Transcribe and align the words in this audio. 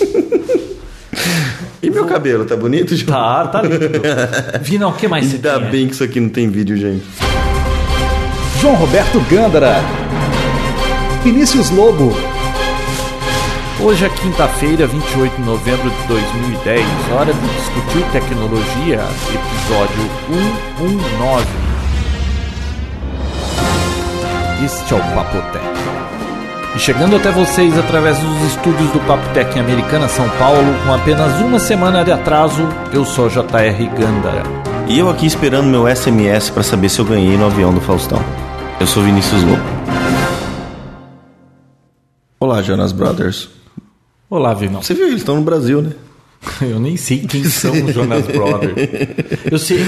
E 1.82 1.90
meu 1.90 2.04
cabelo, 2.06 2.44
tá 2.44 2.56
bonito, 2.56 2.96
João? 2.96 3.12
Tá, 3.12 3.46
tá 3.46 3.62
lindo. 3.62 3.78
Vinão, 4.60 4.90
o 4.90 4.92
que 4.94 5.06
mais 5.06 5.26
você 5.26 5.36
Ainda 5.36 5.60
tem? 5.60 5.70
bem 5.70 5.86
que 5.88 5.94
isso 5.94 6.02
aqui 6.04 6.18
não 6.20 6.28
tem 6.28 6.50
vídeo, 6.50 6.76
gente. 6.76 7.04
João 8.60 8.74
Roberto 8.74 9.20
Gândara. 9.30 9.76
Vinícius 11.22 11.70
Lobo. 11.70 12.12
Hoje 13.80 14.04
é 14.04 14.08
quinta-feira, 14.08 14.86
28 14.86 15.36
de 15.36 15.42
novembro 15.42 15.90
de 15.90 16.06
2010, 16.08 16.84
hora 17.12 17.32
de 17.32 17.40
discutir 17.40 18.10
tecnologia, 18.10 19.00
episódio 19.28 20.10
119. 20.78 21.46
Este 24.64 24.94
é 24.94 24.96
o 24.96 25.00
Papotec. 25.14 25.64
E 26.76 26.78
chegando 26.78 27.16
até 27.16 27.32
vocês 27.32 27.76
através 27.78 28.18
dos 28.18 28.42
estúdios 28.42 28.92
do 28.92 29.00
Papotec 29.06 29.56
em 29.56 29.62
Americana, 29.62 30.06
São 30.08 30.28
Paulo, 30.38 30.60
com 30.84 30.92
apenas 30.92 31.40
uma 31.40 31.58
semana 31.58 32.04
de 32.04 32.12
atraso, 32.12 32.68
eu 32.92 33.02
sou 33.02 33.30
J.R. 33.30 33.86
Gandara. 33.98 34.42
E 34.86 34.98
eu 34.98 35.08
aqui 35.08 35.24
esperando 35.24 35.68
meu 35.68 35.88
SMS 35.88 36.50
pra 36.50 36.62
saber 36.62 36.90
se 36.90 36.98
eu 36.98 37.06
ganhei 37.06 37.34
no 37.38 37.46
avião 37.46 37.72
do 37.72 37.80
Faustão. 37.80 38.22
Eu 38.78 38.86
sou 38.86 39.02
Vinícius 39.02 39.42
Lobo. 39.42 39.62
Olá, 42.38 42.60
Jonas 42.60 42.92
Brothers. 42.92 43.48
Olá, 44.28 44.52
Vinão. 44.52 44.82
Você 44.82 44.92
viu, 44.92 45.06
eles 45.06 45.20
estão 45.20 45.36
no 45.36 45.42
Brasil, 45.42 45.80
né? 45.80 45.92
Eu 46.60 46.78
nem 46.78 46.98
sei 46.98 47.20
quem 47.20 47.42
são 47.44 47.72
os 47.72 47.94
Jonas 47.94 48.26
Brothers. 48.28 48.76
Eu 49.50 49.58
sei. 49.58 49.82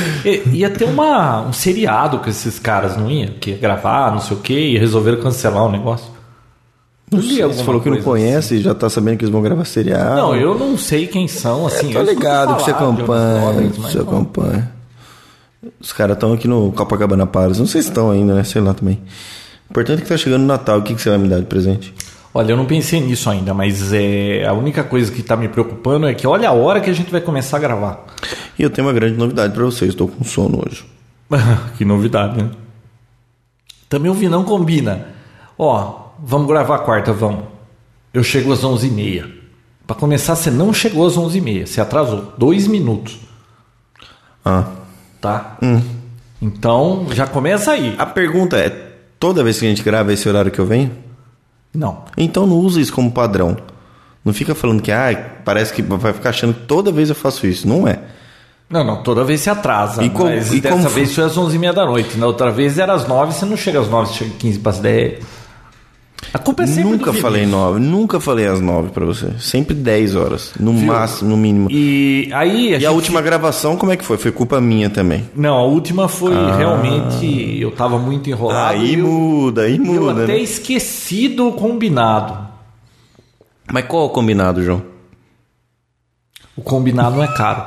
Ia 0.52 0.70
ter 0.70 0.86
uma, 0.86 1.42
um 1.42 1.52
seriado 1.52 2.18
com 2.20 2.30
esses 2.30 2.58
caras, 2.58 2.96
não 2.96 3.10
ia? 3.10 3.26
Que 3.26 3.50
ia 3.50 3.58
gravar, 3.58 4.10
não 4.10 4.20
sei 4.20 4.36
o 4.38 4.40
quê, 4.40 4.70
e 4.70 4.78
resolveram 4.78 5.20
cancelar 5.20 5.66
o 5.66 5.70
negócio. 5.70 6.17
Não 7.10 7.20
li 7.20 7.42
Você 7.42 7.64
falou 7.64 7.80
que 7.80 7.88
não 7.88 8.02
conhece 8.02 8.56
e 8.56 8.60
já 8.60 8.74
tá 8.74 8.90
sabendo 8.90 9.18
que 9.18 9.24
eles 9.24 9.32
vão 9.32 9.42
gravar 9.42 9.62
assim. 9.62 9.84
Não, 9.84 10.36
eu 10.36 10.58
não 10.58 10.76
sei 10.76 11.06
quem 11.06 11.26
são, 11.26 11.66
assim. 11.66 11.90
Tô 11.92 11.98
eu 11.98 12.04
escuto 12.04 12.20
ligado 12.20 12.56
que 12.56 12.62
você 12.64 12.70
acompanha. 12.70 13.52
Mas 13.54 13.76
Você 13.76 13.98
acompanha. 13.98 14.72
Os 15.80 15.92
caras 15.92 16.16
estão 16.16 16.32
aqui 16.32 16.46
no 16.46 16.70
Copacabana 16.72 17.26
Palace. 17.26 17.58
Não 17.58 17.66
sei 17.66 17.82
se 17.82 17.88
estão 17.88 18.10
ainda, 18.10 18.34
né? 18.34 18.44
Sei 18.44 18.60
lá 18.60 18.74
também. 18.74 19.00
Importante 19.70 20.00
é 20.00 20.02
que 20.02 20.08
tá 20.08 20.16
chegando 20.16 20.42
o 20.42 20.46
Natal. 20.46 20.78
O 20.78 20.82
que, 20.82 20.94
que 20.94 21.00
você 21.00 21.10
vai 21.10 21.18
me 21.18 21.28
dar 21.28 21.40
de 21.40 21.46
presente? 21.46 21.94
Olha, 22.32 22.52
eu 22.52 22.56
não 22.56 22.66
pensei 22.66 23.00
nisso 23.00 23.28
ainda, 23.28 23.54
mas 23.54 23.92
é, 23.92 24.44
a 24.46 24.52
única 24.52 24.84
coisa 24.84 25.10
que 25.10 25.22
tá 25.22 25.36
me 25.36 25.48
preocupando 25.48 26.06
é 26.06 26.14
que 26.14 26.26
olha 26.26 26.50
a 26.50 26.52
hora 26.52 26.80
que 26.80 26.90
a 26.90 26.92
gente 26.92 27.10
vai 27.10 27.20
começar 27.20 27.56
a 27.56 27.60
gravar. 27.60 28.06
E 28.58 28.62
eu 28.62 28.70
tenho 28.70 28.86
uma 28.86 28.92
grande 28.92 29.16
novidade 29.16 29.54
pra 29.54 29.64
vocês. 29.64 29.90
Estou 29.90 30.08
com 30.08 30.22
sono 30.24 30.62
hoje. 30.64 30.84
que 31.76 31.84
novidade, 31.84 32.42
né? 32.42 32.50
Também 33.88 34.10
o 34.10 34.14
Vinão 34.14 34.44
combina. 34.44 35.06
Ó, 35.58 36.07
vamos 36.22 36.46
gravar 36.48 36.78
quarta, 36.80 37.12
vamos. 37.12 37.44
Eu 38.12 38.22
chego 38.24 38.52
às 38.52 38.62
11h30. 38.64 39.30
Pra 39.86 39.96
começar, 39.96 40.34
você 40.36 40.50
não 40.50 40.72
chegou 40.72 41.06
às 41.06 41.16
11h30. 41.16 41.66
Você 41.66 41.80
atrasou. 41.80 42.32
Dois 42.36 42.66
minutos, 42.66 43.18
Ah. 44.44 44.64
tá? 45.20 45.58
Então, 46.40 47.06
já 47.12 47.26
começa 47.26 47.72
aí. 47.72 47.94
A 47.98 48.06
pergunta 48.06 48.56
é: 48.56 48.70
toda 49.18 49.42
vez 49.42 49.58
que 49.58 49.66
a 49.66 49.68
gente 49.68 49.82
grava 49.82 50.12
esse 50.12 50.28
horário 50.28 50.50
que 50.50 50.58
eu 50.58 50.66
venho? 50.66 50.92
Não. 51.74 52.04
Então 52.16 52.46
não 52.46 52.56
usa 52.56 52.80
isso 52.80 52.92
como 52.92 53.10
padrão. 53.10 53.56
Não 54.24 54.32
fica 54.32 54.54
falando 54.54 54.82
que, 54.82 54.92
ah, 54.92 55.40
parece 55.44 55.72
que 55.72 55.80
vai 55.82 56.12
ficar 56.12 56.30
achando 56.30 56.54
que 56.54 56.60
toda 56.66 56.90
vez 56.92 57.08
eu 57.08 57.14
faço 57.14 57.46
isso. 57.46 57.66
Não 57.68 57.86
é. 57.86 58.00
Não, 58.68 58.84
não. 58.84 59.02
Toda 59.02 59.24
vez 59.24 59.40
você 59.40 59.50
atrasa. 59.50 60.04
E 60.04 60.10
como- 60.10 60.26
mas 60.30 60.52
e 60.52 60.60
dessa 60.60 60.76
como 60.76 60.88
vez 60.88 61.14
foi 61.14 61.24
às 61.24 61.36
11h30 61.36 61.72
da 61.72 61.86
noite. 61.86 62.18
Na 62.18 62.26
outra 62.26 62.50
vez 62.50 62.78
era 62.78 62.92
às 62.92 63.06
9 63.08 63.32
Você 63.32 63.46
não 63.46 63.56
chega 63.56 63.80
às 63.80 63.88
9 63.88 64.08
você 64.10 64.18
chega 64.18 64.30
às 64.32 64.36
15 64.36 64.58
para 64.58 64.72
as 64.72 64.78
10. 64.80 65.24
A 66.32 66.38
culpa 66.38 66.64
é 66.64 66.66
sempre 66.66 66.90
nunca 66.90 67.12
falei 67.12 67.46
nove, 67.46 67.80
nunca 67.80 68.20
falei 68.20 68.46
às 68.46 68.60
nove 68.60 68.90
pra 68.90 69.04
você. 69.04 69.28
Sempre 69.38 69.74
dez 69.74 70.14
horas, 70.14 70.52
no 70.60 70.72
máximo, 70.74 71.30
no 71.30 71.36
mínimo. 71.36 71.70
E, 71.70 72.28
E 72.28 72.32
aí 72.34 72.74
a, 72.74 72.76
a 72.76 72.80
gente 72.80 72.88
última 72.88 73.22
gravação, 73.22 73.76
como 73.76 73.92
é 73.92 73.96
que 73.96 74.04
foi? 74.04 74.18
Foi 74.18 74.30
culpa 74.30 74.60
minha 74.60 74.90
também. 74.90 75.24
Não, 75.34 75.56
a 75.56 75.64
última 75.64 76.06
foi 76.06 76.34
realmente. 76.34 77.58
Eu 77.58 77.70
tava 77.70 77.98
muito 77.98 78.28
enrolado. 78.28 78.76
Aí 78.76 78.92
e 78.92 78.96
muda, 78.98 79.62
aí 79.62 79.76
eu 79.76 79.84
muda. 79.84 80.24
até 80.24 80.34
né? 80.34 80.38
esqueci 80.40 81.28
do 81.28 81.52
combinado. 81.52 82.46
Mas 83.72 83.84
qual 83.86 84.02
é 84.04 84.06
o 84.06 84.10
combinado, 84.10 84.62
João? 84.62 84.82
O 86.56 86.62
combinado 86.62 87.16
não 87.16 87.22
é 87.24 87.28
caro. 87.28 87.62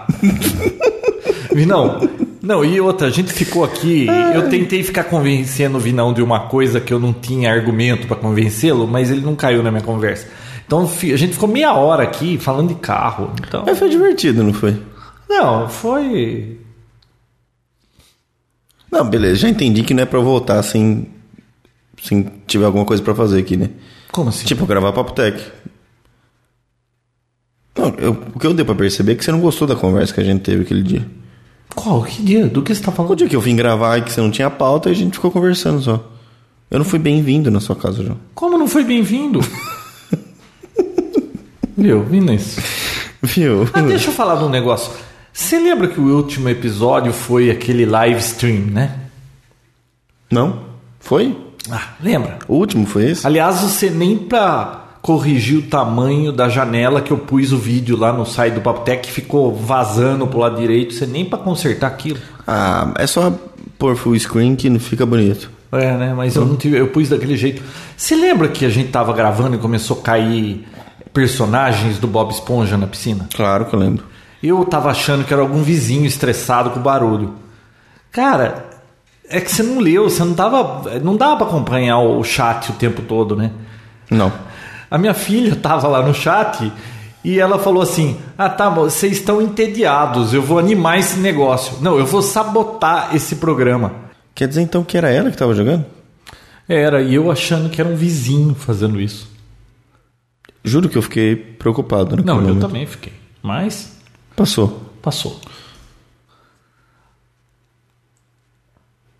Vinão, 1.54 2.00
não, 2.42 2.66
e 2.66 2.80
outra, 2.82 3.08
a 3.08 3.10
gente 3.12 3.32
ficou 3.32 3.64
aqui. 3.64 4.08
Eu 4.34 4.50
tentei 4.50 4.84
ficar 4.84 5.04
convencendo 5.06 5.78
o 5.78 5.80
Vinão 5.82 6.12
de 6.14 6.22
uma 6.24 6.48
coisa 6.48 6.80
que 6.82 6.92
eu 6.94 7.00
não 7.00 7.14
tinha 7.14 7.52
argumento 7.54 8.08
pra 8.08 8.16
convencê-lo, 8.16 8.88
mas 8.88 9.12
ele 9.12 9.22
não 9.22 9.36
caiu 9.36 9.62
na 9.62 9.70
minha 9.72 9.84
conversa. 9.84 10.28
Então 10.66 10.82
a 10.84 11.16
gente 11.18 11.34
ficou 11.34 11.48
meia 11.50 11.74
hora 11.74 12.04
aqui 12.04 12.38
falando 12.38 12.70
de 12.70 12.76
carro. 12.76 13.32
Então, 13.46 13.64
Mas 13.66 13.78
foi 13.78 13.90
divertido, 13.90 14.44
não 14.44 14.54
foi? 14.54 14.82
não, 15.30 15.68
foi. 15.70 16.60
Não, 18.92 19.08
beleza, 19.10 19.36
já 19.36 19.50
entendi 19.50 19.84
que 19.84 19.94
não 19.94 20.04
é 20.04 20.06
pra 20.06 20.20
eu 20.20 20.24
voltar 20.24 20.62
sem, 20.64 21.08
sem 22.02 22.24
tiver 22.48 22.66
alguma 22.66 22.84
coisa 22.86 23.02
pra 23.02 23.16
fazer 23.16 23.40
aqui, 23.40 23.56
né? 23.56 23.70
Como 24.12 24.30
assim? 24.30 24.46
Tipo, 24.46 24.66
gravar 24.66 24.92
Papo 24.92 25.14
Tech. 25.14 25.42
Não, 27.78 27.90
eu- 27.98 28.18
o 28.36 28.40
que 28.40 28.46
eu 28.46 28.54
dei 28.54 28.66
pra 28.66 28.76
perceber 28.76 29.14
é 29.14 29.16
que 29.16 29.24
você 29.24 29.32
não 29.32 29.40
gostou 29.40 29.66
da 29.68 29.76
conversa 29.76 30.14
que 30.14 30.20
a 30.20 30.24
gente 30.24 30.42
teve 30.42 30.64
aquele 30.64 30.84
dia. 30.84 31.06
Qual? 31.76 32.04
Que 32.04 32.22
dia? 32.22 32.48
Do 32.48 32.62
que 32.62 32.74
você 32.74 32.82
tá 32.82 32.92
O 32.92 32.94
falando? 32.94 33.16
dia 33.16 33.28
que 33.28 33.36
eu 33.36 33.42
vim 33.42 33.56
gravar 33.56 33.98
e 33.98 34.02
que 34.02 34.12
você 34.12 34.22
não 34.22 34.32
tinha 34.32 34.50
pauta 34.50 34.90
e 34.90 34.92
a 34.92 34.96
gente 34.96 35.14
ficou 35.14 35.32
conversando 35.32 35.82
só. 35.82 36.04
Eu 36.70 36.80
não 36.80 36.86
fui 36.86 37.00
bem-vindo 37.00 37.52
na 37.52 37.60
sua 37.60 37.76
casa, 37.76 38.04
João. 38.04 38.18
Como 38.34 38.58
não 38.58 38.68
foi 38.68 38.84
bem-vindo? 38.84 39.40
Viu, 41.78 42.04
Vinícius? 42.04 42.64
Viu? 43.22 43.68
Ah, 43.74 43.82
deixa 43.82 44.10
eu 44.10 44.14
falar 44.14 44.36
de 44.38 44.44
um 44.44 44.50
negócio. 44.50 44.92
Você 45.34 45.58
lembra 45.60 45.88
que 45.88 46.00
o 46.00 46.16
último 46.16 46.50
episódio 46.50 47.14
foi 47.14 47.50
aquele 47.50 47.86
live 47.86 48.20
stream, 48.20 48.66
né? 48.68 48.96
Não? 50.30 50.64
Foi? 51.00 51.38
Ah, 51.70 51.90
lembra? 52.02 52.40
O 52.48 52.56
último 52.56 52.86
foi 52.86 53.12
esse? 53.12 53.26
Aliás, 53.26 53.62
você 53.62 53.90
nem 53.90 54.18
pra 54.18 54.81
corrigir 55.02 55.58
o 55.58 55.62
tamanho 55.64 56.32
da 56.32 56.48
janela 56.48 57.02
que 57.02 57.12
eu 57.12 57.18
pus 57.18 57.52
o 57.52 57.58
vídeo 57.58 57.98
lá 57.98 58.14
no 58.14 58.26
site 58.26 58.54
do 58.54 58.62
Papotec 58.62 59.08
que 59.08 59.12
ficou 59.12 59.54
vazando 59.54 60.28
pro 60.28 60.40
lado 60.40 60.60
direito, 60.60 60.94
você 60.94 61.08
nem 61.08 61.26
pra 61.26 61.40
consertar 61.40 61.88
aquilo. 61.88 62.20
Ah, 62.48 62.94
é 62.98 63.08
só 63.08 63.34
pôr 63.80 63.96
full 63.96 64.18
screen 64.20 64.56
que 64.56 64.70
não 64.70 64.80
fica 64.80 65.06
bonito. 65.06 65.50
É, 65.72 65.98
né? 65.98 66.14
Mas 66.14 66.36
eu 66.36 66.46
não 66.46 66.56
tive, 66.56 66.78
eu 66.78 66.88
pus 66.88 67.10
daquele 67.10 67.36
jeito. 67.36 67.64
Você 67.96 68.16
lembra 68.16 68.50
que 68.50 68.66
a 68.66 68.70
gente 68.70 68.90
tava 68.90 69.14
gravando 69.14 69.56
e 69.56 69.60
começou 69.60 70.00
a 70.00 70.02
cair 70.04 70.68
personagens 71.14 71.98
do 71.98 72.08
Bob 72.08 72.32
Esponja 72.32 72.78
na 72.78 72.88
piscina? 72.88 73.28
Claro 73.34 73.66
que 73.66 73.74
eu 73.74 73.80
lembro. 73.80 74.06
Eu 74.44 74.64
tava 74.66 74.90
achando 74.90 75.24
que 75.24 75.34
era 75.34 75.42
algum 75.42 75.64
vizinho 75.64 76.06
estressado 76.06 76.72
com 76.72 76.80
o 76.80 76.84
barulho. 76.84 77.36
Cara, 78.12 78.66
é 79.30 79.40
que 79.40 79.52
você 79.52 79.64
não 79.64 79.80
leu, 79.80 80.10
você 80.10 80.24
não 80.24 80.34
tava. 80.34 81.00
Não 81.00 81.16
dava 81.16 81.38
pra 81.38 81.48
acompanhar 81.48 82.00
o 82.00 82.24
chat 82.24 82.70
o 82.70 82.74
tempo 82.74 83.02
todo, 83.04 83.36
né? 83.36 83.52
Não. 84.10 84.32
A 84.92 84.98
minha 84.98 85.14
filha 85.14 85.56
tava 85.56 85.88
lá 85.88 86.06
no 86.06 86.14
chat 86.14 86.72
e 87.24 87.40
ela 87.40 87.58
falou 87.58 87.82
assim: 87.82 88.20
Ah, 88.38 88.50
tá, 88.50 88.70
vocês 88.70 89.14
estão 89.14 89.42
entediados, 89.42 90.34
eu 90.34 90.42
vou 90.44 90.60
animar 90.60 91.00
esse 91.00 91.18
negócio. 91.18 91.78
Não, 91.82 91.98
eu 91.98 92.06
vou 92.06 92.22
sabotar 92.22 93.16
esse 93.16 93.38
programa. 93.38 93.94
Quer 94.36 94.48
dizer 94.50 94.62
então 94.62 94.84
que 94.84 94.98
era 94.98 95.10
ela 95.10 95.32
que 95.32 95.38
tava 95.38 95.54
jogando? 95.56 95.86
Era, 96.68 97.02
e 97.02 97.16
eu 97.16 97.32
achando 97.32 97.70
que 97.70 97.80
era 97.82 97.90
um 97.90 97.96
vizinho 97.96 98.54
fazendo 98.54 99.00
isso. 99.00 99.30
Juro 100.64 100.88
que 100.90 100.98
eu 100.98 101.02
fiquei 101.02 101.36
preocupado. 101.36 102.12
naquele 102.18 102.28
Não, 102.28 102.36
eu 102.36 102.42
momento. 102.50 102.62
também 102.62 102.86
fiquei. 102.86 103.14
Mas 103.42 103.98
Passou. 104.36 104.82
passou. 105.02 105.40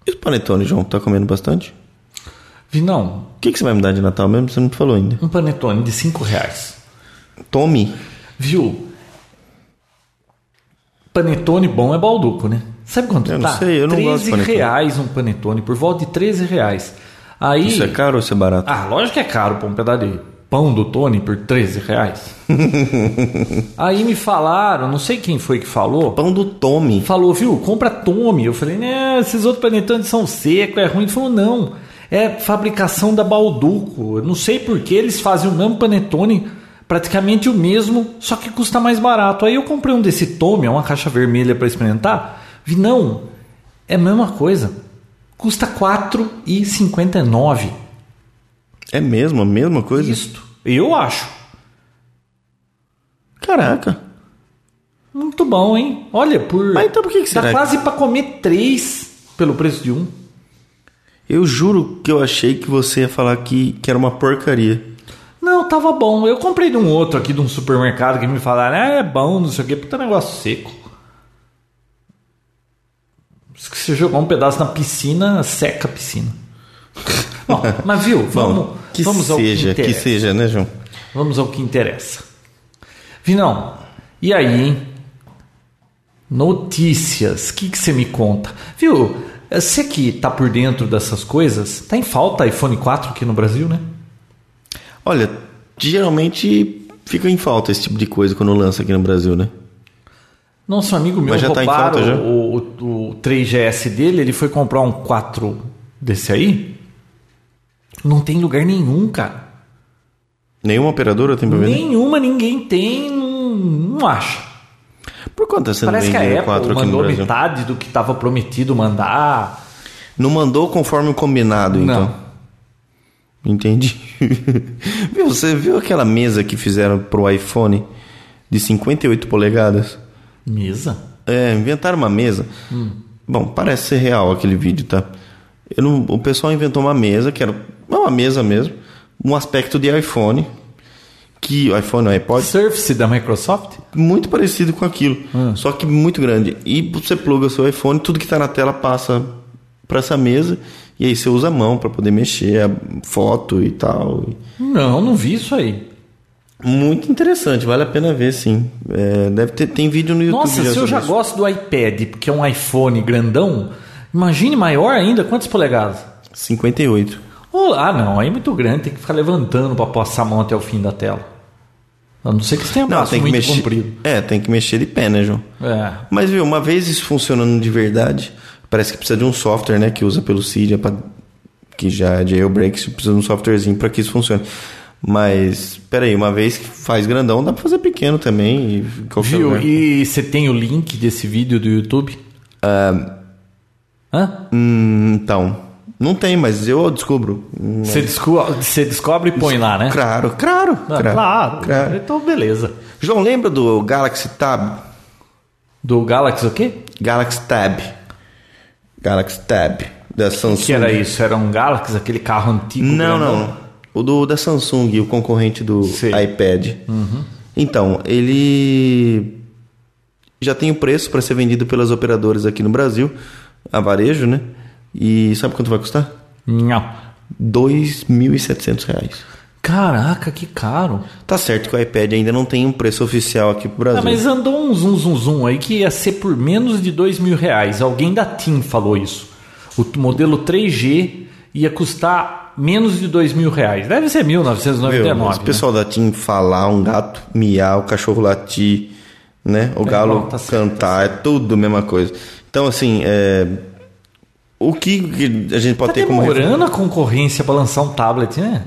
E 0.06 0.12
o 0.12 0.18
panetone, 0.18 0.66
João? 0.66 0.84
Tá 0.84 1.00
comendo 1.00 1.26
bastante? 1.26 1.74
Vi, 2.72 2.82
não, 2.82 3.06
O 3.38 3.40
que, 3.42 3.52
que 3.52 3.58
você 3.58 3.64
vai 3.66 3.74
me 3.74 3.82
dar 3.82 3.92
de 3.92 4.02
Natal 4.02 4.28
mesmo? 4.30 4.50
Você 4.50 4.60
não 4.60 4.70
me 4.70 4.74
falou 4.76 4.96
ainda. 4.96 5.20
um 5.22 5.28
panetone 5.28 5.84
de 5.84 5.92
5 5.92 6.24
reais. 6.24 6.78
Tome. 7.50 7.94
Viu? 8.40 8.88
Panetone 11.14 11.68
bom 11.68 11.94
é 11.94 11.98
balduco, 11.98 12.48
né? 12.48 12.62
Sabe 12.86 13.08
quanto 13.08 13.32
Eu 13.32 13.38
não 13.40 13.50
tá? 13.50 13.58
sei, 13.58 13.82
eu 13.82 13.88
não 13.88 13.96
13 13.96 14.10
gosto 14.10 14.24
de 14.26 14.32
panetone. 14.32 14.58
reais 14.58 15.00
um 15.00 15.08
panetone, 15.08 15.62
por 15.62 15.76
volta 15.76 16.06
de 16.06 16.12
13 16.12 16.46
reais. 16.46 16.96
Aí, 17.40 17.68
Isso 17.68 17.84
é 17.84 17.88
caro 17.88 18.14
ou 18.16 18.20
isso 18.20 18.34
é 18.34 18.38
barato? 18.38 18.70
Ah, 18.72 18.86
lógico 18.86 19.14
que 19.16 19.20
é 19.20 19.24
caro 19.24 19.56
pôr 19.56 19.70
um 19.70 19.74
pedaço 19.74 20.06
de 20.06 20.20
pão 20.50 20.74
do 20.74 20.86
Tony 20.86 21.20
por 21.20 21.36
13 21.38 21.80
reais. 21.80 22.36
Aí 23.78 24.04
me 24.04 24.16
falaram, 24.16 24.88
não 24.90 25.00
sei 25.00 25.18
quem 25.18 25.40
foi 25.40 25.60
que 25.60 25.66
falou, 25.66 26.12
Pão 26.12 26.32
do 26.32 26.46
Tome. 26.46 27.02
falou, 27.02 27.34
viu, 27.34 27.58
compra 27.58 27.90
Tome. 27.90 28.46
Eu 28.46 28.54
falei, 28.54 28.78
né, 28.78 29.20
esses 29.20 29.44
outros 29.46 29.62
panetones 29.62 30.08
são 30.08 30.28
secos, 30.28 30.78
é 30.78 30.86
ruim. 30.86 31.04
Ele 31.04 31.12
falou, 31.12 31.30
não, 31.30 31.74
é 32.12 32.30
fabricação 32.30 33.16
da 33.16 33.24
Balduco. 33.24 34.18
Eu 34.20 34.24
não 34.24 34.36
sei 34.36 34.60
por 34.60 34.80
que 34.82 34.94
eles 34.94 35.20
fazem 35.22 35.50
o 35.50 35.54
mesmo 35.54 35.78
panetone, 35.78 36.48
praticamente 36.88 37.48
o 37.50 37.54
mesmo, 37.54 38.16
só 38.20 38.36
que 38.36 38.50
custa 38.50 38.80
mais 38.82 39.00
barato. 39.00 39.46
Aí 39.46 39.56
eu 39.56 39.64
comprei 39.64 39.96
um 39.96 40.02
desse 40.02 40.36
Tome, 40.36 40.68
é 40.68 40.70
uma 40.70 40.84
caixa 40.84 41.10
vermelha 41.10 41.56
para 41.56 41.66
experimentar. 41.68 42.44
Vi, 42.66 42.76
não, 42.76 43.24
é 43.88 43.96
a 43.96 43.98
mesma 43.98 44.34
coisa. 44.34 44.72
Custa 45.38 45.66
R$ 45.66 45.72
4,59. 45.80 47.70
É 48.92 49.00
mesmo 49.00 49.42
a 49.42 49.46
mesma 49.46 49.82
coisa? 49.82 50.12
Isto. 50.12 50.44
Eu 50.66 50.94
acho. 50.94 51.28
Caraca. 53.40 54.00
Muito 55.14 55.44
bom, 55.44 55.76
hein? 55.78 56.08
Olha, 56.14 56.40
por. 56.40 56.74
Mas 56.74 56.86
então 56.88 57.02
por 57.02 57.12
que 57.12 57.20
que 57.24 57.34
Dá 57.34 57.42
será 57.42 57.48
que- 57.48 57.54
quase 57.54 57.78
pra 57.80 57.92
comer 57.94 58.40
três 58.42 59.10
pelo 59.38 59.56
preço 59.56 59.84
de 59.84 59.92
um. 59.92 60.06
Eu 61.32 61.48
juro 61.48 62.02
que 62.04 62.12
eu 62.12 62.22
achei 62.22 62.56
que 62.56 62.70
você 62.70 63.00
ia 63.00 63.08
falar 63.08 63.38
que, 63.38 63.72
que 63.82 63.90
era 63.90 63.98
uma 63.98 64.12
porcaria. 64.12 64.84
Não, 65.42 65.66
tava 65.66 65.94
bom. 65.94 66.28
Eu 66.28 66.36
comprei 66.36 66.70
de 66.70 66.76
um 66.76 66.90
outro 66.90 67.18
aqui 67.18 67.32
de 67.32 67.40
um 67.40 67.48
supermercado 67.48 68.20
que 68.20 68.28
me 68.28 68.38
falaram, 68.38 68.76
ah, 68.76 68.96
é 68.96 69.02
bom, 69.02 69.40
não 69.40 69.48
sei 69.48 69.64
o 69.64 69.68
quê, 69.70 69.78
puta 69.78 69.98
negócio 69.98 70.42
seco. 70.42 70.70
Se 73.56 73.70
você 73.70 73.96
jogar 73.96 74.18
um 74.18 74.26
pedaço 74.26 74.60
na 74.60 74.66
piscina, 74.66 75.42
seca 75.42 75.88
a 75.88 75.92
piscina. 75.92 76.30
Bom, 77.48 77.62
mas 77.86 78.04
viu, 78.04 78.28
vamos, 78.28 78.56
Bom, 78.58 78.78
que 78.94 79.02
vamos 79.04 79.32
ao 79.32 79.38
que 79.38 79.44
seja, 79.44 79.74
que 79.74 79.94
seja, 79.94 80.34
né, 80.34 80.50
João? 80.50 80.68
Vamos 81.14 81.40
ao 81.40 81.48
que 81.48 81.62
interessa. 81.62 82.24
Vinão, 83.24 83.78
e 84.22 84.34
aí, 84.34 84.62
hein? 84.62 84.88
Notícias, 86.30 87.50
o 87.50 87.54
que 87.54 87.70
que 87.70 87.78
você 87.78 87.94
me 87.94 88.06
conta? 88.06 88.54
Viu, 88.78 89.16
você 89.60 89.84
que 89.84 90.12
tá 90.12 90.32
por 90.32 90.50
dentro 90.50 90.88
dessas 90.88 91.24
coisas, 91.24 91.82
tá 91.82 91.98
em 91.98 92.04
falta 92.04 92.48
iPhone 92.48 92.78
4 92.78 93.10
aqui 93.10 93.26
no 93.26 93.34
Brasil, 93.34 93.68
né? 93.68 93.80
Olha, 95.04 95.30
geralmente 95.78 96.88
fica 97.06 97.30
em 97.30 97.38
falta 97.38 97.72
esse 97.72 97.84
tipo 97.84 97.98
de 97.98 98.06
coisa 98.06 98.34
quando 98.36 98.54
lança 98.54 98.82
aqui 98.82 98.94
no 98.94 99.00
Brasil, 99.00 99.36
né? 99.36 99.50
Nosso 100.68 100.96
amigo 100.96 101.20
meu 101.20 101.34
Mas 101.34 101.42
já 101.42 101.50
tá 101.50 101.64
em 101.64 101.68
roubaram 101.68 101.94
falta 101.94 102.08
já? 102.08 102.16
o, 102.16 102.56
o, 102.80 103.10
o 103.10 103.16
3GS 103.16 103.90
dele, 103.90 104.22
ele 104.22 104.32
foi 104.32 104.48
comprar 104.48 104.80
um 104.82 104.92
4 104.92 105.60
desse 106.00 106.32
aí. 106.32 106.78
Não 108.06 108.22
tem 108.22 108.40
lugar 108.40 108.66
nenhum, 108.66 109.10
cara. 109.10 109.50
Nenhuma 110.64 110.90
operadora 110.90 111.36
tem 111.36 111.50
pra 111.50 111.58
vender? 111.58 111.76
Nenhuma, 111.76 112.20
ninguém 112.20 112.60
tem, 112.68 113.10
não, 113.10 113.56
não 113.56 114.08
acha. 114.08 114.51
Quanto 115.52 115.66
tá 115.66 115.74
sendo 115.74 115.92
Parece 115.92 116.10
que 116.12 116.16
a 116.16 116.22
o 116.22 116.44
4 116.46 116.54
Apple 116.54 116.70
no 116.70 116.76
mandou 116.76 117.00
Brasil? 117.02 117.20
metade 117.20 117.66
do 117.66 117.76
que 117.76 117.86
estava 117.88 118.14
prometido 118.16 118.74
mandar. 118.74 119.68
Não 120.18 120.30
mandou 120.30 120.70
conforme 120.70 121.10
o 121.10 121.14
combinado, 121.14 121.78
então. 121.78 122.02
Não. 123.44 123.52
Entendi. 123.54 124.00
viu, 125.12 125.28
você 125.28 125.54
viu 125.54 125.78
aquela 125.78 126.06
mesa 126.06 126.42
que 126.44 126.56
fizeram 126.56 127.00
pro 127.00 127.30
iPhone 127.30 127.84
de 128.50 128.60
58 128.62 129.28
polegadas? 129.28 129.98
Mesa? 130.46 130.98
É, 131.26 131.54
inventaram 131.54 131.98
uma 131.98 132.10
mesa. 132.10 132.46
Bom, 133.28 133.46
parece 133.46 133.90
ser 133.90 133.98
real 133.98 134.32
aquele 134.32 134.56
vídeo, 134.56 134.86
tá? 134.86 135.04
Eu 135.76 135.84
não- 135.84 136.06
o 136.08 136.18
pessoal 136.20 136.54
inventou 136.54 136.82
uma 136.84 136.94
mesa, 136.94 137.32
que 137.32 137.44
era 137.44 137.54
uma 137.90 138.10
mesa 138.12 138.42
mesmo, 138.42 138.74
um 139.24 139.36
aspecto 139.36 139.78
de 139.80 139.90
iPhone, 139.98 140.48
que 141.42 141.72
o 141.72 141.78
iPhone, 141.78 142.08
o 142.08 142.12
iPod, 142.12 142.46
Surface 142.46 142.94
da 142.94 143.08
Microsoft? 143.08 143.82
muito 143.96 144.30
parecido 144.30 144.72
com 144.74 144.86
aquilo, 144.86 145.18
só 145.56 145.72
que 145.72 145.86
muito 145.86 146.22
grande. 146.22 146.56
E 146.66 146.82
você 146.82 147.16
pluga 147.16 147.48
o 147.48 147.50
seu 147.50 147.68
iPhone, 147.68 148.00
tudo 148.00 148.20
que 148.20 148.26
está 148.26 148.40
na 148.40 148.48
tela 148.48 148.72
passa 148.72 149.22
para 149.88 150.00
essa 150.00 150.16
mesa, 150.16 150.58
e 151.00 151.06
aí 151.06 151.16
você 151.16 151.28
usa 151.28 151.48
a 151.48 151.52
mão 151.52 151.78
para 151.78 151.90
poder 151.90 152.12
mexer, 152.12 152.62
a 152.62 152.72
foto 153.04 153.62
e 153.62 153.72
tal. 153.72 154.24
Não, 154.60 155.02
não 155.02 155.16
vi 155.16 155.34
isso 155.34 155.54
aí. 155.56 155.90
Muito 156.64 157.12
interessante, 157.12 157.66
vale 157.66 157.84
a 157.84 157.88
pena 157.88 158.14
ver, 158.14 158.32
sim. 158.32 158.70
É, 158.88 159.30
deve 159.32 159.52
ter 159.54 159.68
tem 159.68 159.90
vídeo 159.90 160.14
no 160.14 160.24
YouTube. 160.24 160.42
Nossa, 160.42 160.64
se 160.64 160.78
eu 160.78 160.86
já 160.86 161.00
isso. 161.00 161.08
gosto 161.08 161.36
do 161.36 161.48
iPad, 161.48 162.10
porque 162.12 162.30
é 162.30 162.34
um 162.34 162.46
iPhone 162.46 163.02
grandão, 163.02 163.72
imagine 164.14 164.56
maior 164.56 164.94
ainda, 164.94 165.24
quantas 165.24 165.48
polegadas? 165.48 165.98
58. 166.34 167.20
Oh, 167.52 167.74
ah, 167.74 167.92
não, 167.92 168.20
aí 168.20 168.28
é 168.28 168.32
muito 168.32 168.54
grande, 168.54 168.84
tem 168.84 168.94
que 168.94 169.00
ficar 169.00 169.14
levantando 169.14 169.76
para 169.76 169.88
passar 169.88 170.22
a 170.22 170.26
mão 170.26 170.40
até 170.40 170.56
o 170.56 170.62
fim 170.62 170.80
da 170.80 170.92
tela. 170.92 171.31
A 172.24 172.32
não 172.32 172.40
ser 172.40 172.58
que 172.58 172.68
você 172.68 172.74
tenha 172.74 172.86
um 172.86 172.90
braço 172.90 173.12
tem 173.12 173.20
que 173.20 173.24
muito 173.30 173.36
mexer. 173.36 173.56
comprido. 173.56 173.94
É, 174.04 174.22
tem 174.22 174.40
que 174.40 174.52
mexer 174.52 174.78
de 174.78 174.86
pé, 174.86 175.10
né, 175.10 175.24
João? 175.24 175.44
É. 175.62 175.92
Mas 176.10 176.30
viu, 176.30 176.44
uma 176.44 176.60
vez 176.62 176.88
isso 176.88 177.04
funcionando 177.06 177.60
de 177.60 177.70
verdade, 177.70 178.32
parece 178.70 178.92
que 178.92 178.98
precisa 179.00 179.18
de 179.18 179.24
um 179.26 179.34
software, 179.34 179.80
né, 179.80 179.90
que 179.90 180.06
usa 180.06 180.22
pelo 180.22 180.42
pra, 180.78 180.94
que 181.76 181.90
já 181.90 182.22
é 182.22 182.28
jailbreak, 182.28 182.80
você 182.80 182.92
precisa 182.92 183.14
de 183.14 183.20
um 183.20 183.24
softwarezinho 183.24 183.76
para 183.76 183.90
que 183.90 184.02
isso 184.02 184.12
funcione. 184.12 184.44
Mas, 185.02 185.82
peraí, 185.90 186.14
uma 186.16 186.32
vez 186.32 186.58
que 186.58 186.66
faz 186.66 187.08
grandão, 187.08 187.44
dá 187.44 187.52
pra 187.52 187.64
fazer 187.64 187.80
pequeno 187.80 188.20
também. 188.20 188.76
E 188.76 188.86
Viu? 189.38 189.48
lugar. 189.50 189.66
E 189.66 190.06
você 190.06 190.22
tem 190.22 190.48
o 190.48 190.54
link 190.54 190.96
desse 190.98 191.26
vídeo 191.26 191.60
do 191.60 191.68
YouTube? 191.68 192.20
Hã? 192.64 193.18
Hum, 194.54 195.14
então, 195.16 195.58
não 196.02 196.14
tem, 196.16 196.36
mas 196.36 196.68
eu 196.68 196.90
descubro. 196.92 197.44
Você 197.84 198.02
desco- 198.02 198.44
você 198.60 198.84
descobre 198.86 199.30
e 199.30 199.34
põe 199.34 199.58
lá, 199.58 199.78
né? 199.78 199.90
Claro, 199.92 200.36
claro, 200.38 200.74
Ah, 200.74 200.86
claro, 200.88 201.04
claro. 201.12 201.58
claro. 201.66 201.96
Então, 201.96 202.20
beleza. 202.20 202.72
João, 203.00 203.22
lembra 203.22 203.50
do 203.50 203.82
Galaxy 203.84 204.28
Tab? 204.30 204.80
Do 205.84 206.02
Galaxy 206.04 206.46
o 206.46 206.52
quê? 206.52 206.74
Galaxy 207.00 207.42
Tab. 207.48 207.80
Galaxy 209.02 209.40
Tab 209.48 209.82
da 210.16 210.30
Samsung. 210.30 210.62
O 210.62 210.66
que 210.66 210.74
era 210.74 210.92
isso? 210.92 211.24
Era 211.24 211.36
um 211.36 211.50
Galaxy, 211.52 211.96
aquele 211.96 212.20
carro 212.20 212.52
antigo? 212.54 212.86
Não, 212.86 213.18
grandão? 213.18 213.40
não. 213.48 213.58
O 213.94 214.04
do, 214.04 214.26
da 214.26 214.38
Samsung, 214.38 215.00
o 215.00 215.06
concorrente 215.06 215.64
do 215.64 215.84
Sei. 215.84 216.12
iPad. 216.24 216.76
Então, 217.58 218.00
ele 218.06 219.38
já 220.42 220.56
tem 220.56 220.72
o 220.72 220.76
preço 220.76 221.10
para 221.12 221.22
ser 221.22 221.34
vendido 221.34 221.66
pelas 221.66 221.92
operadoras 221.92 222.46
aqui 222.46 222.64
no 222.64 222.70
Brasil, 222.70 223.12
a 223.72 223.80
varejo, 223.80 224.26
né? 224.26 224.40
E 224.94 225.36
sabe 225.36 225.56
quanto 225.56 225.70
vai 225.70 225.80
custar? 225.80 226.12
Não. 226.46 226.84
2.700 227.42 228.86
reais. 228.86 229.32
Caraca, 229.62 230.32
que 230.32 230.48
caro. 230.48 231.04
Tá 231.28 231.38
certo 231.38 231.70
que 231.70 231.76
o 231.76 231.80
iPad 231.80 232.14
ainda 232.14 232.32
não 232.32 232.44
tem 232.44 232.66
um 232.66 232.72
preço 232.72 233.04
oficial 233.04 233.52
aqui 233.52 233.68
pro 233.68 233.80
Brasil. 233.80 234.00
Ah, 234.00 234.04
mas 234.04 234.26
andou 234.26 234.70
um 234.70 234.74
zum 234.74 234.98
zum 234.98 235.16
zum 235.16 235.46
aí 235.46 235.60
que 235.60 235.76
ia 235.76 235.92
ser 235.92 236.14
por 236.14 236.36
menos 236.36 236.82
de 236.82 236.92
dois 236.92 237.20
mil 237.20 237.38
reais. 237.38 237.82
Alguém 237.82 238.14
da 238.14 238.26
TIM 238.26 238.62
falou 238.62 238.98
isso. 238.98 239.30
O 239.78 239.86
modelo 239.98 240.40
3G 240.40 241.26
ia 241.54 241.70
custar 241.70 242.54
menos 242.58 243.00
de 243.00 243.08
dois 243.08 243.34
mil 243.34 243.52
reais. 243.52 243.88
Deve 243.88 244.10
ser 244.10 244.24
Meu, 244.24 244.42
1999. 244.42 245.36
se 245.36 245.40
o 245.40 245.44
pessoal 245.44 245.72
da 245.72 245.86
TIM 245.86 246.12
falar, 246.12 246.68
um 246.68 246.84
gato 246.84 247.22
miar, 247.34 247.78
o 247.78 247.84
cachorro 247.84 248.22
latir, 248.22 248.90
né? 249.46 249.72
O 249.76 249.86
galo 249.86 250.22
bom, 250.22 250.28
tá 250.28 250.38
certo, 250.40 250.70
cantar, 250.70 251.06
é 251.06 251.08
tudo 251.08 251.54
a 251.54 251.58
mesma 251.58 251.84
coisa. 251.84 252.12
Então, 252.50 252.66
assim, 252.66 253.02
é... 253.06 253.48
o 254.70 254.74
que 254.74 255.50
a 255.54 255.60
gente 255.60 255.76
pode 255.78 255.90
Tá 255.90 255.94
ter 255.96 256.06
como 256.06 256.22
demorando 256.22 256.64
a 256.64 256.70
concorrência 256.70 257.44
para 257.44 257.56
lançar 257.56 257.82
um 257.82 257.90
tablet, 257.94 258.40
né? 258.40 258.64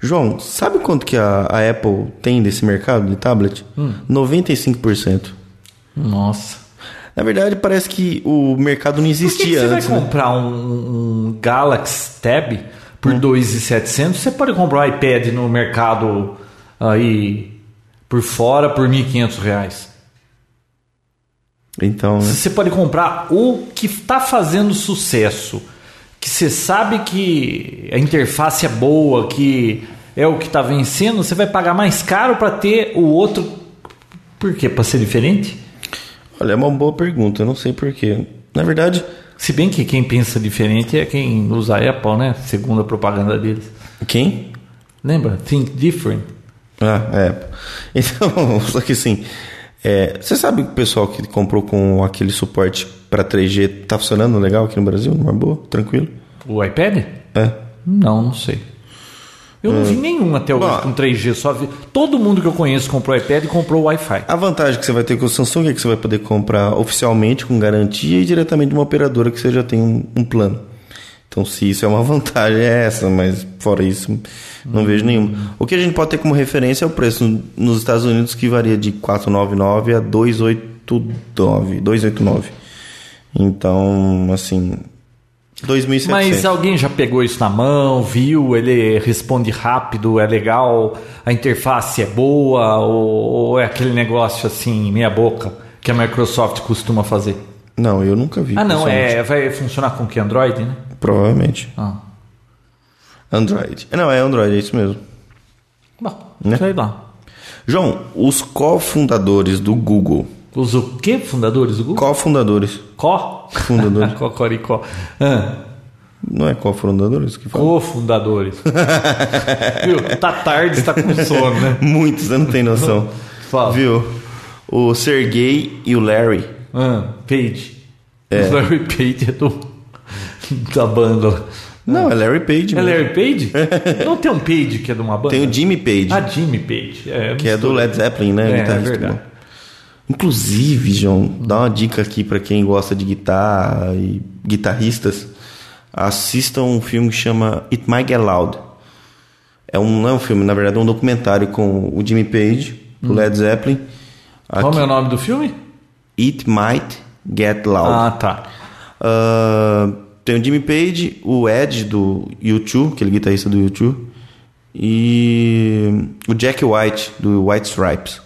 João, 0.00 0.38
sabe 0.38 0.80
quanto 0.80 1.06
que 1.06 1.16
a, 1.16 1.46
a 1.48 1.70
Apple 1.70 2.08
tem 2.20 2.42
desse 2.42 2.64
mercado 2.64 3.06
de 3.08 3.16
tablet? 3.16 3.64
Hum. 3.78 3.94
95%. 4.10 5.28
Nossa. 5.96 6.58
Na 7.16 7.22
verdade, 7.22 7.56
parece 7.56 7.88
que 7.88 8.20
o 8.24 8.56
mercado 8.58 9.00
não 9.00 9.08
Por 9.08 9.16
que, 9.16 9.18
que 9.18 9.24
existia 9.24 9.60
você 9.60 9.66
vai 9.68 9.76
antes, 9.76 9.88
né? 9.88 9.98
comprar 10.00 10.30
um, 10.36 10.48
um 11.28 11.38
Galaxy 11.40 12.20
Tab 12.20 12.58
por 13.00 13.12
Hum. 13.12 13.20
2.700? 13.20 14.14
Você 14.14 14.30
pode 14.32 14.52
comprar 14.52 14.80
um 14.80 14.94
iPad 14.94 15.28
no 15.32 15.48
mercado 15.48 16.36
aí 16.80 17.60
por 18.08 18.20
fora 18.20 18.68
por 18.70 18.88
1.500 18.88 19.38
reais. 19.38 19.93
Então, 21.80 22.18
né? 22.18 22.24
Você 22.24 22.50
pode 22.50 22.70
comprar 22.70 23.26
o 23.30 23.66
que 23.74 23.86
está 23.86 24.20
fazendo 24.20 24.72
sucesso, 24.74 25.60
que 26.20 26.28
você 26.30 26.48
sabe 26.48 27.00
que 27.00 27.88
a 27.92 27.98
interface 27.98 28.64
é 28.64 28.68
boa, 28.68 29.26
que 29.28 29.86
é 30.16 30.26
o 30.26 30.38
que 30.38 30.46
está 30.46 30.62
vencendo, 30.62 31.16
você 31.16 31.34
vai 31.34 31.46
pagar 31.46 31.74
mais 31.74 32.02
caro 32.02 32.36
para 32.36 32.52
ter 32.52 32.92
o 32.94 33.02
outro. 33.02 33.46
Por 34.38 34.54
quê? 34.54 34.68
Para 34.68 34.84
ser 34.84 34.98
diferente? 34.98 35.58
Olha, 36.40 36.52
é 36.52 36.54
uma 36.56 36.70
boa 36.70 36.92
pergunta, 36.92 37.42
eu 37.42 37.46
não 37.46 37.56
sei 37.56 37.72
porquê. 37.72 38.24
Na 38.54 38.62
verdade, 38.62 39.04
Se 39.36 39.52
bem 39.52 39.68
que 39.68 39.84
quem 39.84 40.02
pensa 40.02 40.38
diferente 40.38 40.96
é 40.98 41.04
quem 41.04 41.50
usa 41.50 41.76
a 41.76 41.90
Apple, 41.90 42.16
né? 42.16 42.34
Segundo 42.46 42.80
a 42.82 42.84
propaganda 42.84 43.36
deles. 43.36 43.64
quem? 44.06 44.52
Lembra? 45.02 45.36
Think 45.44 45.72
Different. 45.72 46.22
Ah, 46.80 47.02
é. 47.12 47.34
Então, 47.94 48.60
só 48.60 48.80
que 48.80 48.92
assim, 48.92 49.24
é, 49.84 50.16
você 50.18 50.34
sabe 50.34 50.62
que 50.62 50.70
o 50.70 50.72
pessoal 50.72 51.06
que 51.06 51.26
comprou 51.28 51.62
com 51.62 52.02
aquele 52.02 52.30
suporte 52.30 52.86
para 53.10 53.22
3G 53.22 53.84
tá 53.86 53.98
funcionando 53.98 54.38
legal 54.38 54.64
aqui 54.64 54.76
no 54.76 54.82
Brasil? 54.82 55.14
Numa 55.14 55.32
boa? 55.32 55.58
Tranquilo? 55.68 56.08
O 56.48 56.64
iPad? 56.64 57.04
É. 57.34 57.50
Não, 57.86 58.22
não 58.22 58.32
sei. 58.32 58.58
Eu 59.62 59.72
não 59.72 59.84
vi 59.84 59.94
nenhum 59.94 60.36
até 60.36 60.54
hoje 60.54 60.66
Bom. 60.66 60.80
com 60.80 60.92
3G, 60.92 61.34
só 61.34 61.52
vi. 61.52 61.68
Todo 61.90 62.18
mundo 62.18 62.40
que 62.42 62.46
eu 62.46 62.52
conheço 62.52 62.90
comprou 62.90 63.16
iPad 63.16 63.44
e 63.44 63.46
comprou 63.46 63.84
Wi-Fi. 63.84 64.24
A 64.28 64.36
vantagem 64.36 64.78
que 64.78 64.84
você 64.84 64.92
vai 64.92 65.04
ter 65.04 65.16
com 65.16 65.24
o 65.24 65.28
Samsung 65.28 65.68
é 65.68 65.72
que 65.72 65.80
você 65.80 65.88
vai 65.88 65.96
poder 65.96 66.18
comprar 66.18 66.74
oficialmente, 66.74 67.46
com 67.46 67.58
garantia 67.58 68.20
e 68.20 68.24
diretamente 68.26 68.70
de 68.70 68.74
uma 68.74 68.82
operadora 68.82 69.30
que 69.30 69.40
você 69.40 69.50
já 69.50 69.62
tem 69.62 69.80
um, 69.80 70.04
um 70.16 70.24
plano. 70.24 70.60
Então, 71.34 71.44
se 71.44 71.68
isso 71.68 71.84
é 71.84 71.88
uma 71.88 72.00
vantagem, 72.04 72.60
é 72.60 72.86
essa, 72.86 73.10
mas 73.10 73.44
fora 73.58 73.82
isso, 73.82 74.16
não 74.64 74.84
vejo 74.84 75.04
nenhuma. 75.04 75.56
O 75.58 75.66
que 75.66 75.74
a 75.74 75.78
gente 75.78 75.92
pode 75.92 76.10
ter 76.10 76.18
como 76.18 76.32
referência 76.32 76.84
é 76.84 76.86
o 76.86 76.90
preço 76.90 77.42
nos 77.56 77.78
Estados 77.78 78.04
Unidos, 78.04 78.36
que 78.36 78.48
varia 78.48 78.76
de 78.76 78.92
499 78.92 79.94
a 79.94 80.00
289. 80.00 81.80
289. 81.80 82.50
Então, 83.36 84.28
assim, 84.32 84.78
2.700. 85.66 86.08
Mas 86.08 86.44
alguém 86.44 86.78
já 86.78 86.88
pegou 86.88 87.20
isso 87.20 87.40
na 87.40 87.48
mão, 87.48 88.04
viu, 88.04 88.56
ele 88.56 89.00
responde 89.00 89.50
rápido, 89.50 90.20
é 90.20 90.28
legal, 90.28 90.96
a 91.26 91.32
interface 91.32 92.00
é 92.00 92.06
boa, 92.06 92.78
ou, 92.78 93.08
ou 93.50 93.58
é 93.58 93.64
aquele 93.64 93.92
negócio 93.92 94.46
assim, 94.46 94.92
meia 94.92 95.10
boca, 95.10 95.52
que 95.80 95.90
a 95.90 95.94
Microsoft 95.94 96.60
costuma 96.60 97.02
fazer? 97.02 97.36
Não, 97.76 98.04
eu 98.04 98.14
nunca 98.14 98.40
vi. 98.40 98.54
Ah, 98.56 98.62
não, 98.62 98.86
é, 98.86 99.20
vai 99.24 99.50
funcionar 99.50 99.90
com 99.96 100.06
que? 100.06 100.20
Android, 100.20 100.62
né? 100.62 100.76
Provavelmente. 101.04 101.70
Ah. 101.76 101.96
Android. 103.30 103.86
Não, 103.92 104.10
é 104.10 104.20
Android, 104.20 104.54
é 104.54 104.58
isso 104.58 104.74
mesmo. 104.74 104.96
Bom, 106.00 106.34
Né? 106.42 106.56
sei 106.56 106.72
lá. 106.72 107.04
João, 107.66 108.00
os 108.14 108.40
cofundadores 108.40 109.60
do 109.60 109.74
Google. 109.74 110.26
Os 110.54 110.74
o 110.74 110.96
quê? 111.02 111.18
Fundadores 111.18 111.76
do 111.76 111.84
Google? 111.84 112.08
Cofundadores. 112.08 112.80
Có? 112.96 113.48
Fundadores. 113.52 114.14
Cocoricó. 114.18 114.82
Ah, 115.20 115.56
Não 116.26 116.48
é 116.48 116.54
cofundadores 116.54 117.36
que 117.36 117.50
fala? 117.50 117.62
cofundadores. 117.64 118.54
Viu? 119.84 120.16
Tá 120.18 120.32
tarde, 120.32 120.78
está 120.78 120.94
com 120.94 121.14
sono, 121.22 121.60
né? 121.60 121.76
Muitos, 121.82 122.24
você 122.24 122.38
não 122.38 122.46
tem 122.46 122.62
noção. 122.62 123.08
Fala. 123.50 123.72
Viu? 123.72 124.02
O 124.68 124.94
Sergey 124.94 125.82
e 125.84 125.94
o 125.94 126.00
Larry. 126.00 126.48
Ah, 126.72 127.08
Page. 127.26 127.74
É. 128.30 128.40
O 128.48 128.54
Larry 128.54 128.80
Page 128.80 129.26
é 129.28 129.32
do, 129.32 129.60
da 130.74 130.86
banda. 130.86 131.42
Não, 131.86 132.10
é 132.10 132.14
Larry 132.14 132.40
Page. 132.40 132.74
É 132.76 132.82
mesmo. 132.82 132.88
Larry 133.02 133.14
Page? 133.14 133.52
Não 134.06 134.16
tem 134.16 134.30
um 134.30 134.38
Page 134.38 134.78
que 134.78 134.90
é 134.90 134.94
de 134.94 135.00
uma 135.02 135.16
banda? 135.18 135.30
Tem 135.30 135.46
o 135.46 135.52
Jimmy 135.52 135.76
Page, 135.76 136.08
Ah, 136.12 136.20
Jimmy 136.26 136.58
Page. 136.58 137.02
É, 137.10 137.34
que 137.36 137.48
é 137.48 137.56
do. 137.58 137.72
Led 137.72 137.94
Zeppelin, 137.94 138.32
né? 138.32 138.50
É, 138.50 138.60
é 138.60 138.78
verdade. 138.78 139.20
Inclusive, 140.08 140.92
João, 140.92 141.26
dá 141.40 141.60
uma 141.60 141.70
dica 141.70 142.02
aqui 142.02 142.22
pra 142.24 142.38
quem 142.38 142.64
gosta 142.64 142.94
de 142.94 143.04
guitarra 143.04 143.94
e 143.94 144.20
guitarristas. 144.46 145.26
Assistam 145.92 146.62
um 146.64 146.80
filme 146.80 147.08
que 147.08 147.14
chama 147.16 147.64
It 147.72 147.84
Might 147.88 148.08
Get 148.08 148.18
Loud. 148.20 148.58
É 149.72 149.78
um, 149.78 150.02
não 150.02 150.08
é 150.08 150.12
um 150.12 150.18
filme, 150.18 150.44
na 150.44 150.52
verdade 150.54 150.76
é 150.76 150.80
um 150.80 150.84
documentário 150.86 151.48
com 151.48 151.88
o 151.94 152.02
Jimmy 152.04 152.24
Page, 152.24 152.80
do 153.00 153.12
Hum. 153.12 153.16
Led 153.16 153.36
Zeppelin. 153.36 153.78
Qual 154.48 154.68
Aqui- 154.68 154.78
é 154.78 154.82
o 154.82 154.86
nome 154.86 155.08
do 155.08 155.16
filme? 155.18 155.54
It 156.18 156.48
Might 156.48 156.98
Get 157.36 157.64
Loud. 157.66 157.88
Ah, 157.90 158.10
tá. 158.10 158.42
Ah, 159.00 159.90
tem 160.24 160.40
o 160.40 160.44
Jimmy 160.44 160.60
Page, 160.60 161.20
o 161.22 161.48
Ed 161.48 161.84
do 161.84 162.28
U2, 162.42 162.92
aquele 162.92 163.10
guitarrista 163.10 163.48
do 163.48 163.58
U2, 163.58 163.94
e 164.74 166.08
o 166.26 166.34
Jack 166.34 166.64
White 166.64 167.12
do 167.20 167.48
White 167.48 167.68
Stripes. 167.68 168.22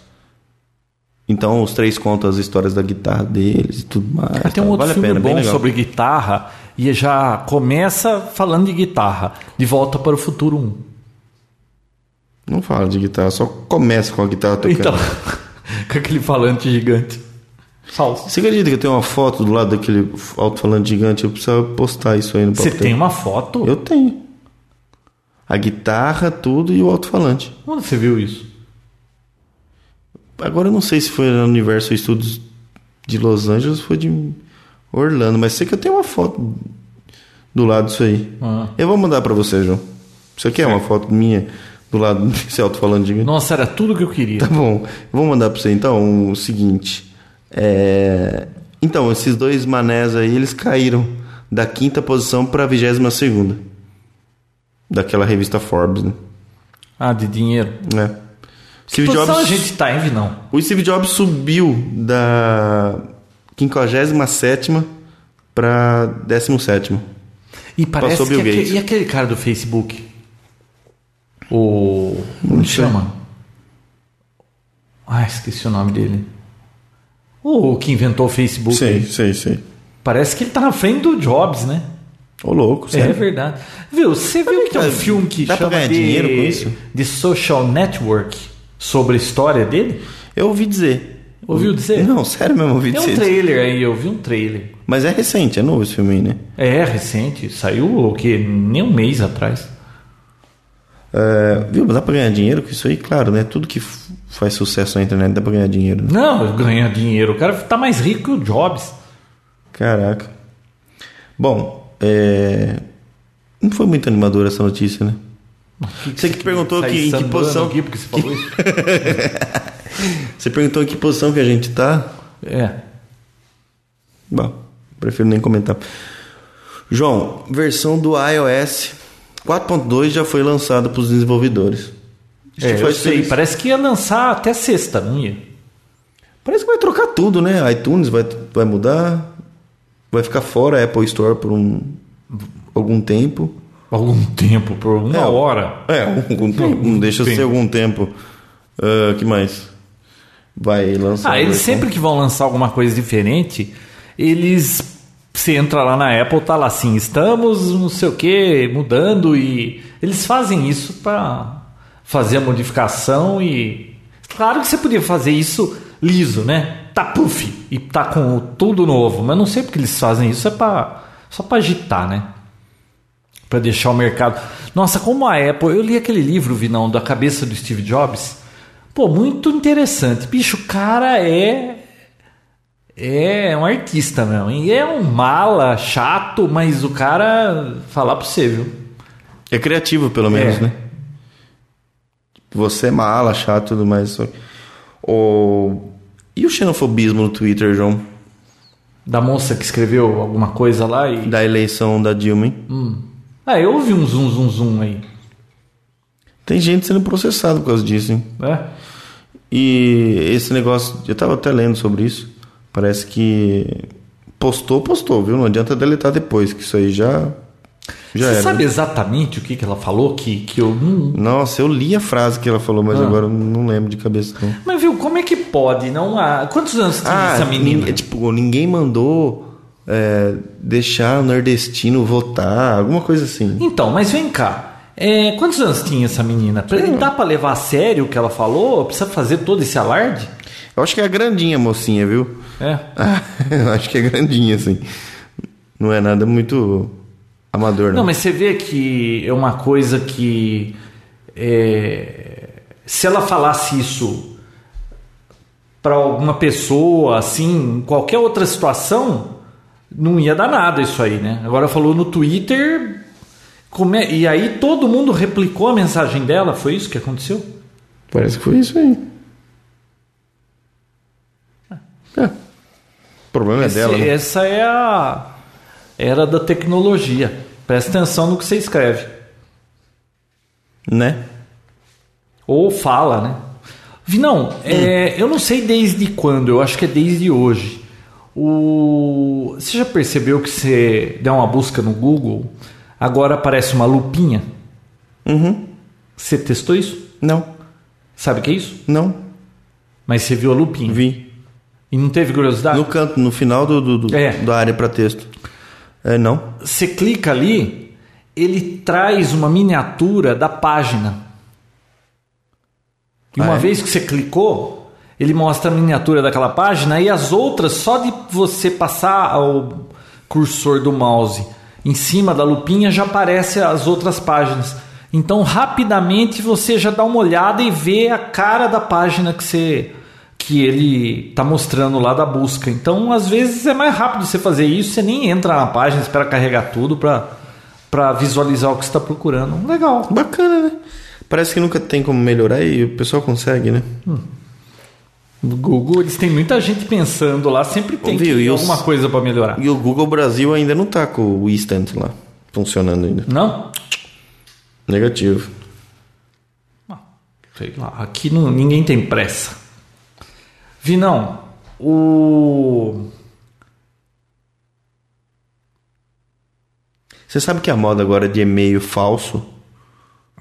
Então 1.27 1.61
os 1.61 1.73
três 1.73 1.97
contam 1.97 2.29
as 2.29 2.37
histórias 2.37 2.73
da 2.73 2.81
guitarra 2.81 3.23
deles 3.23 3.81
e 3.81 3.85
tudo 3.85 4.07
mais. 4.15 4.53
Tem 4.53 4.63
um 4.63 4.67
tá? 4.67 4.71
outro 4.71 4.87
vale 4.87 4.93
filme 4.93 5.07
pena, 5.07 5.19
bom 5.19 5.43
sobre 5.43 5.71
guitarra 5.71 6.51
e 6.75 6.91
já 6.93 7.37
começa 7.37 8.19
falando 8.19 8.65
de 8.65 8.73
guitarra. 8.73 9.33
De 9.57 9.65
Volta 9.65 9.99
para 9.99 10.13
o 10.15 10.17
Futuro 10.17 10.57
1. 10.57 10.89
Não 12.49 12.61
fala 12.63 12.87
de 12.87 12.97
guitarra, 12.97 13.29
só 13.29 13.45
começa 13.45 14.11
com 14.11 14.23
a 14.23 14.27
guitarra 14.27 14.57
tocando. 14.57 14.79
Então, 14.79 14.93
com 15.91 15.97
aquele 15.99 16.19
falante 16.19 16.71
gigante. 16.71 17.28
Falso. 17.91 18.29
Você 18.29 18.39
acredita 18.39 18.69
que 18.69 18.75
eu 18.75 18.79
tenho 18.79 18.93
uma 18.93 19.01
foto 19.01 19.43
do 19.43 19.51
lado 19.51 19.75
daquele 19.75 20.09
alto-falante 20.37 20.89
gigante? 20.89 21.23
Eu 21.23 21.31
preciso 21.31 21.63
postar 21.75 22.17
isso 22.17 22.37
aí 22.37 22.45
no 22.45 22.55
Você 22.55 22.65
papel. 22.69 22.79
tem 22.81 22.93
uma 22.93 23.09
foto? 23.09 23.65
Eu 23.65 23.75
tenho. 23.75 24.21
A 25.47 25.57
guitarra, 25.57 26.29
tudo 26.29 26.71
e 26.71 26.81
o 26.83 26.89
alto-falante. 26.89 27.51
Onde 27.65 27.83
você 27.83 27.97
viu 27.97 28.19
isso? 28.19 28.45
Agora 30.37 30.67
eu 30.67 30.71
não 30.71 30.81
sei 30.81 31.01
se 31.01 31.09
foi 31.09 31.29
no 31.29 31.45
Universal 31.45 31.97
Studios 31.97 32.39
de 33.07 33.17
Los 33.17 33.49
Angeles 33.49 33.79
ou 33.79 33.85
foi 33.85 33.97
de 33.97 34.31
Orlando, 34.93 35.37
mas 35.39 35.53
sei 35.53 35.65
que 35.67 35.73
eu 35.73 35.77
tenho 35.77 35.95
uma 35.95 36.03
foto 36.03 36.53
do 37.53 37.65
lado 37.65 37.87
disso 37.87 38.03
aí. 38.03 38.31
Ah. 38.41 38.67
Eu 38.77 38.87
vou 38.87 38.97
mandar 38.97 39.21
pra 39.21 39.33
você, 39.33 39.63
João. 39.63 39.79
Isso 40.37 40.47
aqui 40.47 40.61
é 40.61 40.67
uma 40.67 40.79
foto 40.79 41.11
minha 41.13 41.47
do 41.91 41.97
lado 41.97 42.23
desse 42.29 42.61
alto-falante 42.61 43.07
gigante. 43.07 43.25
Nossa, 43.25 43.55
era 43.55 43.65
tudo 43.67 43.95
que 43.95 44.03
eu 44.03 44.09
queria. 44.09 44.39
Tá 44.39 44.47
bom, 44.47 44.83
eu 44.85 44.89
vou 45.11 45.25
mandar 45.25 45.49
pra 45.49 45.59
você 45.59 45.71
então 45.71 46.29
o 46.29 46.35
seguinte. 46.35 47.08
É... 47.51 48.47
Então, 48.81 49.11
esses 49.11 49.35
dois 49.35 49.65
manés 49.65 50.15
aí, 50.15 50.33
eles 50.33 50.53
caíram 50.53 51.07
da 51.51 51.65
quinta 51.65 52.01
posição 52.01 52.45
pra 52.45 52.65
vigésima 52.65 53.11
segunda. 53.11 53.57
Daquela 54.89 55.25
revista 55.25 55.59
Forbes, 55.59 56.03
né? 56.03 56.13
Ah, 56.99 57.13
de 57.13 57.27
dinheiro. 57.27 57.73
É. 57.95 58.29
Steve 58.87 59.07
Posição 59.07 59.27
Jobs, 59.27 59.43
a 59.43 59.47
gente 59.47 59.73
tá, 59.73 59.93
hein, 59.93 59.99
Vinão? 59.99 60.39
O 60.51 60.59
Steve 60.61 60.81
Jobs 60.81 61.11
subiu 61.11 61.75
da 61.93 62.99
57 63.57 64.83
pra 65.53 66.07
17. 66.25 66.99
E 67.77 67.85
parece 67.85 68.17
Passou 68.17 68.27
que 68.27 68.41
Bill 68.41 68.51
aquele, 68.51 68.73
e 68.73 68.77
aquele 68.77 69.05
cara 69.05 69.27
do 69.27 69.37
Facebook? 69.37 70.07
O. 71.51 72.23
Como 72.41 72.65
chama? 72.65 73.13
Ah, 75.05 75.23
esqueci 75.23 75.67
o 75.67 75.71
nome 75.71 75.91
dele. 75.91 76.27
O 77.43 77.75
que 77.77 77.91
inventou 77.91 78.25
o 78.25 78.29
Facebook. 78.29 78.75
Sei, 78.77 79.01
sei, 79.03 79.33
sei. 79.33 79.59
Parece 80.03 80.35
que 80.35 80.43
ele 80.43 80.51
tá 80.51 80.61
na 80.61 80.71
frente 80.71 81.01
do 81.01 81.19
Jobs, 81.19 81.65
né? 81.65 81.81
Ô, 82.43 82.53
louco, 82.53 82.87
É 82.87 82.91
sério. 82.91 83.13
verdade. 83.13 83.61
Viu, 83.91 84.09
você 84.15 84.43
viu 84.43 84.63
que 84.65 84.71
tem 84.71 84.81
um 84.81 84.85
dá- 84.85 84.91
filme 84.91 85.27
que 85.27 85.45
dá 85.45 85.57
pra 85.57 85.65
chama 85.67 85.77
ganhar 85.77 85.87
de, 85.89 85.95
dinheiro 85.95 86.27
com 86.29 86.43
isso? 86.43 86.71
de 86.93 87.05
Social 87.05 87.67
Network 87.67 88.37
sobre 88.77 89.13
a 89.15 89.17
história 89.17 89.65
dele? 89.65 90.01
Eu 90.35 90.47
ouvi 90.47 90.65
dizer. 90.65 91.17
Ouviu 91.47 91.73
dizer? 91.73 92.05
Não, 92.07 92.23
sério 92.23 92.55
mesmo, 92.55 92.75
ouvi 92.75 92.91
Tem 92.91 93.01
um 93.01 93.05
dizer. 93.05 93.15
trailer 93.17 93.59
aí, 93.65 93.81
eu 93.81 93.93
vi 93.95 94.07
um 94.07 94.17
trailer. 94.17 94.71
Mas 94.85 95.03
é 95.03 95.09
recente, 95.11 95.59
é 95.59 95.63
novo 95.63 95.81
esse 95.83 95.95
filme 95.95 96.13
aí, 96.15 96.21
né? 96.21 96.35
É, 96.57 96.83
recente, 96.83 97.49
saiu 97.49 98.05
o 98.05 98.13
que? 98.13 98.37
Nem 98.37 98.83
um 98.83 98.93
mês 98.93 99.19
atrás. 99.19 99.67
É, 101.11 101.65
viu, 101.71 101.85
mas 101.85 101.95
dá 101.95 102.01
pra 102.01 102.13
ganhar 102.13 102.29
dinheiro 102.29 102.61
com 102.61 102.69
isso 102.69 102.87
aí? 102.87 102.95
Claro, 102.95 103.31
né? 103.31 103.43
Tudo 103.43 103.67
que 103.67 103.81
faz 104.29 104.53
sucesso 104.53 104.97
na 104.97 105.03
internet 105.03 105.33
dá 105.33 105.41
pra 105.41 105.51
ganhar 105.51 105.67
dinheiro. 105.67 106.03
Né? 106.03 106.09
Não, 106.11 106.55
ganha 106.55 106.87
dinheiro. 106.89 107.33
O 107.33 107.37
cara 107.37 107.53
tá 107.53 107.77
mais 107.77 107.99
rico 107.99 108.23
que 108.23 108.31
o 108.31 108.39
Jobs. 108.39 108.93
Caraca. 109.73 110.29
Bom, 111.37 111.93
é... 111.99 112.77
Não 113.61 113.71
foi 113.71 113.85
muito 113.85 114.07
animadora 114.07 114.47
essa 114.47 114.63
notícia, 114.63 115.05
né? 115.05 115.13
Você 116.15 116.29
que 116.29 116.43
perguntou 116.43 116.81
Sai 116.81 116.91
que, 116.91 117.07
em 117.07 117.11
que 117.11 117.23
posição. 117.25 117.65
Aqui 117.65 117.81
porque 117.81 117.97
você 117.97 118.07
falou 118.07 118.33
isso. 118.33 118.49
Você 120.37 120.49
perguntou 120.49 120.83
em 120.83 120.85
que 120.85 120.95
posição 120.95 121.33
que 121.33 121.39
a 121.39 121.43
gente 121.43 121.71
tá. 121.71 122.13
É. 122.45 122.71
Bom, 124.31 124.63
prefiro 124.99 125.27
nem 125.27 125.39
comentar. 125.39 125.75
João, 126.89 127.43
versão 127.49 127.99
do 127.99 128.13
iOS 128.15 128.93
4.2 129.45 130.09
já 130.09 130.23
foi 130.23 130.41
lançada 130.41 130.87
para 130.89 131.01
os 131.01 131.09
desenvolvedores. 131.09 131.91
É, 132.61 132.81
eu 132.81 132.91
sei. 132.93 133.23
Parece 133.25 133.57
que 133.57 133.69
ia 133.69 133.77
lançar 133.77 134.31
até 134.31 134.53
sexta, 134.53 134.99
não 135.01 135.19
ia? 135.19 135.37
Parece 136.43 136.63
que 136.63 136.71
vai 136.71 136.77
trocar 136.79 137.07
tudo, 137.07 137.41
né? 137.41 137.71
iTunes 137.71 138.09
vai, 138.09 138.25
vai 138.53 138.65
mudar, 138.65 139.35
vai 140.11 140.23
ficar 140.23 140.41
fora 140.41 140.79
a 140.79 140.83
Apple 140.83 141.05
Store 141.05 141.35
por 141.35 141.51
um 141.51 141.81
algum 142.73 142.99
tempo. 143.01 143.53
Algum 143.91 144.23
tempo, 144.35 144.75
por 144.75 144.97
uma 144.97 145.17
É, 145.17 145.25
hora. 145.25 145.79
É, 145.87 146.03
algum. 146.29 146.47
Não 146.47 146.99
deixa 146.99 147.23
de 147.23 147.35
ser 147.35 147.41
algum 147.43 147.67
tempo. 147.67 148.09
Ah, 148.81 149.13
que 149.17 149.25
mais? 149.25 149.67
Vai 150.55 150.95
lançar. 150.95 151.31
Ah, 151.31 151.41
eles 151.41 151.57
sempre 151.57 151.89
que 151.89 151.99
vão 151.99 152.17
lançar 152.17 152.45
alguma 152.45 152.69
coisa 152.69 152.93
diferente, 152.95 153.73
eles. 154.17 154.97
Você 155.33 155.55
entra 155.55 155.83
lá 155.83 155.95
na 155.95 156.21
Apple, 156.21 156.41
tá 156.41 156.55
lá 156.55 156.65
assim, 156.67 156.95
estamos 156.95 157.71
não 157.73 157.87
sei 157.87 158.09
o 158.09 158.13
que, 158.13 158.67
mudando 158.73 159.35
e. 159.35 159.83
Eles 160.01 160.25
fazem 160.25 160.69
isso 160.69 160.93
para 161.01 161.58
fazer 162.09 162.37
a 162.37 162.41
modificação 162.41 163.39
e. 163.39 163.95
Claro 164.35 164.61
que 164.61 164.67
você 164.67 164.79
podia 164.79 164.99
fazer 165.01 165.29
isso 165.29 165.77
liso, 166.01 166.41
né? 166.41 166.85
Tá 166.91 167.05
puff 167.05 167.67
e 167.69 167.77
tá 167.77 168.05
com 168.05 168.39
tudo 168.57 168.83
novo, 168.87 169.21
mas 169.21 169.37
não 169.37 169.45
sei 169.45 169.61
porque 169.61 169.77
eles 169.77 169.97
fazem 169.99 170.31
isso, 170.31 170.47
é 170.47 170.51
para 170.51 171.03
só 171.29 171.43
para 171.43 171.59
agitar, 171.59 172.07
né? 172.09 172.23
Para 173.47 173.59
deixar 173.59 173.91
o 173.91 173.93
mercado. 173.93 174.41
Nossa, 174.73 174.99
como 174.99 175.27
a 175.27 175.35
Apple, 175.37 175.69
eu 175.69 175.83
li 175.83 175.95
aquele 175.97 176.21
livro, 176.21 176.55
Vinão, 176.55 176.89
da 176.89 176.99
cabeça 176.99 177.45
do 177.45 177.55
Steve 177.55 177.83
Jobs. 177.83 178.39
Pô, 178.93 179.07
muito 179.07 179.49
interessante. 179.51 180.25
Bicho, 180.27 180.57
o 180.57 180.63
cara 180.63 181.19
é. 181.19 181.75
É 182.97 183.55
um 183.55 183.65
artista 183.65 184.25
mesmo. 184.25 184.49
E 184.51 184.71
é 184.71 184.83
um 184.83 185.03
mala, 185.03 185.77
chato, 185.77 186.49
mas 186.51 186.83
o 186.83 186.89
cara. 186.89 187.77
Falar 187.89 188.15
pra 188.15 188.25
você, 188.25 188.47
viu? 188.47 188.71
É 189.51 189.59
criativo, 189.59 190.09
pelo 190.09 190.29
menos, 190.31 190.57
É. 190.57 190.61
né? 190.61 190.71
Você 192.51 192.87
é 192.87 192.91
mala, 192.91 193.33
chato 193.33 193.67
e 193.67 193.69
tudo 193.69 193.85
mais. 193.85 194.17
O... 195.03 195.81
E 196.35 196.45
o 196.45 196.49
xenofobismo 196.49 197.21
no 197.21 197.29
Twitter, 197.29 197.73
João? 197.73 198.01
Da 199.05 199.21
moça 199.21 199.55
que 199.55 199.63
escreveu 199.63 200.21
alguma 200.21 200.49
coisa 200.49 200.85
lá 200.85 201.09
e. 201.09 201.27
Da 201.27 201.43
eleição 201.43 202.01
da 202.01 202.13
Dilma, 202.13 202.47
hein? 202.47 202.55
Ah, 203.45 203.59
eu 203.59 203.73
ouvi 203.73 203.93
um 203.93 204.05
zum 204.05 204.29
zum 204.29 204.49
zum 204.49 204.81
aí. 204.81 205.01
Tem 206.45 206.59
gente 206.59 206.85
sendo 206.85 207.01
processada 207.01 207.59
por 207.59 207.67
causa 207.67 207.83
disso, 207.83 208.11
hein? 208.11 208.23
Né? 208.37 208.67
E 209.51 210.29
esse 210.31 210.53
negócio, 210.53 210.95
eu 211.07 211.15
tava 211.15 211.33
até 211.33 211.51
lendo 211.51 211.75
sobre 211.75 212.03
isso. 212.03 212.29
Parece 212.71 213.05
que 213.05 213.89
Postou, 214.39 214.79
postou, 214.79 215.21
viu? 215.21 215.35
Não 215.35 215.45
adianta 215.45 215.75
deletar 215.75 216.13
depois, 216.13 216.53
que 216.53 216.63
isso 216.63 216.77
aí 216.77 216.89
já. 216.89 217.27
Já 218.15 218.25
Você 218.27 218.33
era. 218.33 218.41
sabe 218.43 218.63
exatamente 218.63 219.37
o 219.39 219.41
que, 219.41 219.55
que 219.55 219.63
ela 219.63 219.75
falou? 219.75 220.15
Que, 220.15 220.37
que 220.41 220.59
eu 220.61 220.73
não. 220.73 221.13
Nossa, 221.15 221.61
eu 221.61 221.67
li 221.67 221.95
a 221.95 221.99
frase 221.99 222.39
que 222.39 222.49
ela 222.49 222.59
falou, 222.59 222.83
mas 222.83 222.99
Ah. 222.99 223.03
agora 223.03 223.25
eu 223.25 223.29
não 223.29 223.67
lembro 223.67 223.89
de 223.89 223.97
cabeça 223.97 224.33
não. 224.41 224.53
Mas 224.65 224.81
viu, 224.81 224.95
como 224.97 225.17
é 225.17 225.23
que 225.23 225.35
pode? 225.35 225.89
Não 225.91 226.17
há. 226.17 226.47
Quantos 226.47 226.75
anos 226.79 227.01
tinha 227.01 227.13
Ah, 227.13 227.33
essa 227.35 227.45
menina? 227.45 227.79
ninguém, 227.79 227.93
tipo, 227.93 228.31
ninguém 228.31 228.65
mandou 228.67 229.45
é, 229.91 230.33
deixar 230.59 231.19
o 231.19 231.23
nordestino 231.23 232.05
votar, 232.05 232.77
alguma 232.79 233.01
coisa 233.01 233.25
assim. 233.25 233.57
Então, 233.59 233.89
mas 233.91 234.11
vem 234.11 234.29
cá. 234.29 234.65
É, 234.95 235.31
quantos 235.33 235.59
anos 235.61 235.81
tinha 235.83 236.05
essa 236.05 236.21
menina? 236.21 236.61
Pra- 236.61 236.77
Dá 236.79 237.09
pra 237.09 237.23
levar 237.25 237.53
a 237.53 237.55
sério 237.55 238.03
o 238.05 238.07
que 238.07 238.17
ela 238.17 238.29
falou? 238.29 238.85
Precisa 238.85 239.05
fazer 239.07 239.37
todo 239.37 239.61
esse 239.63 239.77
alarde? 239.79 240.27
Eu 240.75 240.83
acho 240.83 240.93
que 240.93 241.01
é 241.01 241.07
grandinha, 241.07 241.57
mocinha, 241.57 242.05
viu? 242.05 242.37
É. 242.61 242.77
Ah, 242.95 243.21
eu 243.49 243.71
acho 243.71 243.89
que 243.89 243.97
é 243.97 244.01
grandinha, 244.01 244.55
assim. 244.55 244.79
Não 245.79 245.91
é 245.93 245.99
nada 246.01 246.25
muito 246.25 246.89
amador, 247.53 247.89
não. 247.89 247.97
Não, 247.97 248.05
mas 248.05 248.17
você 248.17 248.31
vê 248.31 248.53
que 248.55 249.23
é 249.27 249.33
uma 249.33 249.53
coisa 249.53 249.99
que. 249.99 250.75
é, 251.35 252.49
se 252.85 253.05
ela 253.07 253.21
falasse 253.21 253.79
isso 253.79 254.37
para 255.81 255.95
alguma 255.95 256.33
pessoa, 256.33 257.17
assim, 257.19 257.77
em 257.77 257.81
qualquer 257.81 258.17
outra 258.17 258.45
situação, 258.45 259.39
não 259.93 260.19
ia 260.19 260.35
dar 260.35 260.47
nada 260.49 260.81
isso 260.81 261.01
aí, 261.01 261.17
né? 261.17 261.41
Agora 261.45 261.67
falou 261.67 261.93
no 261.95 262.05
Twitter. 262.05 263.05
é- 263.95 264.11
e 264.11 264.27
aí 264.27 264.57
todo 264.59 264.87
mundo 264.87 265.11
replicou 265.11 265.67
a 265.67 265.73
mensagem 265.73 266.25
dela, 266.25 266.53
foi 266.55 266.75
isso 266.75 266.89
que 266.89 266.97
aconteceu? 266.97 267.45
Parece 268.11 268.37
que 268.39 268.43
foi 268.43 268.57
isso 268.57 268.77
aí. 268.77 268.97
É. 272.17 272.25
O 272.25 273.31
problema 273.31 273.63
é 273.63 273.65
Esse- 273.67 273.75
dela, 273.75 273.97
né? 273.97 274.07
Essa 274.07 274.47
é 274.47 274.63
a 274.63 275.25
era 275.99 276.25
da 276.25 276.39
tecnologia. 276.39 277.45
Presta 277.67 277.91
atenção 277.91 278.31
no 278.31 278.37
que 278.37 278.45
você 278.45 278.55
escreve. 278.55 279.05
Né? 280.89 281.23
Ou 282.47 282.71
fala, 282.71 283.21
né? 283.21 283.35
Vinão, 284.05 284.55
é, 284.63 285.21
eu 285.21 285.27
não 285.27 285.37
sei 285.37 285.61
desde 285.61 286.07
quando, 286.07 286.49
eu 286.49 286.61
acho 286.61 286.75
que 286.77 286.85
é 286.85 286.87
desde 286.87 287.29
hoje. 287.29 287.83
O... 288.35 289.53
Você 289.59 289.77
já 289.77 289.85
percebeu 289.85 290.41
que 290.41 290.49
você 290.49 291.19
der 291.21 291.29
uma 291.31 291.45
busca 291.45 291.81
no 291.81 291.91
Google, 291.91 292.51
agora 292.99 293.35
aparece 293.35 293.75
uma 293.75 293.85
lupinha? 293.85 294.41
Uhum. 295.27 295.67
Você 296.17 296.37
testou 296.39 296.75
isso? 296.75 296.97
Não. 297.21 297.45
Sabe 298.15 298.39
o 298.39 298.43
que 298.43 298.49
é 298.49 298.53
isso? 298.55 298.81
Não. 298.87 299.13
Mas 300.07 300.23
você 300.23 300.35
viu 300.35 300.51
a 300.51 300.55
lupinha. 300.55 300.91
Vi. 300.91 301.31
E 301.91 301.97
não 301.97 302.09
teve 302.09 302.33
curiosidade? 302.33 302.77
No 302.77 302.85
canto, 302.85 303.19
no 303.19 303.31
final 303.31 303.67
do, 303.67 303.79
do, 303.79 303.97
do- 304.07 304.15
É. 304.15 304.31
da 304.39 304.57
área 304.57 304.73
para 304.73 304.89
texto. 304.89 305.27
É, 306.03 306.17
não. 306.17 306.53
Você 306.59 306.87
clica 306.87 307.31
ali, 307.31 307.97
ele 308.35 308.77
traz 308.85 309.33
uma 309.33 309.49
miniatura 309.49 310.33
da 310.33 310.47
página. 310.49 311.17
E 313.35 313.41
Ah, 313.41 313.43
uma 313.43 313.55
é? 313.55 313.59
vez 313.59 313.81
que 313.81 313.89
você 313.89 313.99
clicou, 313.99 314.91
ele 315.19 315.33
mostra 315.33 315.69
a 315.69 315.73
miniatura 315.73 316.21
daquela 316.21 316.49
página 316.49 316.99
e 316.99 317.09
as 317.09 317.31
outras, 317.31 317.73
só 317.73 317.97
de 317.99 318.13
você 318.31 318.71
passar 318.71 319.37
o 319.39 319.87
cursor 320.27 320.81
do 320.81 320.91
mouse 320.91 321.45
em 321.83 321.93
cima 321.93 322.33
da 322.33 322.43
lupinha, 322.43 322.91
já 322.91 323.03
aparece 323.03 323.59
as 323.61 323.87
outras 323.87 324.19
páginas. 324.19 324.75
Então, 325.11 325.41
rapidamente 325.41 326.41
você 326.41 326.77
já 326.77 326.91
dá 326.91 327.03
uma 327.03 327.17
olhada 327.17 327.61
e 327.61 327.71
vê 327.71 328.09
a 328.09 328.19
cara 328.19 328.67
da 328.67 328.79
página 328.79 329.33
que 329.33 329.43
você 329.43 329.95
que 330.49 330.63
ele 330.65 331.29
está 331.29 331.43
mostrando 331.43 331.99
lá 331.99 332.11
da 332.15 332.25
busca. 332.25 332.71
Então, 332.71 333.13
às 333.13 333.29
vezes 333.29 333.67
é 333.67 333.73
mais 333.75 333.93
rápido 333.95 334.25
você 334.25 334.39
fazer 334.39 334.65
isso, 334.65 334.93
você 334.93 335.01
nem 335.03 335.29
entra 335.29 335.55
na 335.55 335.67
página, 335.67 336.01
espera 336.01 336.25
carregar 336.25 336.71
tudo 336.71 336.97
para 336.97 338.13
visualizar 338.13 338.71
o 338.71 338.77
que 338.77 338.83
você 338.83 338.89
está 338.89 338.99
procurando. 338.99 339.67
Legal. 339.67 340.07
Bacana, 340.09 340.59
né? 340.63 340.71
Parece 341.29 341.53
que 341.53 341.59
nunca 341.59 341.79
tem 341.79 342.01
como 342.01 342.19
melhorar 342.19 342.63
e 342.63 342.83
o 342.83 342.89
pessoal 342.97 343.21
consegue, 343.21 343.69
né? 343.69 343.83
No 345.43 345.55
Google, 345.55 346.01
eles 346.01 346.17
têm 346.17 346.31
muita 346.31 346.59
gente 346.59 346.85
pensando 346.85 347.47
lá, 347.51 347.63
sempre 347.63 347.95
tem 347.95 348.17
Viu, 348.17 348.37
ter 348.37 348.49
os- 348.49 348.61
alguma 348.61 348.79
coisa 348.83 349.07
para 349.07 349.21
melhorar. 349.21 349.59
E 349.63 349.69
o 349.69 349.75
Google 349.75 350.07
Brasil 350.07 350.51
ainda 350.51 350.73
não 350.73 350.87
tá 350.87 351.05
com 351.05 351.43
o 351.43 351.47
Instant 351.47 351.91
lá 351.95 352.09
funcionando 352.51 353.05
ainda. 353.05 353.23
Não? 353.27 353.71
Negativo. 354.87 355.47
Sei 357.55 357.71
lá, 357.77 357.93
aqui 357.99 358.33
não, 358.33 358.49
ninguém 358.49 358.83
tem 358.83 359.05
pressa. 359.05 359.58
Vinão, 360.81 361.39
o. 361.79 363.07
Você 367.27 367.39
sabe 367.39 367.61
que 367.61 367.69
a 367.69 367.75
moda 367.75 368.01
agora 368.01 368.25
é 368.25 368.27
de 368.27 368.41
e-mail 368.41 368.81
falso? 368.81 369.43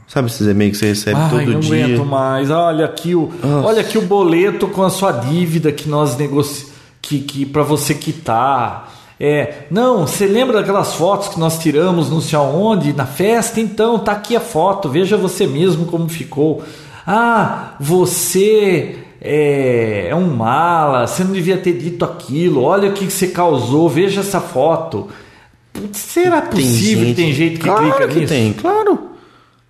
Sabe 0.06 0.28
esses 0.28 0.46
e-mails 0.46 0.72
que 0.72 0.78
você 0.78 0.86
recebe 0.88 1.20
Ai, 1.20 1.30
todo 1.30 1.52
não 1.52 1.60
dia? 1.60 1.84
aguento 1.84 2.04
mais. 2.06 2.50
Olha 2.50 2.86
aqui 2.86 3.14
o, 3.14 3.30
Nossa. 3.42 3.68
olha 3.68 3.80
aqui 3.82 3.98
o 3.98 4.02
boleto 4.02 4.66
com 4.68 4.82
a 4.82 4.88
sua 4.88 5.12
dívida 5.12 5.70
que 5.70 5.86
nós 5.86 6.16
negociamos, 6.16 6.72
que, 7.02 7.20
que 7.20 7.44
para 7.44 7.62
você 7.62 7.94
quitar. 7.94 8.94
É, 9.20 9.66
não, 9.70 10.06
você 10.06 10.26
lembra 10.26 10.60
daquelas 10.60 10.94
fotos 10.94 11.28
que 11.28 11.40
nós 11.40 11.58
tiramos 11.58 12.08
não 12.08 12.20
sei 12.20 12.38
aonde 12.38 12.92
na 12.92 13.04
festa? 13.04 13.60
Então, 13.60 13.98
tá 13.98 14.12
aqui 14.12 14.34
a 14.34 14.40
foto. 14.40 14.88
Veja 14.88 15.16
você 15.16 15.46
mesmo 15.46 15.84
como 15.86 16.08
ficou. 16.08 16.62
Ah, 17.06 17.74
você 17.80 19.07
é, 19.20 20.08
é 20.10 20.14
um 20.14 20.34
mala. 20.34 21.06
Você 21.06 21.24
não 21.24 21.32
devia 21.32 21.58
ter 21.58 21.72
dito 21.72 22.04
aquilo. 22.04 22.62
Olha 22.62 22.90
o 22.90 22.92
que 22.92 23.10
você 23.10 23.28
causou. 23.28 23.88
Veja 23.88 24.20
essa 24.20 24.40
foto. 24.40 25.08
Será 25.92 26.42
possível 26.42 27.06
que 27.06 27.14
tem 27.14 27.32
gente 27.32 27.58
que 27.58 27.64
claro 27.64 27.82
clica 27.82 28.08
que 28.08 28.20
nisso? 28.20 28.32
tem, 28.32 28.52
claro. 28.52 28.98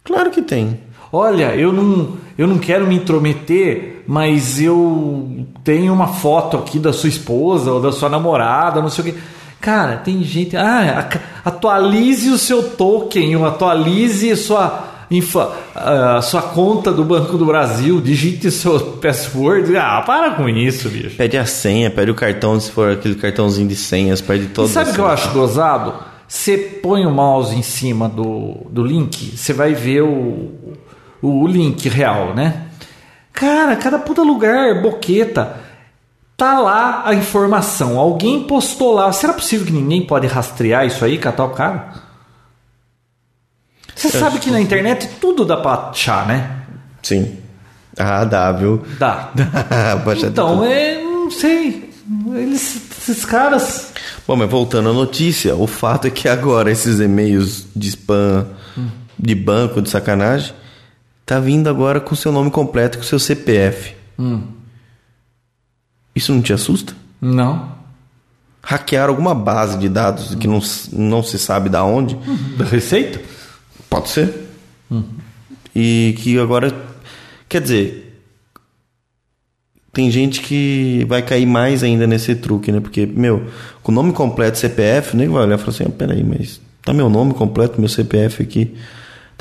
Claro 0.04 0.30
que 0.30 0.42
tem. 0.42 0.80
Olha, 1.12 1.54
eu 1.54 1.72
não, 1.72 2.16
eu 2.36 2.46
não 2.46 2.58
quero 2.58 2.86
me 2.86 2.96
intrometer, 2.96 4.04
mas 4.06 4.60
eu 4.60 5.46
tenho 5.64 5.92
uma 5.92 6.08
foto 6.08 6.56
aqui 6.56 6.78
da 6.78 6.92
sua 6.92 7.08
esposa 7.08 7.72
ou 7.72 7.80
da 7.80 7.92
sua 7.92 8.08
namorada, 8.08 8.80
não 8.80 8.90
sei 8.90 9.10
o 9.10 9.12
que. 9.12 9.20
Cara, 9.60 9.96
tem 9.96 10.22
gente. 10.22 10.56
Ah, 10.56 11.08
atualize 11.44 12.30
o 12.30 12.38
seu 12.38 12.62
token, 12.62 13.36
ou 13.36 13.46
atualize 13.46 14.34
sua, 14.36 14.87
infa, 15.10 15.52
a 15.74 16.20
sua 16.22 16.42
conta 16.42 16.92
do 16.92 17.04
Banco 17.04 17.38
do 17.38 17.46
Brasil, 17.46 18.00
digite 18.00 18.50
seu 18.50 18.78
password. 19.00 19.76
Ah, 19.76 20.02
para 20.06 20.32
com 20.32 20.48
isso, 20.48 20.88
bicho. 20.88 21.16
Pede 21.16 21.36
a 21.36 21.46
senha, 21.46 21.90
pede 21.90 22.10
o 22.10 22.14
cartão, 22.14 22.58
se 22.60 22.70
for 22.70 22.92
aquele 22.92 23.14
cartãozinho 23.14 23.68
de 23.68 23.76
senhas, 23.76 24.20
pede 24.20 24.44
E 24.44 24.48
todas 24.48 24.72
sabe 24.72 24.90
o 24.90 24.94
que 24.94 25.00
eu 25.00 25.06
acho 25.06 25.30
gozado? 25.30 25.94
Você 26.26 26.58
põe 26.58 27.06
o 27.06 27.10
mouse 27.10 27.56
em 27.56 27.62
cima 27.62 28.08
do, 28.08 28.66
do 28.70 28.84
link, 28.84 29.36
você 29.36 29.52
vai 29.52 29.72
ver 29.72 30.02
o, 30.02 30.50
o 31.22 31.46
link 31.46 31.88
real, 31.88 32.34
né? 32.34 32.66
Cara, 33.32 33.76
cada 33.76 33.98
puta 33.98 34.22
lugar, 34.22 34.82
boqueta, 34.82 35.56
tá 36.36 36.58
lá 36.58 37.02
a 37.06 37.14
informação. 37.14 37.98
Alguém 37.98 38.42
postou 38.42 38.92
lá. 38.92 39.10
Será 39.12 39.32
possível 39.32 39.66
que 39.66 39.72
ninguém 39.72 40.04
pode 40.04 40.26
rastrear 40.26 40.86
isso 40.86 41.04
aí, 41.04 41.18
catar 41.18 41.44
o 41.44 41.50
cara? 41.50 42.07
Você 43.98 44.10
sabe 44.10 44.38
que 44.38 44.50
na 44.50 44.60
internet 44.60 45.08
tudo 45.20 45.44
dá 45.44 45.56
pra 45.56 45.90
achar, 45.90 46.24
né? 46.26 46.62
Sim. 47.02 47.36
Ah, 47.98 48.24
dá, 48.24 48.52
viu? 48.52 48.84
Dá. 48.98 49.32
Então, 50.24 50.64
é. 50.64 51.02
Não 51.02 51.30
sei. 51.30 51.92
Eles, 52.34 52.80
esses 52.96 53.24
caras. 53.24 53.92
Bom, 54.26 54.36
mas 54.36 54.48
voltando 54.48 54.88
à 54.88 54.92
notícia, 54.92 55.56
o 55.56 55.66
fato 55.66 56.06
é 56.06 56.10
que 56.10 56.28
agora 56.28 56.70
esses 56.70 57.00
e-mails 57.00 57.66
de 57.74 57.88
spam, 57.88 58.46
de 59.18 59.34
banco, 59.34 59.82
de 59.82 59.90
sacanagem, 59.90 60.54
tá 61.26 61.40
vindo 61.40 61.68
agora 61.68 62.00
com 62.00 62.14
seu 62.14 62.30
nome 62.30 62.50
completo, 62.50 62.98
com 62.98 63.04
seu 63.04 63.18
CPF. 63.18 63.94
Hum. 64.18 64.42
Isso 66.14 66.32
não 66.32 66.40
te 66.40 66.52
assusta? 66.52 66.94
Não. 67.20 67.72
Hackear 68.62 69.08
alguma 69.08 69.34
base 69.34 69.76
de 69.76 69.88
dados 69.88 70.34
que 70.36 70.46
não, 70.46 70.60
não 70.92 71.22
se 71.22 71.38
sabe 71.38 71.68
da 71.68 71.82
onde? 71.84 72.16
Da 72.56 72.64
Receita? 72.64 73.20
Pode 73.88 74.08
ser. 74.10 74.34
E 75.74 76.14
que 76.18 76.38
agora. 76.38 76.74
Quer 77.48 77.62
dizer. 77.62 78.04
Tem 79.92 80.10
gente 80.10 80.40
que 80.42 81.04
vai 81.08 81.22
cair 81.22 81.46
mais 81.46 81.82
ainda 81.82 82.06
nesse 82.06 82.34
truque, 82.36 82.70
né? 82.70 82.78
Porque, 82.78 83.04
meu, 83.04 83.48
com 83.82 83.90
o 83.90 83.94
nome 83.94 84.12
completo 84.12 84.58
CPF, 84.58 85.16
nem 85.16 85.28
vai 85.28 85.44
olhar 85.44 85.56
e 85.56 85.58
falar 85.58 85.70
assim: 85.70 85.84
ah, 85.84 85.90
peraí, 85.90 86.22
mas 86.22 86.60
tá 86.82 86.92
meu 86.92 87.08
nome 87.08 87.34
completo, 87.34 87.80
meu 87.80 87.88
CPF 87.88 88.42
aqui. 88.42 88.76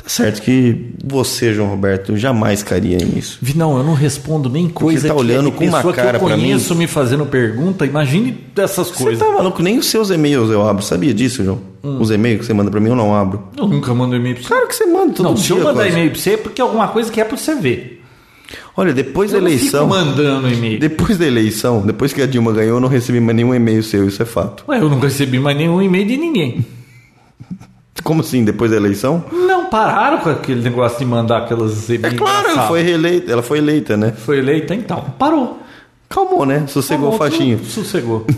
Tá 0.08 0.14
certo 0.14 0.40
que 0.40 0.86
você, 1.04 1.52
João 1.52 1.68
Roberto, 1.68 2.16
jamais 2.16 2.62
cairia 2.62 2.96
nisso. 2.96 3.38
Não, 3.54 3.76
eu 3.76 3.84
não 3.84 3.92
respondo 3.92 4.48
nem 4.48 4.66
coisa 4.66 5.06
tá 5.06 5.12
que 5.14 5.20
olhando 5.20 5.52
com 5.52 5.66
uma 5.66 5.82
cara 5.92 6.18
pra 6.18 6.34
mim. 6.34 6.44
conheço 6.44 6.74
me 6.74 6.86
fazendo 6.86 7.26
pergunta. 7.26 7.84
Imagine 7.84 8.32
dessas 8.54 8.88
Você 8.88 9.02
coisas. 9.04 9.18
tá 9.22 9.30
maluco? 9.30 9.62
Nem 9.62 9.76
os 9.78 9.84
seus 9.84 10.08
e-mails 10.08 10.50
eu 10.50 10.66
abro. 10.66 10.82
Sabia 10.82 11.12
disso, 11.12 11.44
João? 11.44 11.60
Os 11.82 12.10
e-mails 12.10 12.40
que 12.40 12.46
você 12.46 12.54
manda 12.54 12.70
pra 12.70 12.80
mim 12.80 12.88
eu 12.88 12.96
não 12.96 13.14
abro. 13.14 13.48
Eu 13.54 13.68
nunca 13.68 13.92
mando 13.92 14.16
e-mail 14.16 14.34
pra 14.36 14.42
você. 14.44 14.48
Claro 14.48 14.66
que 14.68 14.74
você 14.76 14.86
manda 14.86 15.12
todo 15.12 15.26
não, 15.26 15.34
dia. 15.34 15.44
se 15.44 15.50
eu 15.50 15.62
mandar 15.62 15.86
e-mail 15.86 16.10
pra 16.10 16.18
você 16.20 16.30
é 16.30 16.36
porque 16.38 16.60
é 16.62 16.64
alguma 16.64 16.88
coisa 16.88 17.12
que 17.12 17.20
é 17.20 17.24
pra 17.24 17.36
você 17.36 17.54
ver. 17.54 18.02
Olha, 18.74 18.94
depois 18.94 19.30
da 19.30 19.36
Eu 19.36 19.42
não 19.42 19.50
fico 19.50 19.60
eleição. 19.60 19.86
mandando 19.88 20.48
e-mail. 20.50 20.80
Depois 20.80 21.18
da 21.18 21.26
eleição, 21.26 21.82
depois 21.82 22.14
que 22.14 22.22
a 22.22 22.26
Dilma 22.26 22.50
ganhou, 22.52 22.76
eu 22.76 22.80
não 22.80 22.88
recebi 22.88 23.20
mais 23.20 23.36
nenhum 23.36 23.54
e-mail 23.54 23.82
seu, 23.82 24.08
isso 24.08 24.22
é 24.22 24.24
fato. 24.24 24.64
Ué, 24.68 24.80
eu 24.80 24.88
não 24.88 24.98
recebi 24.98 25.38
mais 25.38 25.54
nenhum 25.54 25.82
e-mail 25.82 26.06
de 26.06 26.16
ninguém. 26.16 26.64
Como 28.02 28.20
assim, 28.20 28.44
depois 28.44 28.70
da 28.70 28.76
eleição? 28.76 29.24
Não, 29.32 29.66
pararam 29.66 30.18
com 30.18 30.30
aquele 30.30 30.62
negócio 30.62 30.98
de 30.98 31.04
mandar 31.04 31.38
aquelas 31.38 31.90
É 31.90 31.98
claro, 32.10 32.48
ela 32.48 32.66
foi 32.68 32.82
reeleita, 32.82 33.32
ela 33.32 33.42
foi 33.42 33.58
eleita, 33.58 33.96
né? 33.96 34.12
Foi 34.12 34.38
eleita, 34.38 34.74
então. 34.74 35.04
Parou. 35.18 35.58
Calmou, 36.08 36.46
né? 36.46 36.66
Sossegou 36.68 37.10
o 37.10 37.14
Acabou, 37.14 37.30
faixinho. 37.30 37.64
Sossegou. 37.64 38.26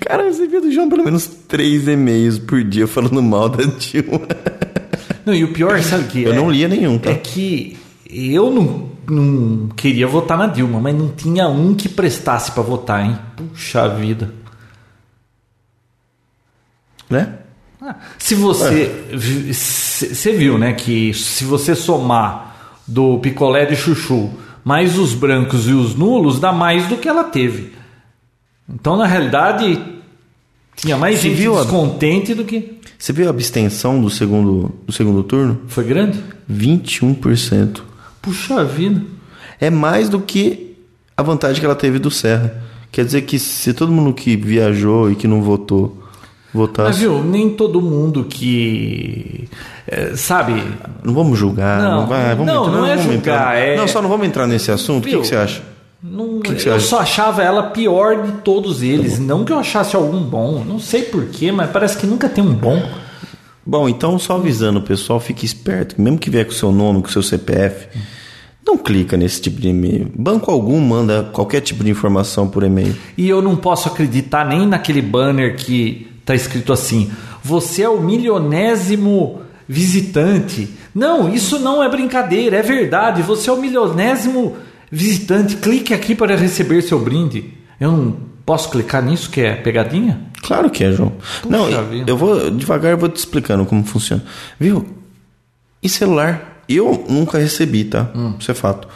Cara, 0.00 0.22
eu 0.22 0.28
recebia 0.28 0.60
do 0.60 0.72
João 0.72 0.88
pelo 0.88 1.04
menos 1.04 1.26
três 1.26 1.86
e-mails 1.86 2.38
por 2.38 2.64
dia 2.64 2.86
falando 2.86 3.22
mal 3.22 3.48
da 3.48 3.64
Dilma. 3.64 4.20
Não, 5.24 5.34
e 5.34 5.44
o 5.44 5.52
pior, 5.52 5.80
sabe 5.82 6.04
o 6.04 6.06
que 6.06 6.22
Eu 6.22 6.32
é? 6.32 6.36
não 6.36 6.50
lia 6.50 6.66
nenhum, 6.66 6.98
tá? 6.98 7.10
É 7.10 7.14
que 7.14 7.76
eu 8.10 8.50
não, 8.50 8.88
não 9.06 9.68
queria 9.76 10.06
votar 10.06 10.38
na 10.38 10.46
Dilma, 10.46 10.80
mas 10.80 10.94
não 10.94 11.08
tinha 11.08 11.46
um 11.48 11.74
que 11.74 11.86
prestasse 11.86 12.50
pra 12.52 12.62
votar, 12.62 13.04
hein? 13.04 13.18
Puxa 13.36 13.86
vida. 13.88 14.32
Né? 17.10 17.34
Se 18.18 18.34
você. 18.34 18.92
c- 19.18 20.14
Você 20.14 20.32
viu, 20.32 20.58
né? 20.58 20.72
Que 20.72 21.14
se 21.14 21.44
você 21.44 21.74
somar 21.74 22.76
do 22.86 23.18
picolé 23.18 23.66
de 23.66 23.76
chuchu 23.76 24.30
mais 24.64 24.98
os 24.98 25.14
brancos 25.14 25.68
e 25.68 25.72
os 25.72 25.94
nulos, 25.94 26.38
dá 26.40 26.52
mais 26.52 26.86
do 26.88 26.96
que 26.98 27.08
ela 27.08 27.24
teve. 27.24 27.72
Então, 28.68 28.96
na 28.96 29.06
realidade, 29.06 29.80
tinha 30.76 30.96
mais 30.98 31.16
Você 31.20 31.28
gente 31.30 31.38
viu 31.38 31.56
a- 31.56 31.62
descontente 31.62 32.34
do 32.34 32.44
que. 32.44 32.78
Você 32.98 33.12
viu 33.12 33.26
a 33.28 33.30
abstenção 33.30 34.00
do 34.00 34.10
segundo, 34.10 34.74
do 34.86 34.92
segundo 34.92 35.22
turno? 35.22 35.60
Foi 35.68 35.84
grande? 35.84 36.18
21%. 36.50 37.80
Puxa 38.20 38.64
vida. 38.64 39.00
É 39.60 39.70
mais 39.70 40.08
do 40.08 40.20
que 40.20 40.76
a 41.16 41.22
vantagem 41.22 41.60
que 41.60 41.64
ela 41.66 41.74
teve 41.76 41.98
do 41.98 42.10
Serra. 42.10 42.62
Quer 42.90 43.04
dizer 43.04 43.22
que 43.22 43.38
se 43.38 43.72
todo 43.72 43.92
mundo 43.92 44.12
que 44.12 44.36
viajou 44.36 45.10
e 45.10 45.14
que 45.14 45.26
não 45.28 45.42
votou 45.42 46.02
Mas 46.52 46.60
votasse. 46.60 46.98
viu, 47.00 47.22
nem 47.22 47.50
todo 47.50 47.80
mundo 47.82 48.24
que. 48.24 49.48
é, 49.86 50.16
sabe? 50.16 50.62
Não 51.04 51.12
vamos 51.12 51.38
julgar. 51.38 51.80
Não, 51.82 52.00
Não, 52.02 52.06
vai, 52.06 52.30
vamos 52.34 52.46
não, 52.46 52.70
não 52.72 52.86
é 52.86 52.96
vamos 52.96 53.04
julgar, 53.12 53.16
entrar. 53.16 53.56
é- 53.58 53.76
Não, 53.76 53.86
só 53.88 54.00
não 54.00 54.08
vamos 54.08 54.26
entrar 54.26 54.46
nesse 54.46 54.70
assunto. 54.70 55.04
O 55.04 55.08
que, 55.08 55.18
que 55.18 55.26
você 55.26 55.36
acha? 55.36 55.62
Não, 56.02 56.40
que 56.40 56.54
você 56.54 56.68
eu 56.70 56.76
acha? 56.76 56.86
só 56.86 57.00
achava 57.00 57.42
ela 57.42 57.64
pior 57.64 58.22
de 58.22 58.32
todos 58.42 58.82
eles. 58.82 59.18
Não 59.18 59.44
que 59.44 59.52
eu 59.52 59.58
achasse 59.58 59.94
algum 59.96 60.20
bom. 60.22 60.64
Não 60.64 60.78
sei 60.78 61.02
porquê, 61.02 61.50
mas 61.52 61.70
parece 61.70 61.98
que 61.98 62.06
nunca 62.06 62.28
tem 62.28 62.42
um 62.42 62.54
bom. 62.54 62.82
Bom, 63.66 63.86
então 63.88 64.18
só 64.18 64.36
avisando 64.36 64.78
o 64.78 64.82
pessoal, 64.82 65.20
fique 65.20 65.44
esperto. 65.44 65.96
que 65.96 66.00
Mesmo 66.00 66.18
que 66.18 66.30
vier 66.30 66.44
com 66.46 66.52
o 66.52 66.54
seu 66.54 66.72
nome, 66.72 67.02
com 67.02 67.08
o 67.08 67.10
seu 67.10 67.22
CPF, 67.22 67.88
não 68.66 68.78
clica 68.78 69.16
nesse 69.16 69.42
tipo 69.42 69.60
de 69.60 69.68
e-mail. 69.68 70.10
Banco 70.16 70.50
algum 70.50 70.80
manda 70.80 71.24
qualquer 71.32 71.60
tipo 71.60 71.84
de 71.84 71.90
informação 71.90 72.48
por 72.48 72.62
e-mail. 72.62 72.94
E 73.16 73.28
eu 73.28 73.42
não 73.42 73.56
posso 73.56 73.88
acreditar 73.88 74.46
nem 74.46 74.66
naquele 74.66 75.02
banner 75.02 75.56
que 75.56 76.06
tá 76.28 76.34
escrito 76.34 76.72
assim: 76.72 77.10
Você 77.42 77.82
é 77.82 77.88
o 77.88 78.00
milionésimo 78.00 79.42
visitante. 79.66 80.68
Não, 80.94 81.32
isso 81.32 81.58
não 81.58 81.82
é 81.82 81.88
brincadeira, 81.88 82.56
é 82.56 82.62
verdade. 82.62 83.22
Você 83.22 83.50
é 83.50 83.52
o 83.52 83.60
milionésimo 83.60 84.56
visitante. 84.90 85.56
Clique 85.56 85.92
aqui 85.92 86.14
para 86.14 86.36
receber 86.36 86.82
seu 86.82 86.98
brinde. 86.98 87.54
Eu 87.80 87.92
não 87.92 88.16
posso 88.44 88.70
clicar 88.70 89.02
nisso 89.02 89.30
que 89.30 89.40
é 89.40 89.54
pegadinha? 89.54 90.20
Claro 90.42 90.70
que 90.70 90.84
é, 90.84 90.92
João. 90.92 91.12
não, 91.48 91.66
vida. 91.84 92.10
eu 92.10 92.16
vou 92.16 92.50
devagar, 92.50 92.92
eu 92.92 92.98
vou 92.98 93.08
te 93.08 93.16
explicando 93.16 93.66
como 93.66 93.84
funciona. 93.84 94.24
Viu? 94.58 94.86
E 95.82 95.88
celular? 95.88 96.62
Eu 96.68 97.04
nunca 97.08 97.38
recebi, 97.38 97.84
tá? 97.84 98.10
Isso 98.38 98.50
é 98.50 98.54
fato. 98.54 98.88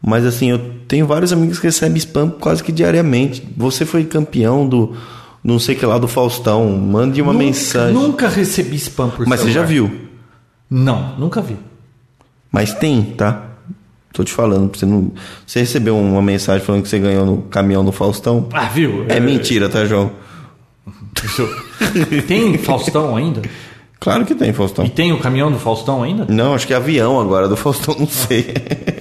Mas 0.00 0.24
assim, 0.24 0.50
eu 0.50 0.58
tenho 0.86 1.06
vários 1.06 1.32
amigos 1.32 1.58
que 1.58 1.66
recebem 1.66 1.98
spam 1.98 2.30
quase 2.30 2.62
que 2.62 2.72
diariamente. 2.72 3.46
Você 3.56 3.84
foi 3.84 4.04
campeão 4.04 4.66
do 4.66 4.96
não 5.42 5.58
sei 5.58 5.74
que 5.74 5.84
lá 5.86 5.98
do 5.98 6.08
Faustão. 6.08 6.68
Mande 6.76 7.20
uma 7.22 7.32
Nunca- 7.32 7.44
mensagem. 7.44 7.94
Nunca 7.94 8.28
recebi 8.28 8.76
spam 8.76 9.08
por 9.10 9.26
Mas 9.26 9.40
você 9.40 9.46
já 9.46 9.66
celular. 9.66 9.88
viu. 9.88 10.00
Não, 10.70 11.16
nunca 11.18 11.40
vi. 11.40 11.56
Mas 12.52 12.74
tem, 12.74 13.02
tá? 13.16 13.44
Tô 14.12 14.24
te 14.24 14.32
falando, 14.32 14.76
você 14.76 14.84
não. 14.86 15.12
Você 15.46 15.60
recebeu 15.60 15.96
uma 15.96 16.22
mensagem 16.22 16.64
falando 16.64 16.82
que 16.82 16.88
você 16.88 16.98
ganhou 16.98 17.24
no 17.26 17.42
caminhão 17.42 17.84
do 17.84 17.92
Faustão? 17.92 18.48
Ah, 18.52 18.64
viu? 18.64 19.04
É 19.08 19.20
mentira, 19.20 19.68
tá, 19.68 19.84
João? 19.84 20.10
Tem 22.26 22.56
Faustão 22.58 23.16
ainda? 23.16 23.42
Claro 24.00 24.24
que 24.24 24.34
tem, 24.34 24.52
Faustão. 24.52 24.84
E 24.84 24.90
tem 24.90 25.12
o 25.12 25.18
caminhão 25.18 25.50
do 25.50 25.58
Faustão 25.58 26.02
ainda? 26.04 26.24
Não, 26.28 26.54
acho 26.54 26.66
que 26.66 26.72
é 26.72 26.76
avião 26.76 27.18
agora, 27.20 27.48
do 27.48 27.56
Faustão, 27.56 27.96
não 27.98 28.06
sei. 28.06 28.54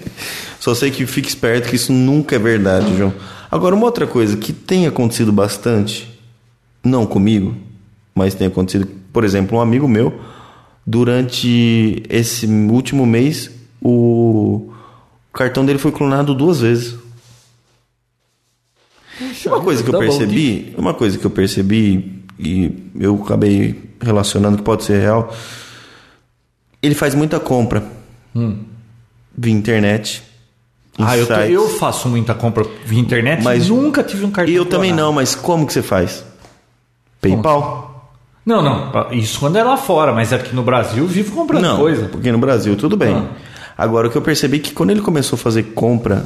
Só 0.60 0.74
sei 0.74 0.90
que 0.90 1.06
fique 1.06 1.30
esperto 1.30 1.70
que 1.70 1.76
isso 1.76 1.94
nunca 1.94 2.36
é 2.36 2.40
verdade, 2.40 2.98
João. 2.98 3.14
Agora, 3.50 3.76
uma 3.76 3.86
outra 3.86 4.08
coisa 4.08 4.36
que 4.36 4.52
tem 4.52 4.88
acontecido 4.88 5.32
bastante, 5.32 6.17
não 6.84 7.06
comigo, 7.06 7.56
mas 8.16 8.34
tem 8.34 8.48
acontecido, 8.48 8.88
por 9.12 9.24
exemplo, 9.24 9.58
um 9.58 9.62
amigo 9.62 9.88
meu, 9.88 10.20
durante 10.86 12.04
esse 12.10 12.46
último 12.46 13.06
mês, 13.06 13.52
o 13.82 14.72
cartão 15.34 15.66
dele 15.66 15.80
foi 15.80 15.92
clonado 15.92 16.34
duas 16.34 16.62
vezes. 16.62 16.96
Uma 19.46 19.62
coisa 19.62 19.82
que 19.84 19.90
eu 19.90 19.94
Double 19.94 20.10
percebi, 20.10 20.74
uma 20.78 20.94
coisa 20.94 21.18
que 21.18 21.26
eu 21.26 21.32
percebi 21.32 22.24
e 22.40 22.72
eu 23.00 23.20
acabei 23.24 23.90
relacionando 24.00 24.58
que 24.58 24.64
pode 24.64 24.84
ser 24.84 25.00
real, 25.02 25.34
ele 26.82 26.94
faz 26.94 27.16
muita 27.16 27.40
compra 27.40 27.84
via 29.36 29.54
internet. 29.54 30.22
Ah, 31.00 31.16
eu, 31.18 31.26
eu 31.28 31.70
faço 31.78 32.08
muita 32.10 32.34
compra 32.34 32.66
via 32.86 33.00
internet, 33.00 33.44
Mas- 33.44 33.70
nunca 33.70 34.04
tive 34.04 34.26
um 34.26 34.32
cartão. 34.32 34.52
E 34.54 34.56
eu 34.56 34.66
também 34.66 34.90
clonado. 34.92 35.08
não, 35.08 35.14
mas 35.14 35.36
como 35.36 35.66
que 35.66 35.74
você 35.74 35.82
faz? 35.84 36.24
PayPal? 37.22 38.12
Não, 38.46 38.62
não. 38.62 38.92
Isso 39.12 39.40
quando 39.40 39.58
é 39.58 39.64
lá 39.64 39.76
fora, 39.78 40.14
mas 40.14 40.32
aqui 40.32 40.56
no 40.56 40.64
Brasil 40.64 41.04
eu 41.04 41.08
vivo 41.10 41.34
comprando 41.36 41.64
Não, 41.64 41.78
coisa. 41.78 42.06
porque 42.08 42.32
no 42.32 42.38
Brasil 42.38 42.76
tudo 42.78 42.96
bem. 42.96 43.14
Ah. 43.16 43.26
Agora 43.78 44.08
o 44.08 44.12
que 44.12 44.18
eu 44.18 44.22
percebi 44.22 44.58
é 44.58 44.60
que 44.60 44.72
quando 44.72 44.92
ele 44.92 45.02
começou 45.02 45.36
a 45.36 45.40
fazer 45.40 45.64
compra 45.74 46.26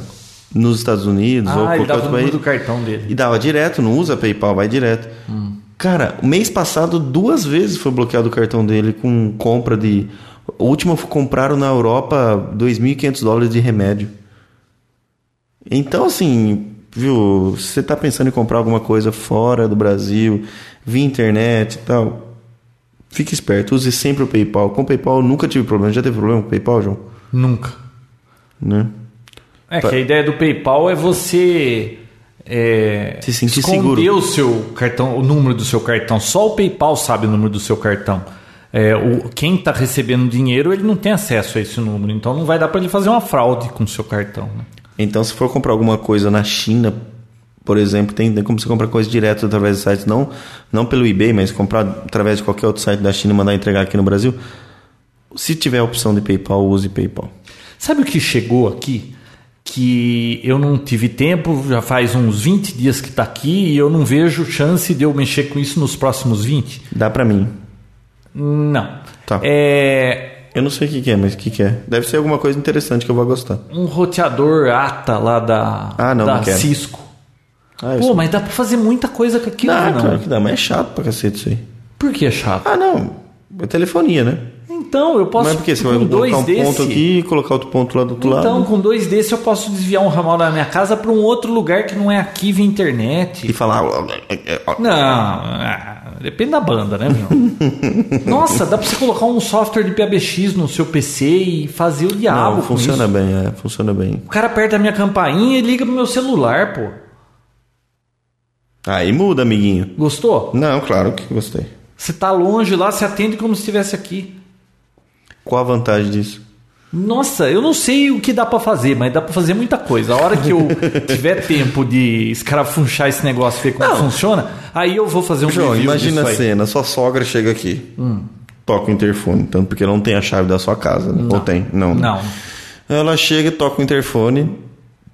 nos 0.54 0.78
Estados 0.78 1.06
Unidos 1.06 1.50
ou 1.54 1.66
Ah, 1.66 1.76
ele 1.76 1.84
qualquer 1.84 1.86
dava 1.86 2.00
o 2.00 2.04
outro 2.04 2.12
país 2.18 2.30
do 2.30 2.38
cartão 2.38 2.82
dele. 2.82 3.06
e 3.08 3.14
dava 3.14 3.38
direto, 3.38 3.82
não 3.82 3.96
usa 3.98 4.16
PayPal, 4.16 4.54
vai 4.54 4.68
direto. 4.68 5.08
Cara, 5.76 6.16
o 6.22 6.26
mês 6.26 6.48
passado 6.48 7.00
duas 7.00 7.44
vezes 7.44 7.76
foi 7.76 7.90
bloqueado 7.90 8.28
o 8.28 8.30
cartão 8.30 8.64
dele 8.64 8.92
com 8.92 9.34
compra 9.36 9.76
de 9.76 10.06
o 10.58 10.64
último 10.66 10.96
compraram 10.96 11.56
na 11.56 11.66
Europa 11.66 12.50
2.500 12.56 13.20
dólares 13.22 13.50
de 13.50 13.58
remédio. 13.58 14.08
Então, 15.70 16.04
assim, 16.06 16.71
viu, 16.94 17.54
se 17.58 17.68
você 17.68 17.82
tá 17.82 17.96
pensando 17.96 18.28
em 18.28 18.30
comprar 18.30 18.58
alguma 18.58 18.80
coisa 18.80 19.10
fora 19.10 19.66
do 19.66 19.74
Brasil, 19.74 20.44
via 20.84 21.04
internet 21.04 21.74
e 21.74 21.78
tal, 21.78 22.34
fique 23.08 23.34
esperto, 23.34 23.74
use 23.74 23.90
sempre 23.90 24.22
o 24.22 24.26
PayPal. 24.26 24.70
Com 24.70 24.82
o 24.82 24.84
PayPal 24.84 25.16
eu 25.16 25.22
nunca 25.22 25.48
tive 25.48 25.66
problema. 25.66 25.92
Já 25.92 26.02
teve 26.02 26.16
problema 26.16 26.42
com 26.42 26.46
o 26.46 26.50
PayPal, 26.50 26.82
João? 26.82 26.98
Nunca. 27.32 27.72
Né? 28.60 28.86
É 29.70 29.80
que 29.80 29.94
a 29.94 29.98
ideia 29.98 30.22
do 30.22 30.34
PayPal 30.34 30.90
é 30.90 30.94
você 30.94 31.98
é, 32.44 33.18
Se 33.20 33.32
sentir 33.32 33.60
esconder 33.60 34.02
seguro. 34.02 34.16
o 34.16 34.22
seu 34.22 34.72
cartão, 34.74 35.16
o 35.16 35.22
número 35.22 35.54
do 35.54 35.64
seu 35.64 35.80
cartão. 35.80 36.20
Só 36.20 36.48
o 36.48 36.56
PayPal 36.56 36.96
sabe 36.96 37.26
o 37.26 37.30
número 37.30 37.50
do 37.50 37.60
seu 37.60 37.76
cartão. 37.76 38.22
É, 38.72 38.94
o, 38.94 39.28
quem 39.28 39.56
está 39.56 39.72
recebendo 39.72 40.28
dinheiro 40.28 40.72
ele 40.72 40.82
não 40.82 40.96
tem 40.96 41.12
acesso 41.12 41.58
a 41.58 41.60
esse 41.60 41.78
número, 41.78 42.10
então 42.10 42.34
não 42.34 42.46
vai 42.46 42.58
dar 42.58 42.68
para 42.68 42.80
ele 42.80 42.88
fazer 42.88 43.10
uma 43.10 43.20
fraude 43.20 43.68
com 43.68 43.84
o 43.84 43.88
seu 43.88 44.02
cartão. 44.02 44.46
né? 44.56 44.64
Então, 44.98 45.22
se 45.24 45.32
for 45.32 45.50
comprar 45.50 45.72
alguma 45.72 45.98
coisa 45.98 46.30
na 46.30 46.44
China, 46.44 46.94
por 47.64 47.78
exemplo, 47.78 48.14
tem, 48.14 48.32
tem 48.32 48.42
como 48.42 48.58
você 48.58 48.66
comprar 48.66 48.88
coisa 48.88 49.08
direto 49.08 49.46
através 49.46 49.78
de 49.78 49.82
sites, 49.82 50.06
não, 50.06 50.30
não 50.70 50.84
pelo 50.84 51.06
eBay, 51.06 51.32
mas 51.32 51.52
comprar 51.52 51.80
através 51.80 52.38
de 52.38 52.44
qualquer 52.44 52.66
outro 52.66 52.82
site 52.82 53.00
da 53.00 53.12
China 53.12 53.32
e 53.32 53.36
mandar 53.36 53.54
entregar 53.54 53.82
aqui 53.82 53.96
no 53.96 54.02
Brasil. 54.02 54.34
Se 55.36 55.54
tiver 55.54 55.78
a 55.78 55.84
opção 55.84 56.14
de 56.14 56.20
PayPal, 56.20 56.66
use 56.66 56.88
PayPal. 56.88 57.30
Sabe 57.78 58.02
o 58.02 58.04
que 58.04 58.20
chegou 58.20 58.68
aqui? 58.68 59.14
Que 59.64 60.40
eu 60.42 60.58
não 60.58 60.76
tive 60.76 61.08
tempo, 61.08 61.64
já 61.68 61.80
faz 61.80 62.14
uns 62.14 62.42
20 62.42 62.76
dias 62.76 63.00
que 63.00 63.08
está 63.08 63.22
aqui 63.22 63.72
e 63.72 63.76
eu 63.76 63.88
não 63.88 64.04
vejo 64.04 64.44
chance 64.44 64.92
de 64.92 65.04
eu 65.04 65.14
mexer 65.14 65.44
com 65.44 65.58
isso 65.58 65.78
nos 65.78 65.94
próximos 65.96 66.44
20? 66.44 66.82
Dá 66.94 67.08
pra 67.08 67.24
mim. 67.24 67.48
Não. 68.34 68.98
Tá. 69.24 69.40
É 69.42 70.41
Eu 70.54 70.62
não 70.62 70.70
sei 70.70 70.86
o 70.86 70.90
que, 70.90 71.00
que 71.02 71.10
é, 71.10 71.16
mas 71.16 71.34
o 71.34 71.36
que, 71.36 71.50
que 71.50 71.62
é? 71.62 71.78
Deve 71.88 72.06
ser 72.06 72.18
alguma 72.18 72.38
coisa 72.38 72.58
interessante 72.58 73.04
que 73.06 73.10
eu 73.10 73.14
vou 73.14 73.24
gostar. 73.24 73.58
um 73.72 73.84
roteador 73.86 74.68
ATA 74.70 75.16
lá 75.18 75.38
da, 75.40 75.94
Ah, 75.96 76.14
não, 76.14 76.26
da 76.26 76.36
não. 76.36 76.44
Cisco. 76.44 77.00
Ah, 77.82 77.96
Pô, 77.98 78.14
mas 78.14 78.30
dá 78.30 78.38
pra 78.40 78.50
fazer 78.50 78.76
muita 78.76 79.08
coisa 79.08 79.40
com 79.40 79.48
aquilo, 79.48 79.72
Dá, 79.72 79.90
não? 79.90 80.00
claro 80.00 80.18
que 80.20 80.28
dá, 80.28 80.38
mas 80.38 80.52
é 80.52 80.56
chato 80.56 80.94
pra 80.94 81.04
cacete 81.04 81.36
isso 81.36 81.48
aí. 81.48 81.58
Por 81.98 82.12
que 82.12 82.26
é 82.26 82.30
chato? 82.30 82.66
Ah, 82.66 82.76
não. 82.76 83.16
É 83.60 83.66
telefonia, 83.66 84.22
né? 84.24 84.38
Então, 84.92 85.18
eu 85.18 85.24
posso 85.24 85.48
Mas 85.48 85.56
por 85.56 85.64
que? 85.64 85.74
Você 85.74 85.82
com 85.84 85.88
vai 85.88 85.98
dois 86.04 86.32
colocar 86.32 86.36
um 86.36 86.54
desse. 86.54 86.62
ponto 86.66 86.82
aqui 86.82 87.18
e 87.18 87.22
colocar 87.22 87.54
outro 87.54 87.70
ponto 87.70 87.96
lá 87.96 88.04
do 88.04 88.10
outro 88.12 88.28
Então, 88.28 88.58
lado? 88.58 88.66
com 88.66 88.78
dois 88.78 89.06
desses 89.06 89.32
eu 89.32 89.38
posso 89.38 89.70
desviar 89.70 90.02
um 90.04 90.08
ramal 90.08 90.36
da 90.36 90.50
minha 90.50 90.66
casa 90.66 90.94
para 90.98 91.10
um 91.10 91.22
outro 91.22 91.50
lugar 91.50 91.86
que 91.86 91.94
não 91.94 92.10
é 92.12 92.20
aqui 92.20 92.52
via 92.52 92.66
internet. 92.66 93.48
E 93.48 93.54
falar. 93.54 93.82
Não, 94.78 94.90
ah, 94.90 96.12
depende 96.20 96.50
da 96.50 96.60
banda, 96.60 96.98
né, 96.98 97.08
meu? 97.08 98.20
Nossa, 98.30 98.66
dá 98.66 98.76
pra 98.76 98.86
você 98.86 98.96
colocar 98.96 99.24
um 99.24 99.40
software 99.40 99.82
de 99.84 99.92
PBX 99.92 100.54
no 100.56 100.68
seu 100.68 100.84
PC 100.84 101.24
e 101.26 101.68
fazer 101.68 102.04
o 102.04 102.14
diabo 102.14 102.56
Não, 102.56 102.62
funciona 102.62 103.08
bem, 103.08 103.46
é, 103.46 103.50
funciona 103.52 103.94
bem. 103.94 104.20
O 104.26 104.28
cara 104.28 104.48
aperta 104.48 104.76
a 104.76 104.78
minha 104.78 104.92
campainha 104.92 105.56
e 105.58 105.62
liga 105.62 105.86
pro 105.86 105.94
meu 105.94 106.04
celular, 106.06 106.74
pô. 106.74 106.88
Aí 108.86 109.10
muda, 109.10 109.40
amiguinho. 109.40 109.90
Gostou? 109.96 110.50
Não, 110.52 110.80
claro 110.82 111.12
que 111.12 111.32
gostei. 111.32 111.66
Você 111.96 112.12
tá 112.12 112.30
longe 112.30 112.76
lá, 112.76 112.90
você 112.92 113.06
atende 113.06 113.38
como 113.38 113.54
se 113.54 113.62
estivesse 113.62 113.94
aqui. 113.94 114.41
Qual 115.44 115.60
a 115.60 115.64
vantagem 115.64 116.10
disso? 116.10 116.40
Nossa, 116.92 117.50
eu 117.50 117.62
não 117.62 117.72
sei 117.72 118.10
o 118.10 118.20
que 118.20 118.34
dá 118.34 118.44
pra 118.44 118.60
fazer, 118.60 118.94
mas 118.94 119.10
dá 119.12 119.22
pra 119.22 119.32
fazer 119.32 119.54
muita 119.54 119.78
coisa. 119.78 120.12
A 120.12 120.16
hora 120.18 120.36
que 120.36 120.50
eu 120.50 120.68
tiver 121.08 121.46
tempo 121.46 121.84
de 121.86 122.30
escarafunchar 122.30 123.08
esse 123.08 123.24
negócio 123.24 123.60
e 123.60 123.70
ver 123.70 123.78
como 123.78 123.96
funciona, 123.96 124.50
aí 124.74 124.94
eu 124.96 125.06
vou 125.06 125.22
fazer 125.22 125.46
um 125.46 125.50
João, 125.50 125.70
review 125.70 125.84
imagina 125.84 126.22
a 126.22 126.28
aí. 126.28 126.36
cena, 126.36 126.66
sua 126.66 126.84
sogra 126.84 127.24
chega 127.24 127.50
aqui, 127.50 127.94
toca 128.66 128.90
o 128.90 128.94
interfone, 128.94 129.44
tanto 129.44 129.68
porque 129.68 129.86
não 129.86 130.00
tem 130.00 130.14
a 130.16 130.20
chave 130.20 130.46
da 130.46 130.58
sua 130.58 130.76
casa, 130.76 131.10
né? 131.12 131.26
ou 131.32 131.40
tem? 131.40 131.66
Não. 131.72 131.94
Não. 131.94 132.20
Ela 132.86 133.16
chega, 133.16 133.50
toca 133.50 133.80
o 133.80 133.82
interfone, 133.82 134.54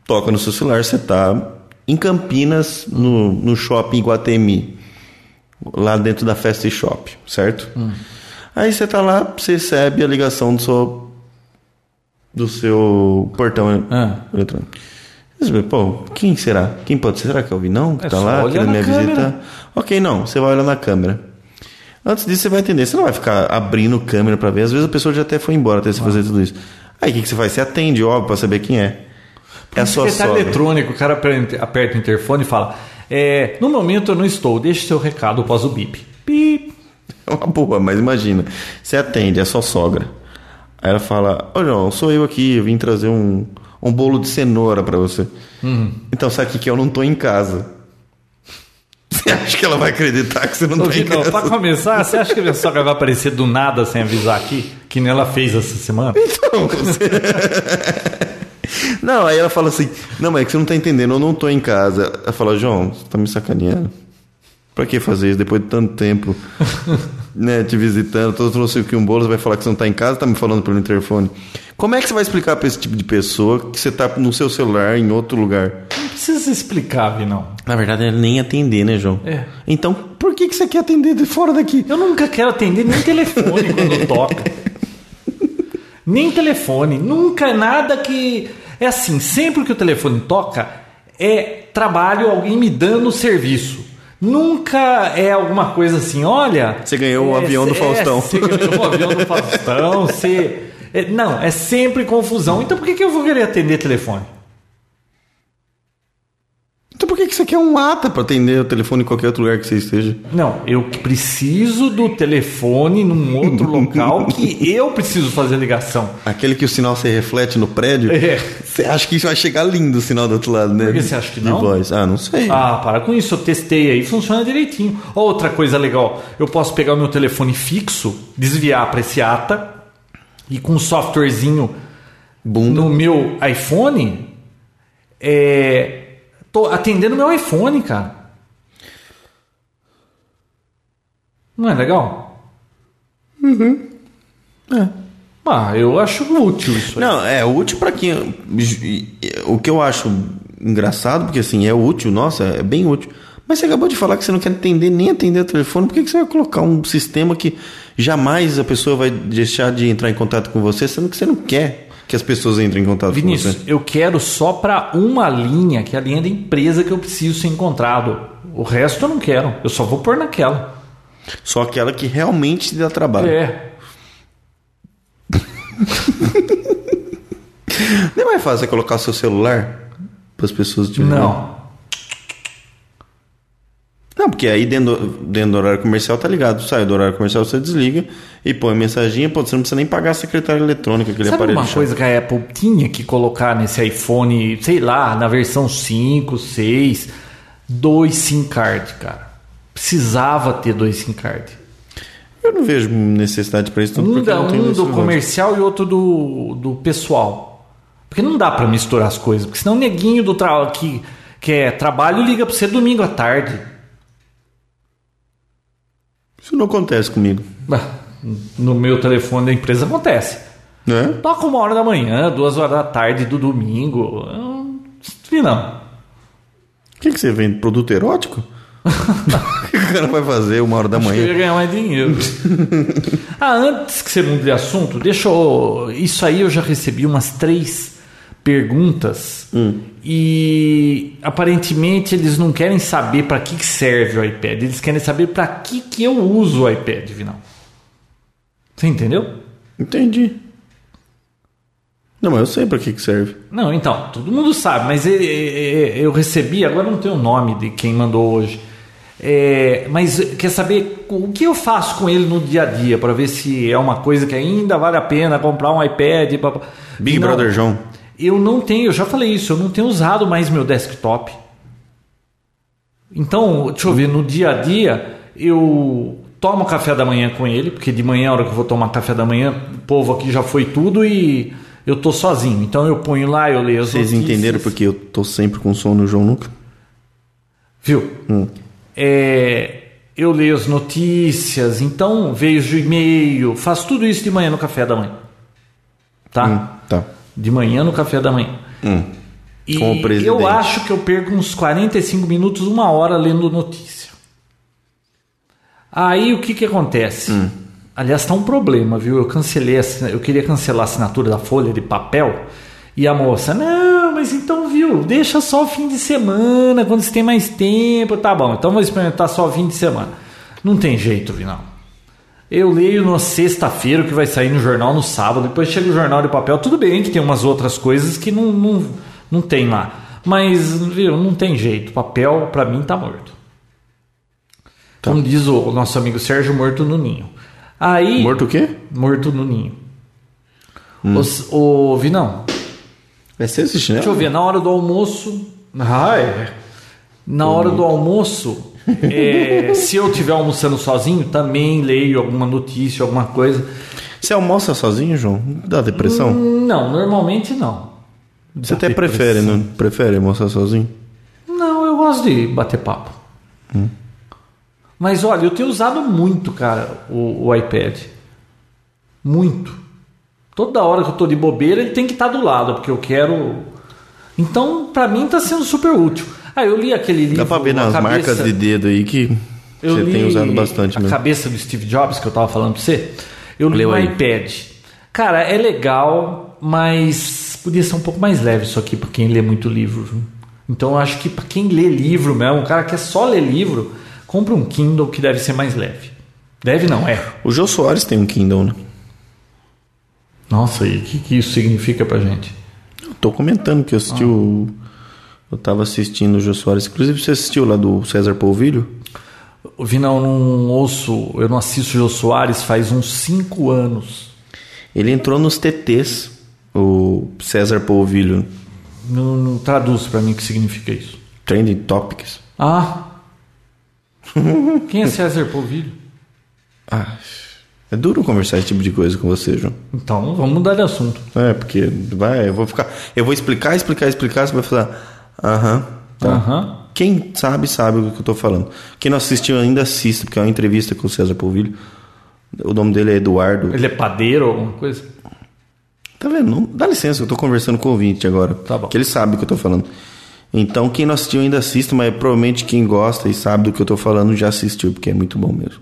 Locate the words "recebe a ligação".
9.52-10.54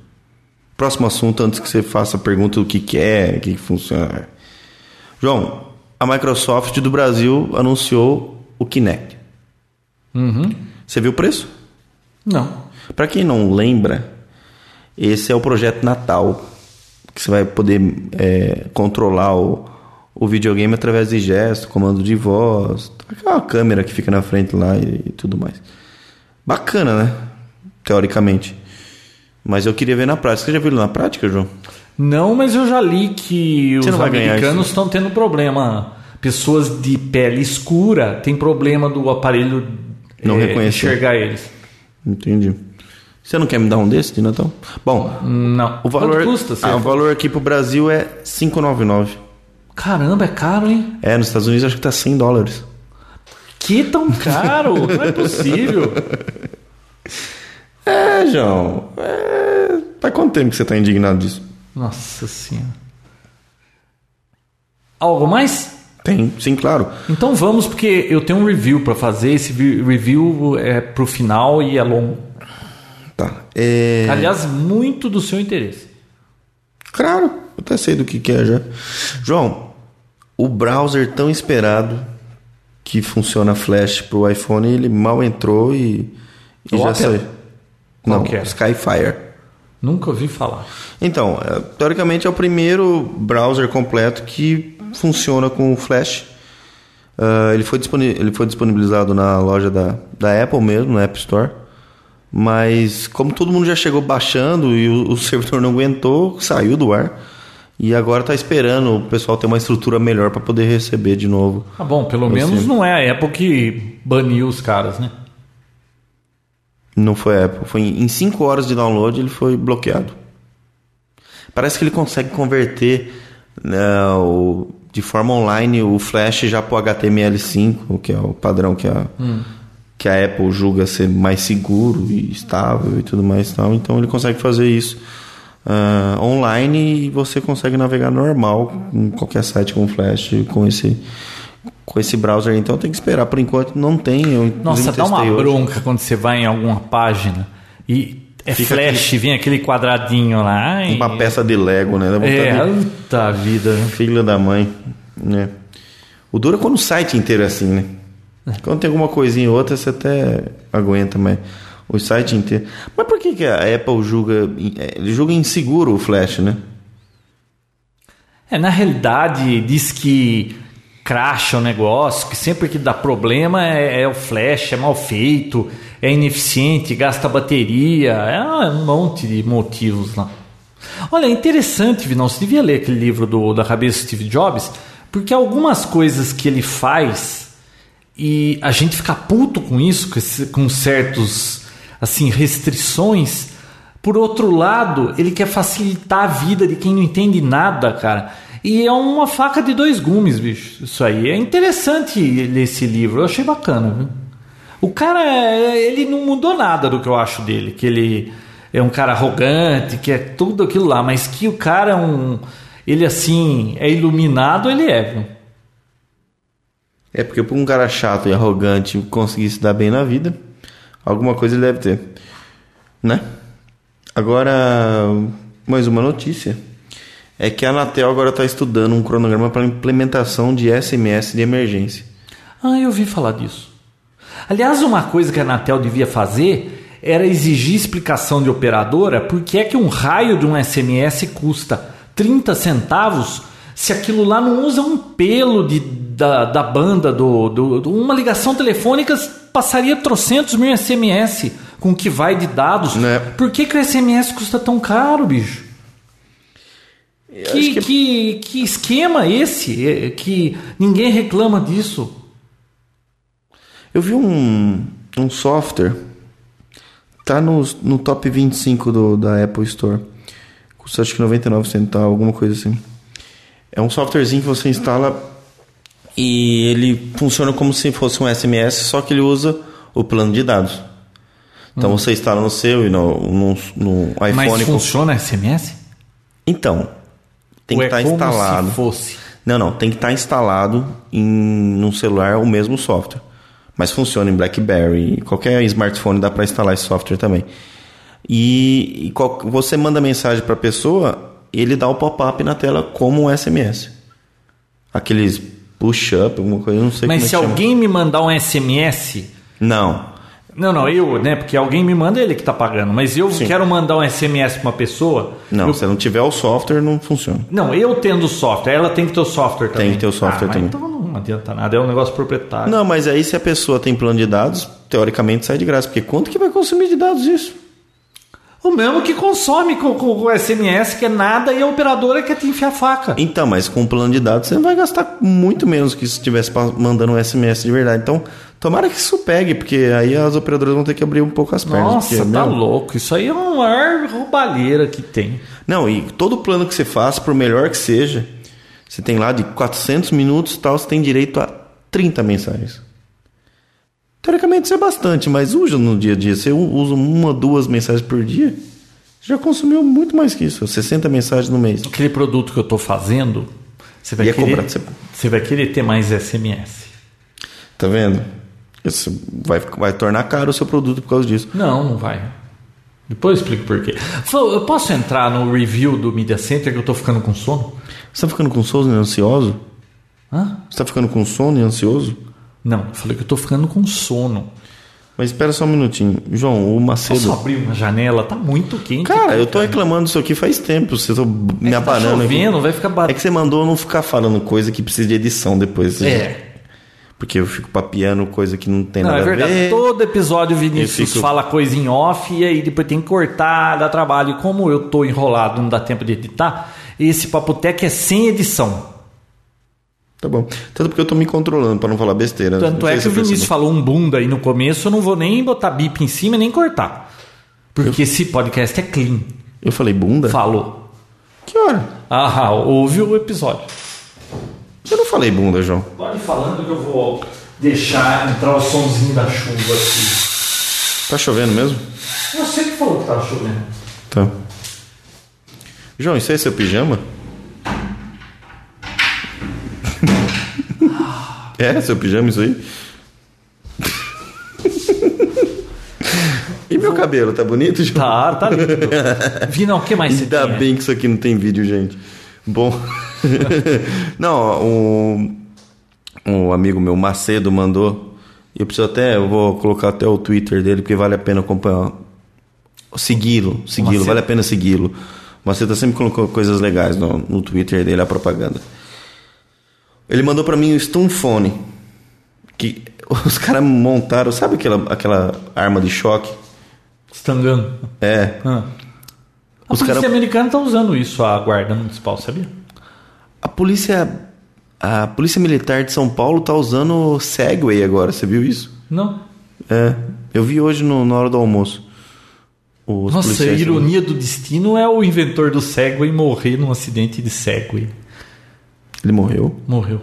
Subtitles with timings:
[0.76, 3.56] Próximo assunto, antes que você faça a pergunta do que, que é, o que, que
[3.58, 4.28] funciona.
[5.22, 9.15] João, a Microsoft do Brasil anunciou o Kinect.
[10.16, 10.50] Uhum.
[10.86, 11.48] Você viu o preço?
[12.24, 12.64] Não.
[12.94, 14.12] Para quem não lembra,
[14.96, 16.44] esse é o projeto Natal,
[17.14, 17.80] que você vai poder
[18.12, 19.66] é, controlar o,
[20.14, 24.76] o videogame através de gesto, comando de voz, aquela câmera que fica na frente lá
[24.76, 25.60] e, e tudo mais.
[26.44, 27.14] Bacana, né?
[27.84, 28.56] Teoricamente.
[29.44, 30.46] Mas eu queria ver na prática.
[30.46, 31.46] Você já viu na prática, João?
[31.98, 35.92] Não, mas eu já li que os vai ganhar americanos estão tendo problema.
[36.20, 39.66] Pessoas de pele escura têm problema do aparelho
[40.22, 40.86] Não eh, reconhecer.
[40.86, 41.50] enxergar eles.
[42.06, 42.54] Entendi.
[43.22, 44.52] Você não quer me dar um desse de Natal?
[44.84, 45.80] Bom, Não.
[45.82, 46.56] o valor, Quanto custa?
[46.66, 49.08] Ah, o valor aqui pro Brasil é 5,99.
[49.74, 50.96] Caramba, é caro, hein?
[51.02, 52.64] É, nos Estados Unidos acho que tá 100 dólares.
[53.58, 54.86] Que tão caro?
[54.86, 55.92] Não é possível.
[57.84, 58.90] É, João.
[58.96, 59.78] É...
[60.00, 61.42] Faz quanto tempo que você tá indignado disso?
[61.74, 62.68] Nossa senhora.
[65.00, 65.74] Algo mais?
[66.06, 66.88] Tem, sim, claro.
[67.10, 69.32] Então vamos, porque eu tenho um review para fazer.
[69.32, 72.16] Esse vi- review é pro final e é longo.
[73.16, 73.42] Tá.
[73.54, 74.06] É...
[74.08, 75.88] Aliás, muito do seu interesse.
[76.92, 78.60] Claro, eu até sei do que, que é já.
[79.24, 79.70] João,
[80.36, 81.98] o browser tão esperado
[82.84, 86.14] que funciona Flash pro iPhone, ele mal entrou e,
[86.70, 86.94] e O já Opera?
[86.94, 87.20] saiu.
[88.06, 88.42] Não, é?
[88.42, 89.25] Skyfire.
[89.80, 90.66] Nunca ouvi falar.
[91.00, 96.24] Então, é, teoricamente é o primeiro browser completo que funciona com o Flash.
[97.18, 97.80] Uh, ele, foi
[98.18, 101.50] ele foi disponibilizado na loja da, da Apple mesmo, na App Store.
[102.30, 106.92] Mas como todo mundo já chegou baixando e o, o servidor não aguentou, saiu do
[106.92, 107.18] ar.
[107.78, 111.64] E agora está esperando o pessoal ter uma estrutura melhor para poder receber de novo.
[111.78, 115.10] Ah, bom, pelo menos não é a Apple que baniu os caras, né?
[116.96, 117.68] Não foi Apple.
[117.68, 120.14] Foi em 5 horas de download ele foi bloqueado.
[121.54, 123.12] Parece que ele consegue converter
[123.62, 123.78] né,
[124.14, 128.88] o, de forma online o Flash já para o HTML5, que é o padrão que
[128.88, 129.42] a, hum.
[129.98, 133.52] que a Apple julga ser mais seguro e estável e tudo mais.
[133.52, 133.74] Tal.
[133.74, 134.98] Então ele consegue fazer isso
[135.66, 140.96] uh, online e você consegue navegar normal em qualquer site com Flash com esse
[141.84, 142.54] com esse browser.
[142.54, 143.26] Então tem que esperar.
[143.26, 144.32] Por enquanto não tem.
[144.32, 145.36] Eu, Nossa, dá uma hoje.
[145.36, 147.46] bronca quando você vai em alguma página
[147.88, 149.18] e é Fica flash, aquele...
[149.18, 150.84] vem aquele quadradinho lá.
[150.84, 150.94] E...
[150.94, 152.16] Uma peça de Lego, né?
[152.22, 153.74] É, puta vida.
[153.90, 154.72] Filha da mãe.
[155.16, 155.48] Né?
[156.30, 157.84] O duro é quando o site inteiro é assim, né?
[158.46, 158.52] É.
[158.62, 161.38] Quando tem alguma coisinha ou outra, você até aguenta, mas
[161.88, 162.66] o site inteiro.
[162.96, 164.48] Mas por que, que a Apple julga.
[164.94, 166.56] Ele julga inseguro o Flash, né?
[168.48, 170.54] É, na realidade, diz que
[171.06, 175.70] cracha o negócio, que sempre que dá problema é, é, o flash, é mal feito,
[176.02, 180.28] é ineficiente, gasta bateria, é um monte de motivos lá.
[181.12, 184.72] Olha, é interessante, Vinão, você devia ler aquele livro do, da cabeça Steve Jobs,
[185.12, 187.50] porque algumas coisas que ele faz
[188.18, 191.62] e a gente fica puto com isso, com, esse, com certos
[192.00, 193.50] assim restrições.
[194.02, 198.34] Por outro lado, ele quer facilitar a vida de quem não entende nada, cara.
[198.66, 200.82] E é uma faca de dois gumes, bicho.
[200.82, 203.20] Isso aí é interessante ler esse livro.
[203.20, 204.08] Eu achei bacana, viu?
[204.80, 205.24] O cara,
[205.76, 207.70] ele não mudou nada do que eu acho dele.
[207.70, 208.32] Que ele
[208.72, 211.00] é um cara arrogante, que é tudo aquilo lá.
[211.00, 212.40] Mas que o cara é um.
[212.84, 215.24] Ele assim, é iluminado, ele é, viu?
[217.14, 220.36] É porque para um cara chato e arrogante conseguir se dar bem na vida,
[221.06, 222.00] Alguma coisa ele deve ter.
[223.00, 223.20] Né?
[224.12, 224.52] Agora,
[225.64, 226.58] mais uma notícia.
[227.38, 232.04] É que a Anatel agora está estudando um cronograma para implementação de SMS de emergência.
[232.62, 233.68] Ah, eu ouvi falar disso.
[234.48, 239.58] Aliás, uma coisa que a Anatel devia fazer era exigir explicação de operadora por que
[239.58, 243.42] é que um raio de um SMS custa 30 centavos
[243.74, 248.14] se aquilo lá não usa um pelo de, da, da banda do, do, do uma
[248.14, 249.14] ligação telefônica
[249.52, 252.96] passaria trocentos mil SMS com o que vai de dados.
[252.96, 253.18] Né?
[253.36, 255.65] Por que, que o SMS custa tão caro, bicho?
[257.44, 257.80] Que, que...
[257.80, 262.14] que, que esquema esse é, que ninguém reclama disso?
[263.92, 264.86] Eu vi um,
[265.18, 265.94] um software,
[267.24, 270.00] tá no, no top 25 do, da Apple Store,
[270.78, 272.78] custa acho que 99 centavos, alguma coisa assim.
[273.70, 275.22] É um softwarezinho que você instala
[276.16, 279.60] e ele funciona como se fosse um SMS, só que ele usa
[279.92, 280.80] o plano de dados.
[281.76, 281.98] Então hum.
[281.98, 284.32] você instala no seu e no, no, no iPhone.
[284.34, 285.74] Mas funciona SMS?
[286.46, 286.88] Então,
[287.66, 288.68] tem Ou que estar é tá instalado.
[288.68, 289.16] Se fosse.
[289.44, 293.20] Não, não, tem que estar tá instalado em num celular o mesmo software.
[293.76, 297.44] Mas funciona em BlackBerry, qualquer smartphone dá para instalar esse software também.
[298.28, 302.82] E, e qual, você manda mensagem para a pessoa, ele dá o pop-up na tela
[302.82, 303.90] como um SMS.
[304.92, 305.40] Aqueles
[305.78, 309.24] push-up, alguma coisa, não sei Mas como é se é alguém me mandar um SMS.
[309.60, 310.15] Não.
[310.56, 311.36] Não, não, eu, né?
[311.36, 312.92] Porque alguém me manda ele que tá pagando.
[312.92, 313.46] Mas eu Sim.
[313.46, 315.34] quero mandar um SMS para uma pessoa.
[315.50, 315.74] Não, eu...
[315.74, 317.40] se não tiver o software, não funciona.
[317.50, 319.88] Não, eu tendo o software, ela tem que ter o software também.
[319.88, 320.68] Tem que ter o software ah, também.
[320.68, 322.70] Então não adianta nada, é um negócio proprietário.
[322.70, 325.88] Não, mas aí se a pessoa tem plano de dados, teoricamente sai de graça.
[325.88, 327.65] Porque quanto que vai consumir de dados isso?
[328.62, 332.36] O mesmo que consome com, com, o SMS, que é nada, e a operadora quer
[332.36, 333.14] te enfiar faca.
[333.16, 336.50] Então, mas com o plano de dados você vai gastar muito menos que se estivesse
[336.76, 338.02] mandando um SMS de verdade.
[338.02, 338.24] Então,
[338.58, 341.64] tomara que isso pegue, porque aí as operadoras vão ter que abrir um pouco as
[341.64, 341.94] pernas.
[341.94, 342.96] Nossa, porque, tá louco.
[342.96, 345.40] Isso aí é uma maior roubalheira que tem.
[345.66, 348.26] Não, e todo plano que você faz, por melhor que seja,
[348.88, 351.48] você tem lá de 400 minutos e tal, você tem direito a
[351.90, 352.85] 30 mensagens.
[354.26, 356.34] Teoricamente isso é bastante, mas usa no dia a dia.
[356.34, 358.52] Você usa uma, duas mensagens por dia,
[359.22, 361.82] já consumiu muito mais que isso, 60 mensagens no mês.
[361.86, 363.46] Aquele produto que eu estou fazendo,
[364.02, 364.80] você vai, é querer, você...
[365.14, 366.86] você vai querer ter mais SMS.
[367.78, 368.20] Tá vendo?
[368.84, 369.16] Isso
[369.46, 371.48] vai, vai tornar caro o seu produto por causa disso.
[371.54, 372.20] Não, não vai.
[373.08, 373.94] Depois eu explico por quê.
[374.32, 377.74] Eu posso entrar no review do Media Center que eu estou ficando com sono?
[378.12, 379.54] Você está ficando com sono e ansioso?
[380.32, 380.62] Hã?
[380.68, 382.25] Você está ficando com sono e ansioso?
[382.68, 384.50] Não, eu falei que eu tô ficando com sono.
[385.16, 386.18] Mas espera só um minutinho.
[386.32, 387.20] João, o Macedo.
[387.20, 388.24] Posso abrir uma janela?
[388.24, 389.04] Tá muito quente.
[389.04, 390.96] Cara, eu tô reclamando disso aqui faz tempo.
[390.98, 391.24] Vocês estão
[391.60, 392.34] me tá abanando aqui.
[392.34, 393.16] chovendo, vai ficar É batendo.
[393.16, 396.02] que você mandou eu não ficar falando coisa que precisa de edição depois.
[396.02, 396.42] É.
[397.18, 399.52] Porque eu fico papiando coisa que não tem Não, nada é verdade.
[399.52, 399.70] a ver.
[399.70, 403.76] Todo episódio o Vinícius fico- fala coisa em off e aí depois tem que cortar,
[403.76, 404.32] dá trabalho.
[404.32, 408.95] E como eu tô enrolado, não dá tempo de editar, esse Papotec é sem edição.
[410.26, 410.48] Tá bom.
[410.74, 412.58] Tanto porque eu tô me controlando pra não falar besteira.
[412.58, 415.14] Tanto Não é que o Vinícius falou um bunda aí no começo, eu não vou
[415.14, 417.14] nem botar bip em cima nem cortar.
[417.72, 419.20] Porque esse podcast é clean.
[419.62, 420.28] Eu falei bunda?
[420.28, 420.90] Falou.
[421.44, 421.88] Que hora?
[422.10, 423.66] Ah, ouve o episódio.
[424.90, 425.80] Eu não falei bunda, João.
[425.96, 427.22] Pode ir falando que eu vou
[427.60, 431.08] deixar entrar o somzinho da chuva aqui.
[431.08, 431.78] Tá chovendo mesmo?
[432.36, 433.62] Você que falou que tava chovendo.
[434.10, 434.26] Tá.
[435.96, 436.98] João, isso aí é seu pijama?
[441.58, 442.56] É, seu pijama isso aí?
[446.70, 447.98] e meu cabelo, tá bonito, João?
[447.98, 448.88] Tá, tá lindo.
[449.50, 450.58] Vina, o que mais você Ainda tem?
[450.58, 451.96] bem que isso aqui não tem vídeo, gente.
[452.46, 452.78] Bom.
[454.18, 455.36] não, o,
[456.26, 458.14] um amigo meu, Macedo, mandou.
[458.58, 461.92] Eu preciso até, eu vou colocar até o Twitter dele, porque vale a pena acompanhar.
[462.96, 464.92] Segui-lo, segui-lo, vale a pena segui-lo.
[465.44, 468.60] Macedo tá sempre colocando coisas legais no, no Twitter dele, a propaganda.
[470.08, 471.52] Ele mandou pra mim o Stunfone.
[472.58, 472.82] Que
[473.26, 476.32] os caras montaram, sabe aquela, aquela arma de choque?
[477.12, 477.74] Stangano.
[478.00, 478.38] É.
[478.44, 478.62] Ah.
[479.68, 482.48] A Os polícia cara- americana tá usando isso, a guarda municipal, sabia?
[483.42, 484.20] A polícia.
[484.78, 488.70] A polícia militar de São Paulo tá usando Segway agora, você viu isso?
[488.90, 489.20] Não.
[489.70, 489.94] É.
[490.34, 491.84] Eu vi hoje no- na hora do almoço.
[492.86, 497.30] Os Nossa, a ironia do destino é o inventor do Segway morrer num acidente de
[497.30, 497.88] Segway.
[499.04, 499.56] Ele morreu?
[499.66, 500.00] Morreu.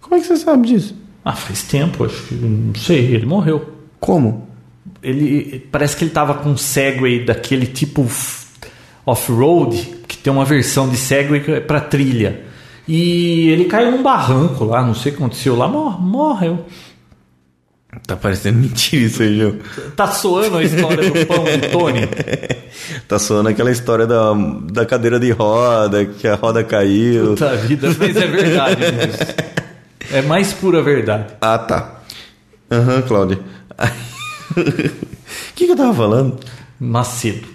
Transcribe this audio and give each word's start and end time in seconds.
Como 0.00 0.14
é 0.16 0.20
que 0.20 0.26
você 0.26 0.36
sabe 0.36 0.68
disso? 0.68 0.94
Ah, 1.24 1.34
faz 1.34 1.62
tempo, 1.62 2.04
acho 2.04 2.22
que. 2.24 2.34
Não 2.34 2.74
sei, 2.74 3.14
ele 3.14 3.26
morreu. 3.26 3.68
Como? 4.00 4.48
Ele 5.02 5.66
parece 5.70 5.96
que 5.96 6.04
ele 6.04 6.10
tava 6.10 6.34
com 6.34 6.50
um 6.50 6.56
Segway 6.56 7.24
daquele 7.24 7.66
tipo 7.66 8.06
off-road, 9.04 9.76
que 10.06 10.16
tem 10.16 10.32
uma 10.32 10.44
versão 10.44 10.88
de 10.88 10.96
Segway 10.96 11.42
é 11.48 11.60
para 11.60 11.80
trilha. 11.80 12.44
E 12.86 13.48
ele 13.50 13.66
caiu 13.66 13.90
num 13.90 14.02
barranco 14.02 14.64
lá, 14.64 14.82
não 14.84 14.94
sei 14.94 15.12
o 15.12 15.16
que 15.16 15.22
aconteceu 15.22 15.54
lá, 15.56 15.68
mor- 15.68 16.00
morreu. 16.00 16.64
Tá 18.06 18.16
parecendo 18.16 18.58
mentira 18.60 19.04
isso 19.04 19.22
aí, 19.22 19.38
João. 19.38 19.56
Tá 19.96 20.08
soando 20.08 20.58
a 20.58 20.62
história 20.62 21.10
do 21.10 21.26
pão 21.26 21.44
de 21.44 21.68
Tony? 21.68 22.00
Tá 23.06 23.18
soando 23.18 23.48
aquela 23.48 23.70
história 23.70 24.06
da, 24.06 24.32
da 24.70 24.86
cadeira 24.86 25.18
de 25.18 25.30
roda, 25.30 26.04
que 26.06 26.26
a 26.28 26.34
roda 26.36 26.62
caiu. 26.62 27.28
Puta 27.30 27.56
vida, 27.56 27.88
mas 27.98 28.16
é 28.16 28.26
verdade 28.26 28.82
isso. 28.84 30.14
É 30.14 30.22
mais 30.22 30.52
pura 30.52 30.82
verdade. 30.82 31.34
Ah, 31.40 31.58
tá. 31.58 32.00
Aham, 32.70 33.02
Cláudia. 33.02 33.40
O 34.56 34.62
que, 35.54 35.66
que 35.66 35.72
eu 35.72 35.76
tava 35.76 35.92
falando? 35.94 36.38
Macedo. 36.78 37.48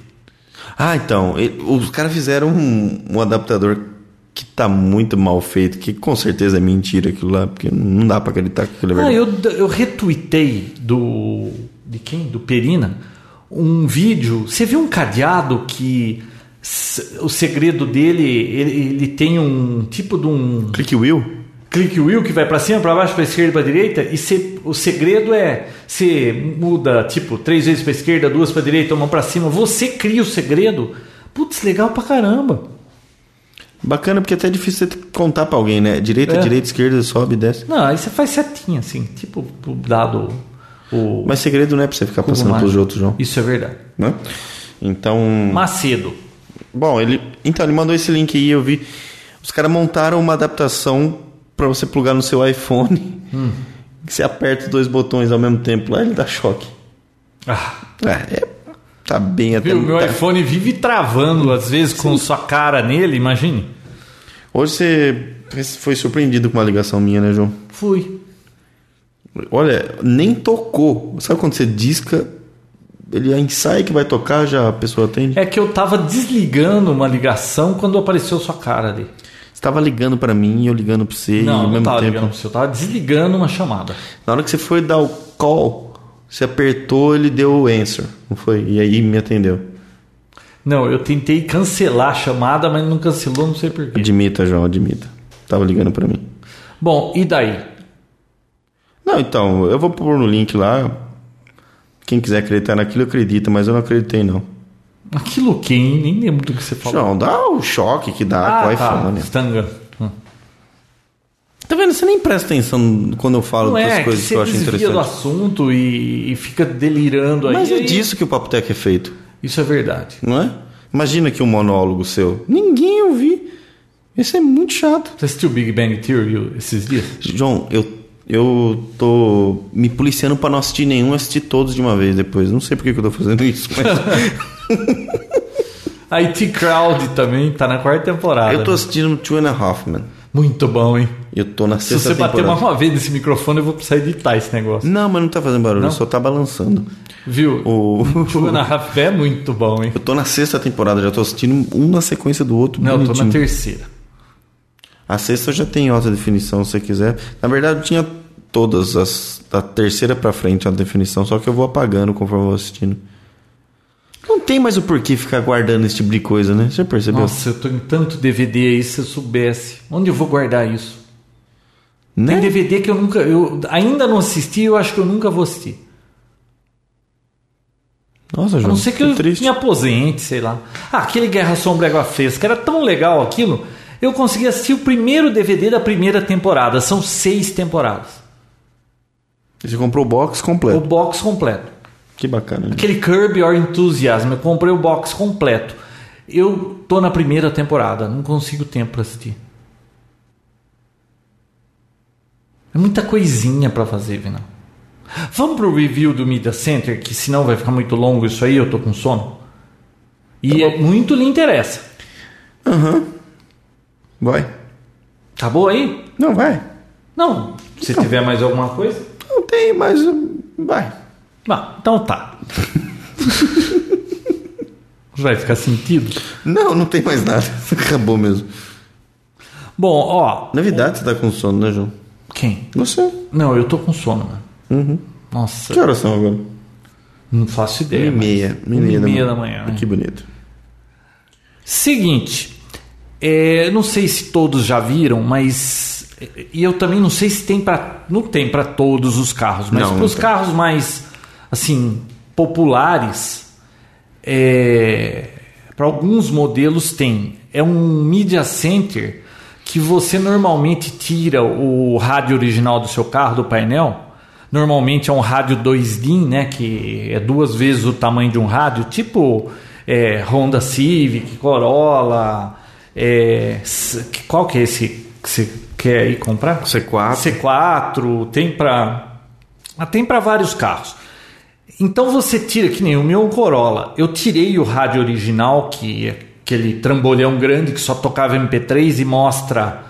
Ah, 0.78 0.96
então. 0.96 1.36
os 1.68 1.90
caras 1.90 2.14
fizeram 2.14 2.50
um, 2.50 3.06
um 3.12 3.22
adaptador 3.22 3.80
que 4.34 4.44
tá 4.46 4.68
muito 4.68 5.16
mal 5.18 5.40
feito, 5.42 5.78
que 5.78 5.94
com 5.94 6.16
certeza 6.16 6.58
é 6.58 6.60
mentira 6.60 7.10
aquilo 7.10 7.32
lá, 7.32 7.46
porque 7.48 7.70
não 7.72 8.08
dá 8.08 8.20
pra 8.20 8.32
acreditar 8.32 8.66
que 8.68 8.74
aquilo 8.78 9.00
é 9.00 9.04
Ah, 9.04 9.10
verdade. 9.10 9.46
eu, 9.48 9.52
eu 9.60 9.68
retuitei 9.68 10.74
do. 10.80 11.50
De 11.86 12.00
quem? 12.00 12.24
Do 12.24 12.40
Perina. 12.40 12.98
Um 13.52 13.86
vídeo. 13.86 14.46
Você 14.48 14.66
viu 14.66 14.80
um 14.80 14.88
cadeado 14.88 15.64
que. 15.68 16.24
O 17.22 17.28
segredo 17.30 17.86
dele, 17.86 18.24
ele, 18.24 18.72
ele 18.72 19.08
tem 19.10 19.38
um 19.38 19.84
tipo 19.90 20.18
de 20.18 20.28
um 20.28 20.70
Click 20.72 20.96
Wheel? 20.96 21.24
click 21.70 22.00
wheel 22.00 22.22
que 22.22 22.32
vai 22.32 22.48
pra 22.48 22.60
cima, 22.60 22.80
pra 22.80 22.94
baixo, 22.94 23.16
pra 23.16 23.24
esquerda, 23.24 23.52
pra 23.54 23.62
direita. 23.64 24.04
E 24.04 24.16
cê- 24.16 24.60
o 24.64 24.76
segredo 24.76 25.34
é 25.34 25.70
você 25.88 26.32
muda 26.60 27.04
tipo 27.06 27.36
três 27.36 27.66
vezes 27.66 27.82
pra 27.82 27.90
esquerda, 27.92 28.30
duas 28.30 28.52
pra 28.52 28.62
direita, 28.62 28.94
uma 28.94 29.08
pra 29.08 29.24
cima. 29.24 29.50
Você 29.50 29.88
cria 29.88 30.22
o 30.22 30.26
segredo. 30.26 30.92
Putz, 31.34 31.64
legal 31.64 31.90
pra 31.90 32.04
caramba. 32.04 32.64
Bacana, 33.84 34.22
porque 34.22 34.34
até 34.34 34.48
é 34.48 34.50
difícil 34.50 34.88
você 34.88 34.98
contar 35.12 35.46
pra 35.46 35.58
alguém, 35.58 35.82
né? 35.82 36.00
Direita, 36.00 36.36
É. 36.36 36.40
direita, 36.40 36.68
esquerda, 36.68 37.02
sobe, 37.04 37.36
desce. 37.36 37.66
Não, 37.68 37.84
aí 37.86 37.98
você 37.98 38.10
faz 38.10 38.30
setinha 38.30 38.80
assim, 38.80 39.04
tipo 39.16 39.46
dado. 39.86 40.30
O 40.92 41.26
Mas 41.28 41.40
segredo 41.40 41.76
não 41.76 41.84
é 41.84 41.88
pra 41.88 41.96
você 41.98 42.06
ficar 42.06 42.24
passando 42.24 42.58
pros 42.60 42.76
outros, 42.76 43.00
João. 43.00 43.16
Isso 43.20 43.40
é 43.40 43.44
verdade. 43.44 43.76
Né? 43.98 44.14
Então. 44.82 45.18
Macedo. 45.52 46.14
Bom, 46.74 47.00
ele. 47.02 47.20
Então, 47.44 47.66
ele 47.66 47.74
mandou 47.74 47.94
esse 47.96 48.12
link 48.12 48.38
aí, 48.38 48.50
eu 48.50 48.62
vi. 48.62 48.82
Os 49.44 49.52
caras 49.52 49.70
montaram 49.72 50.20
uma 50.20 50.34
adaptação 50.34 51.18
pra 51.58 51.68
você 51.68 51.86
plugar 51.86 52.14
no 52.14 52.22
seu 52.22 52.48
iPhone. 52.48 53.22
Que 54.06 54.14
você 54.14 54.22
aperta 54.22 54.66
os 54.66 54.70
dois 54.70 54.86
botões 54.86 55.32
ao 55.32 55.40
mesmo 55.40 55.60
tempo 55.60 55.94
lá, 55.94 56.02
ele 56.02 56.14
dá 56.14 56.26
choque. 56.28 56.68
Ah, 57.48 57.74
É, 58.06 58.36
é- 58.36 58.48
tá 59.06 59.18
bem 59.18 59.56
até. 59.56 59.74
Meu 59.74 59.98
tá- 59.98 60.08
iPhone 60.08 60.44
vive 60.44 60.74
travando, 60.74 61.50
às 61.54 61.70
vezes, 61.70 61.94
com 61.94 62.18
sua 62.18 62.38
cara 62.40 62.84
nele, 62.84 63.16
imagine. 63.16 63.66
Hoje 64.54 64.72
você 64.74 65.34
foi 65.80 65.96
surpreendido 65.96 66.50
com 66.50 66.58
uma 66.58 66.64
ligação 66.64 67.00
minha, 67.00 67.20
né, 67.20 67.34
João? 67.34 67.52
Fui. 67.70 68.20
Olha, 69.50 69.96
nem 70.04 70.36
tocou. 70.36 71.16
Sabe 71.20 71.40
quando 71.40 71.54
você 71.54 71.66
disca, 71.66 72.28
ele 73.12 73.34
ensaia 73.40 73.84
que 73.84 73.92
vai 73.92 74.06
tocar, 74.06 74.46
já 74.46 74.70
a 74.70 74.74
pessoa 74.74 75.08
atende? 75.08 75.38
É 75.40 75.46
que 75.46 75.60
eu 75.60 75.70
tava 75.74 75.98
desligando 75.98 76.92
uma 76.92 77.08
ligação 77.08 77.74
quando 77.76 77.98
apareceu 77.98 78.38
sua 78.40 78.54
cara 78.56 78.90
ali. 78.90 79.08
Você 79.52 79.62
tava 79.62 79.80
ligando 79.82 80.18
pra 80.18 80.34
mim 80.34 80.64
e 80.64 80.68
eu 80.68 80.74
ligando 80.74 81.06
pra 81.06 81.16
você 81.16 81.40
e 81.42 81.44
Não, 81.44 81.54
ao 81.54 81.64
não 81.64 81.70
mesmo 81.72 81.86
tava 81.86 82.00
tempo. 82.02 82.12
ligando 82.14 82.30
pra 82.30 82.38
você, 82.38 82.48
eu 82.48 82.52
tava 82.52 82.68
desligando 82.68 83.38
uma 83.38 83.48
chamada. 83.48 83.96
Na 84.26 84.34
hora 84.34 84.44
que 84.44 84.50
você 84.52 84.58
foi 84.58 84.82
dar 84.82 84.98
o 85.00 85.10
call, 85.38 85.94
você 86.30 86.44
apertou, 86.44 87.16
ele 87.16 87.30
deu 87.30 87.52
o 87.54 87.68
answer, 87.68 88.06
não 88.30 88.38
foi? 88.38 88.64
E 88.68 88.80
aí 88.80 89.02
me 89.02 89.18
atendeu. 89.18 89.60
Não, 90.66 90.90
eu 90.90 91.00
tentei 91.00 91.42
cancelar 91.42 92.10
a 92.12 92.14
chamada, 92.14 92.70
mas 92.70 92.84
não 92.88 92.98
cancelou, 92.98 93.48
não 93.48 93.56
sei 93.56 93.70
porquê. 93.70 94.00
Admita, 94.00 94.46
João, 94.46 94.64
admita. 94.64 95.08
Tava 95.48 95.66
ligando 95.66 95.92
pra 95.92 96.08
mim. 96.08 96.20
Bom, 96.80 97.12
e 97.16 97.26
daí? 97.26 97.60
Não, 99.06 99.20
então, 99.20 99.66
eu 99.66 99.78
vou 99.78 99.90
pôr 99.90 100.18
no 100.18 100.26
link 100.26 100.56
lá. 100.56 100.90
Quem 102.06 102.20
quiser 102.20 102.40
acreditar 102.40 102.76
naquilo, 102.76 103.04
acredita, 103.04 103.50
mas 103.50 103.68
eu 103.68 103.74
não 103.74 103.82
acreditei, 103.82 104.24
não. 104.24 104.42
Aquilo 105.12 105.60
quem? 105.60 106.02
Nem 106.02 106.20
lembro 106.20 106.46
do 106.46 106.54
que 106.54 106.64
você 106.64 106.76
falou. 106.76 107.00
João, 107.02 107.18
dá 107.18 107.48
o 107.50 107.62
choque 107.62 108.12
que 108.12 108.26
dá 108.26 108.62
com 108.62 108.70
o 108.70 108.72
iPhone. 108.72 109.20
Stanga. 109.20 109.70
Hum. 110.00 110.10
Tá 111.68 111.76
vendo? 111.76 111.94
Você 111.94 112.06
nem 112.06 112.20
presta 112.20 112.48
atenção 112.48 113.12
quando 113.18 113.36
eu 113.36 113.42
falo 113.42 113.68
Não 113.72 113.80
das 113.80 113.92
é, 113.92 113.98
que 114.00 114.04
coisas 114.06 114.24
que, 114.24 114.30
você 114.30 114.36
eu 114.36 114.42
acho 114.42 114.52
desvia 114.54 114.72
do 114.72 114.78
interessante. 114.78 115.00
assunto 115.08 115.72
e, 115.72 116.32
e 116.32 116.36
fica 116.36 116.66
delirando 116.66 117.48
aí. 117.48 117.54
Mas 117.54 117.72
é 117.72 117.80
disso 117.82 118.16
que 118.16 118.24
o 118.24 118.28
Papo 118.28 118.50
Tech 118.50 118.70
é 118.70 118.76
feito, 118.76 119.14
Isso 119.44 119.60
é 119.60 119.64
verdade. 119.64 120.16
não 120.22 120.42
é? 120.42 120.50
Imagina 120.94 121.28
aqui 121.28 121.44
um 121.44 121.48
monólogo 121.48 122.06
seu. 122.06 122.46
Ninguém 122.48 123.04
ouvi. 123.04 123.52
Isso 124.18 124.38
é 124.38 124.40
muito 124.40 124.74
chato. 124.74 125.12
Você 125.18 125.26
assistiu 125.26 125.50
Big 125.50 125.72
Bang 125.72 125.98
Theory 125.98 126.54
esses 126.58 126.86
dias? 126.88 127.04
João, 127.20 127.68
eu, 127.72 127.86
eu 128.30 128.84
tô 128.98 129.64
me 129.74 129.90
policiando 129.90 130.36
pra 130.38 130.52
não 130.52 130.60
assistir 130.60 130.86
nenhum, 130.86 131.14
assistir 131.16 131.42
todos 131.42 131.74
de 131.74 131.82
uma 131.82 131.98
vez 131.98 132.16
depois. 132.16 132.52
Não 132.52 132.62
sei 132.62 132.78
por 132.78 132.84
que 132.84 132.94
que 132.94 133.00
eu 133.00 133.04
tô 133.04 133.12
fazendo 133.12 133.44
isso, 133.44 133.70
mas 133.76 133.88
IT 136.24 136.48
Crowd 136.50 137.10
também 137.16 137.52
tá 137.52 137.68
na 137.68 137.80
quarta 137.80 138.12
temporada. 138.14 138.54
eu 138.54 138.64
tô 138.64 138.72
assistindo 138.72 139.18
Two 139.18 139.38
and 139.38 139.50
a 139.50 139.52
Half 139.52 139.88
Men. 139.88 140.04
Muito 140.34 140.68
bom, 140.68 140.98
hein? 140.98 141.08
Eu 141.36 141.46
tô 141.46 141.68
na 141.68 141.78
Se 141.80 141.90
sexta 141.90 142.10
você 142.10 142.16
bater 142.16 142.38
temporada. 142.38 142.60
mais 142.60 142.62
uma 142.74 142.76
vez 142.80 142.92
nesse 142.92 143.12
microfone, 143.12 143.60
eu 143.60 143.64
vou 143.66 143.74
precisar 143.74 143.98
editar 143.98 144.36
esse 144.36 144.52
negócio. 144.54 144.90
Não, 144.90 145.08
mas 145.08 145.22
não 145.22 145.30
tá 145.30 145.40
fazendo 145.42 145.62
barulho, 145.62 145.84
Não? 145.84 145.92
só 145.92 146.06
tá 146.08 146.20
balançando. 146.20 146.86
Viu? 147.28 147.62
O... 147.66 148.04
Two 148.32 148.48
and 148.48 148.58
a 148.60 148.64
Half 148.64 148.98
é 148.98 149.12
muito 149.12 149.54
bom, 149.54 149.84
hein? 149.84 149.92
Eu 149.94 150.00
tô 150.02 150.16
na 150.16 150.26
sexta 150.26 150.60
temporada, 150.60 151.02
já 151.02 151.12
tô 151.12 151.22
assistindo 151.22 151.68
um 151.76 151.88
na 151.88 152.02
sequência 152.02 152.44
do 152.44 152.58
outro. 152.58 152.82
Não, 152.82 152.94
eu 152.94 152.98
tô 153.00 153.04
na 153.04 153.08
bonitinho. 153.14 153.32
terceira. 153.32 153.82
A 155.08 155.18
sexta 155.20 155.52
já 155.52 155.66
tem 155.66 155.90
alta 155.90 156.10
definição, 156.10 156.64
se 156.66 156.72
você 156.72 156.80
quiser. 156.80 157.18
Na 157.42 157.48
verdade, 157.48 157.84
tinha 157.86 158.06
todas 158.52 158.96
as 158.96 159.42
da 159.52 159.62
terceira 159.62 160.16
pra 160.16 160.34
frente 160.34 160.68
alta 160.68 160.78
definição, 160.84 161.24
só 161.26 161.38
que 161.38 161.48
eu 161.48 161.54
vou 161.54 161.66
apagando 161.66 162.12
conforme 162.14 162.44
eu 162.44 162.48
vou 162.48 162.56
assistindo. 162.56 162.98
Não 164.28 164.40
tem 164.40 164.60
mais 164.60 164.78
o 164.78 164.82
porquê 164.82 165.18
ficar 165.18 165.42
guardando 165.42 165.86
esse 165.86 165.96
tipo 165.98 166.10
de 166.10 166.20
coisa, 166.20 166.56
né? 166.56 166.70
Você 166.72 166.84
percebeu? 166.84 167.22
Nossa, 167.22 167.50
eu 167.50 167.60
tô 167.60 167.68
em 167.68 167.80
tanto 167.80 168.18
DVD 168.18 168.60
aí, 168.68 168.84
se 168.84 169.00
eu 169.00 169.06
soubesse. 169.06 169.78
Onde 169.92 170.10
eu 170.10 170.14
vou 170.14 170.28
guardar 170.28 170.72
isso? 170.72 171.02
né? 172.16 172.34
Tem 172.34 172.42
DVD 172.42 172.80
que 172.80 172.90
eu 172.90 172.96
nunca. 172.96 173.20
Eu 173.20 173.60
ainda 173.70 174.08
não 174.08 174.20
assisti 174.20 174.62
eu 174.62 174.78
acho 174.78 174.94
que 174.94 175.00
eu 175.00 175.06
nunca 175.06 175.30
vou 175.30 175.44
assistir. 175.44 175.80
Nossa, 178.36 178.58
A 178.58 178.60
João. 178.60 178.70
não 178.72 178.78
ser 178.78 178.94
que 178.94 179.04
eu 179.04 179.14
triste. 179.16 179.42
me 179.42 179.48
aposente, 179.48 180.22
sei 180.22 180.42
lá. 180.42 180.58
Ah, 180.92 181.00
aquele 181.00 181.28
Guerra 181.28 181.56
Sombra 181.56 181.88
Água 181.88 182.04
Fresca, 182.04 182.48
era 182.48 182.56
tão 182.56 182.82
legal 182.84 183.22
aquilo. 183.22 183.66
Eu 184.02 184.12
consegui 184.14 184.48
assistir 184.48 184.74
o 184.74 184.80
primeiro 184.80 185.32
DVD 185.32 185.70
da 185.70 185.80
primeira 185.80 186.22
temporada. 186.22 186.82
São 186.82 187.02
seis 187.02 187.52
temporadas. 187.52 188.08
Você 189.64 189.78
comprou 189.78 190.04
o 190.06 190.08
box 190.08 190.40
O 190.40 190.44
completo. 190.44 190.80
box 190.82 191.22
completo. 191.22 191.72
Que 192.18 192.28
bacana. 192.28 192.68
né? 192.68 192.74
Aquele 192.74 193.00
Curb 193.02 193.40
Your 193.40 193.54
Enthusiasm, 193.56 194.32
eu 194.32 194.38
comprei 194.38 194.72
o 194.72 194.78
box 194.78 195.14
completo. 195.14 195.76
Eu 196.28 196.84
tô 196.88 197.02
na 197.02 197.12
primeira 197.12 197.52
temporada, 197.52 198.08
não 198.08 198.24
consigo 198.24 198.64
tempo 198.64 198.94
pra 198.94 199.02
assistir. 199.02 199.36
É 202.74 202.78
muita 202.78 203.02
coisinha 203.02 203.70
pra 203.70 203.86
fazer, 203.86 204.18
Vinão. 204.18 204.40
Vamos 205.34 205.58
pro 205.58 205.74
review 205.76 206.14
do 206.14 206.26
Media 206.26 206.52
Center, 206.54 207.00
que 207.02 207.14
senão 207.14 207.44
vai 207.44 207.56
ficar 207.56 207.72
muito 207.72 207.96
longo 207.96 208.26
isso 208.26 208.44
aí, 208.44 208.56
eu 208.56 208.70
tô 208.70 208.80
com 208.80 208.94
sono. 208.94 209.38
E 210.42 210.64
é- 210.64 210.78
muito 210.78 211.14
lhe 211.14 211.24
interessa. 211.24 211.82
Vai. 214.20 214.50
Acabou 215.38 215.68
aí? 215.68 216.06
Não, 216.18 216.34
vai. 216.34 216.62
Não. 217.16 217.56
Se 217.82 217.94
tiver 217.94 218.22
mais 218.22 218.42
alguma 218.42 218.70
coisa. 218.70 219.06
Não 219.30 219.42
tem, 219.46 219.74
mas 219.74 220.02
uh, 220.02 220.40
vai. 220.58 220.92
Não, 221.48 221.76
então 221.80 222.00
tá. 222.00 222.38
Vai 225.16 225.36
ficar 225.36 225.56
sentido? 225.56 226.20
Não, 226.44 226.74
não 226.74 226.86
tem 226.86 227.02
mais 227.02 227.24
nada. 227.24 227.44
Acabou 227.72 228.18
mesmo. 228.18 228.48
Bom, 229.78 229.90
ó. 229.92 230.50
Novidade, 230.54 231.00
você 231.00 231.06
tá 231.06 231.14
com 231.16 231.32
sono, 231.32 231.60
né, 231.60 231.72
João? 231.72 231.92
Quem? 232.34 232.68
Você. 232.76 233.12
Não, 233.32 233.56
eu 233.56 233.66
tô 233.66 233.78
com 233.78 233.94
sono, 233.94 234.26
mano. 234.26 234.42
Uhum. 234.70 235.00
Nossa, 235.32 235.72
Que 235.74 235.80
horas 235.80 235.98
são 236.00 236.14
agora? 236.16 236.38
não 237.32 237.48
faço 237.48 237.84
Uma 237.84 237.88
ideia. 237.88 238.08
e 238.08 238.12
mas- 238.12 238.20
meia. 238.20 238.60
Uma 238.66 238.76
e 238.76 238.78
Uma 238.80 238.86
meia, 238.88 238.98
e 238.98 239.00
meia 239.02 239.26
da 239.26 239.36
manhã. 239.36 239.66
né? 239.66 239.76
Que 239.78 239.86
bonito. 239.86 240.24
Seguinte, 241.66 242.60
é, 243.22 243.70
não 243.72 243.84
sei 243.84 244.08
se 244.08 244.26
todos 244.26 244.66
já 244.66 244.80
viram, 244.80 245.22
mas 245.22 246.08
e 246.54 246.62
eu 246.64 246.74
também 246.74 247.00
não 247.00 247.10
sei 247.10 247.30
se 247.30 247.44
tem 247.44 247.60
para 247.62 248.04
não 248.10 248.22
tem 248.22 248.50
para 248.50 248.64
todos 248.66 249.18
os 249.18 249.32
carros, 249.34 249.70
mas 249.72 249.88
para 249.90 250.04
os 250.04 250.14
carros 250.16 250.54
mais 250.54 251.06
assim 251.54 252.02
populares, 252.36 253.54
é, 254.24 255.26
para 255.78 255.86
alguns 255.86 256.32
modelos 256.32 256.94
tem. 256.94 257.36
É 257.54 257.62
um 257.62 258.04
media 258.04 258.44
center 258.44 259.22
que 259.64 259.80
você 259.80 260.18
normalmente 260.18 260.92
tira 260.92 261.44
o 261.44 261.96
rádio 261.98 262.36
original 262.36 262.80
do 262.80 262.88
seu 262.88 263.06
carro 263.06 263.36
do 263.36 263.44
painel. 263.46 264.02
Normalmente 264.52 265.12
é 265.12 265.14
um 265.14 265.20
rádio 265.20 265.56
2 265.58 266.02
DIN, 266.02 266.26
né, 266.26 266.46
que 266.46 267.12
é 267.12 267.20
duas 267.20 267.56
vezes 267.56 267.86
o 267.86 267.94
tamanho 267.94 268.32
de 268.32 268.40
um 268.40 268.46
rádio, 268.46 268.86
tipo 268.86 269.52
é, 269.88 270.24
Honda 270.28 270.60
Civic, 270.60 271.38
Corolla, 271.38 272.58
é, 272.96 273.62
qual 274.28 274.48
que 274.48 274.58
é 274.58 274.62
esse 274.64 275.08
que 275.22 275.30
você 275.30 275.54
quer 275.78 276.10
ir 276.10 276.18
comprar? 276.18 276.64
C4. 276.64 277.16
C4, 277.16 278.30
tem 278.32 278.52
para 278.52 279.10
tem 279.92 280.06
para 280.06 280.20
vários 280.20 280.54
carros. 280.54 281.03
Então 281.80 282.12
você 282.12 282.40
tira 282.40 282.70
que 282.70 282.84
nem 282.84 282.96
o 282.98 283.04
meu 283.04 283.28
Corolla. 283.30 283.94
Eu 283.98 284.10
tirei 284.10 284.58
o 284.60 284.64
rádio 284.64 285.02
original 285.02 285.70
que 285.70 286.08
é 286.10 286.18
aquele 286.42 286.80
trambolhão 286.80 287.38
grande 287.38 287.72
que 287.72 287.80
só 287.80 287.96
tocava 287.96 288.36
MP3 288.38 289.00
e 289.00 289.06
mostra 289.06 289.84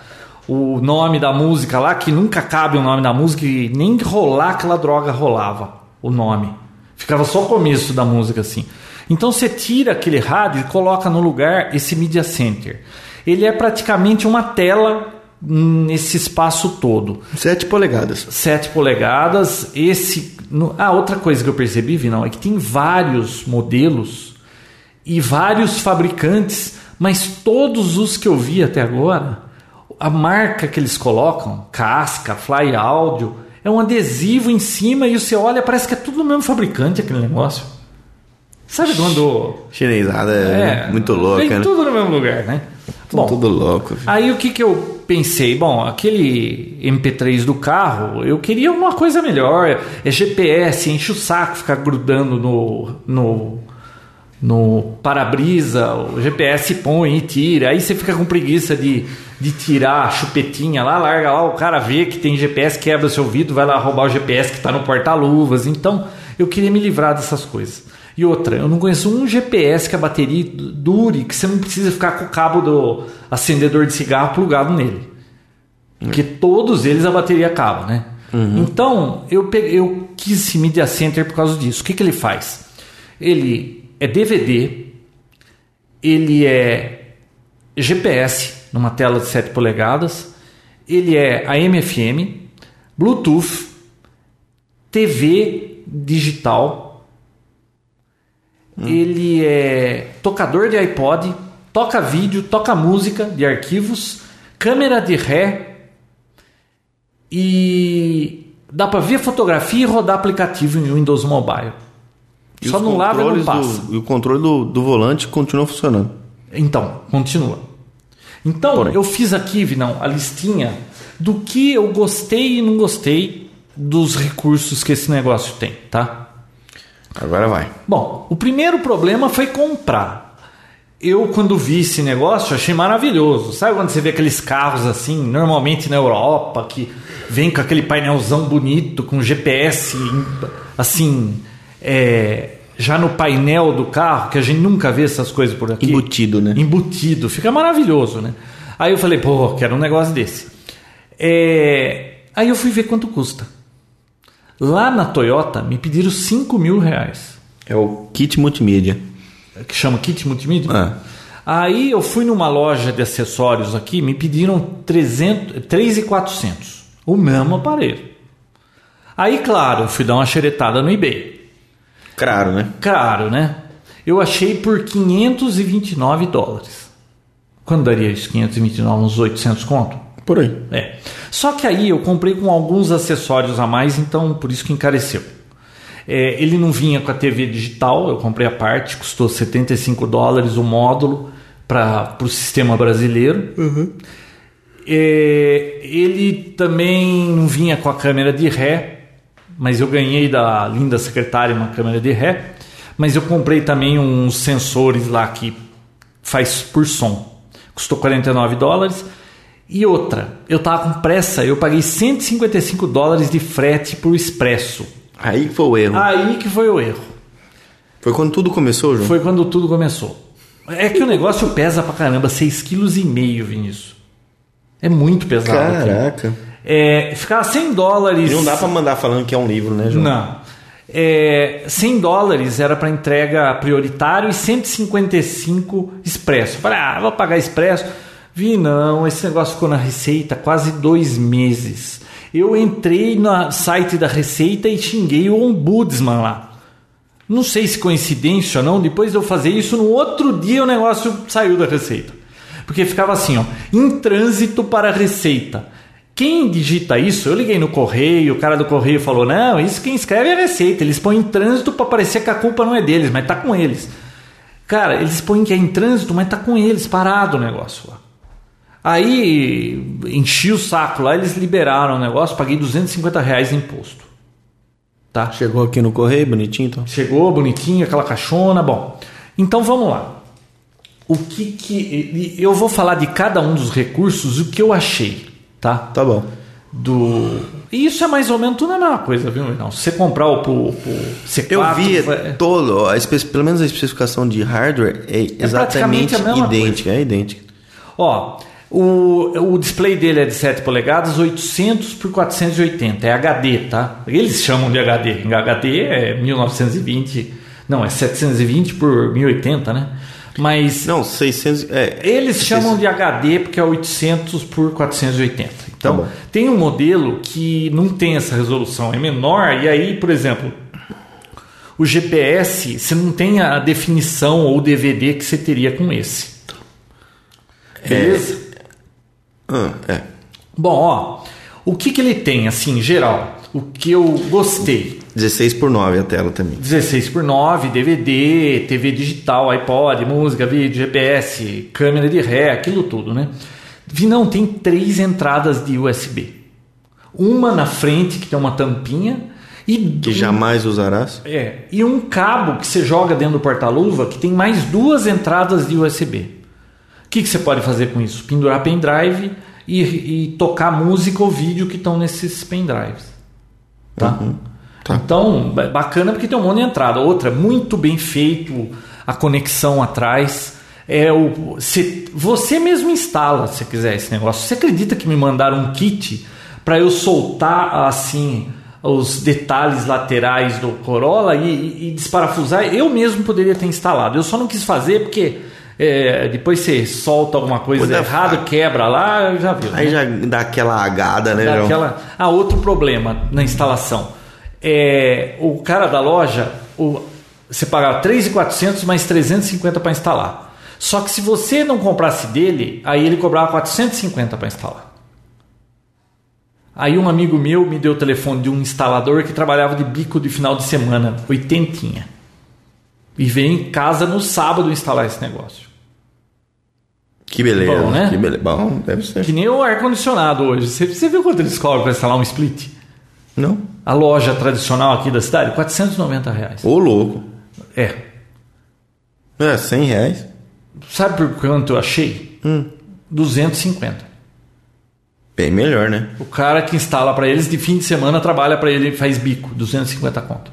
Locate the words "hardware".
294.42-295.06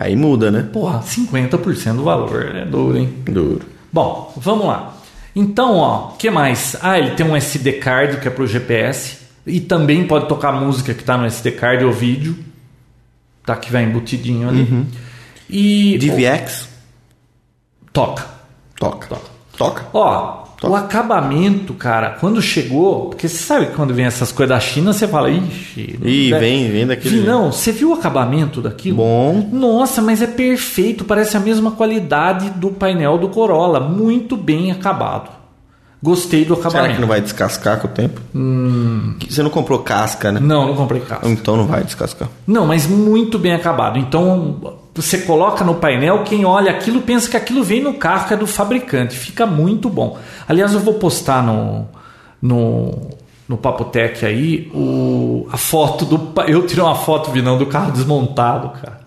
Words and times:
Aí 0.00 0.14
muda, 0.14 0.48
né? 0.48 0.62
Porra, 0.72 1.00
50% 1.00 1.96
do 1.96 2.04
valor, 2.04 2.54
é 2.54 2.64
duro, 2.64 2.96
hein? 2.96 3.12
Duro. 3.24 3.62
Bom, 3.92 4.32
vamos 4.36 4.64
lá. 4.64 4.96
Então, 5.34 5.74
ó, 5.74 6.12
que 6.16 6.30
mais? 6.30 6.76
Ah, 6.80 6.96
ele 6.96 7.16
tem 7.16 7.26
um 7.26 7.34
SD 7.34 7.72
card 7.72 8.18
que 8.18 8.28
é 8.28 8.30
pro 8.30 8.46
GPS 8.46 9.18
e 9.44 9.58
também 9.60 10.06
pode 10.06 10.28
tocar 10.28 10.52
música 10.52 10.94
que 10.94 11.02
tá 11.02 11.18
no 11.18 11.26
SD 11.26 11.50
card 11.50 11.84
ou 11.84 11.92
vídeo, 11.92 12.38
tá 13.44 13.56
que 13.56 13.72
vai 13.72 13.82
embutidinho 13.82 14.48
ali. 14.48 14.60
Uhum. 14.60 14.86
E 15.50 15.98
DVX? 15.98 16.68
toca. 17.92 18.24
Toca. 18.76 19.08
Toca. 19.08 19.28
Toca. 19.56 19.86
Ó, 19.92 20.44
o 20.62 20.74
acabamento, 20.74 21.72
cara, 21.72 22.16
quando 22.18 22.42
chegou, 22.42 23.10
porque 23.10 23.28
você 23.28 23.38
sabe 23.38 23.66
que 23.66 23.74
quando 23.74 23.94
vem 23.94 24.06
essas 24.06 24.32
coisas 24.32 24.56
da 24.56 24.60
China, 24.60 24.92
você 24.92 25.06
fala, 25.06 25.30
ixi. 25.30 25.98
Ih, 26.02 26.30
né? 26.30 26.38
vem, 26.38 26.70
vem 26.70 26.86
daquele. 26.86 27.20
Não, 27.20 27.52
você 27.52 27.70
viu 27.70 27.90
o 27.90 27.94
acabamento 27.94 28.60
daquilo? 28.60 28.96
Bom. 28.96 29.48
Nossa, 29.52 30.02
mas 30.02 30.20
é 30.20 30.26
perfeito, 30.26 31.04
parece 31.04 31.36
a 31.36 31.40
mesma 31.40 31.70
qualidade 31.70 32.50
do 32.50 32.70
painel 32.70 33.18
do 33.18 33.28
Corolla, 33.28 33.78
muito 33.78 34.36
bem 34.36 34.72
acabado. 34.72 35.30
Gostei 36.02 36.44
do 36.44 36.54
Será 36.54 36.68
acabamento. 36.68 36.94
que 36.94 37.00
não 37.00 37.08
vai 37.08 37.20
descascar 37.20 37.80
com 37.80 37.88
o 37.88 37.90
tempo? 37.90 38.20
Que 39.18 39.32
Você 39.32 39.42
não 39.42 39.50
comprou 39.50 39.80
casca, 39.80 40.30
né? 40.30 40.38
Não, 40.40 40.68
não 40.68 40.74
comprei 40.76 41.00
casca. 41.00 41.28
Então 41.28 41.56
não 41.56 41.66
vai 41.66 41.82
descascar. 41.82 42.28
Não, 42.46 42.66
mas 42.66 42.86
muito 42.86 43.36
bem 43.38 43.52
acabado. 43.52 43.98
Então 43.98 44.78
você 45.02 45.18
coloca 45.18 45.64
no 45.64 45.76
painel, 45.76 46.24
quem 46.24 46.44
olha 46.44 46.72
aquilo 46.72 47.00
pensa 47.02 47.30
que 47.30 47.36
aquilo 47.36 47.62
vem 47.62 47.82
no 47.82 47.94
carro 47.94 48.26
que 48.26 48.34
é 48.34 48.36
do 48.36 48.46
fabricante. 48.46 49.16
Fica 49.16 49.46
muito 49.46 49.88
bom. 49.88 50.18
Aliás, 50.48 50.72
eu 50.72 50.80
vou 50.80 50.94
postar 50.94 51.42
no 51.42 51.86
no, 52.40 53.10
no 53.48 53.56
Papotec 53.56 54.24
aí 54.24 54.70
o, 54.74 55.46
a 55.50 55.56
foto 55.56 56.04
do. 56.04 56.32
Eu 56.46 56.66
tirei 56.66 56.82
uma 56.82 56.94
foto, 56.94 57.30
Vinão, 57.30 57.58
do 57.58 57.66
carro 57.66 57.92
desmontado, 57.92 58.70
cara. 58.70 59.00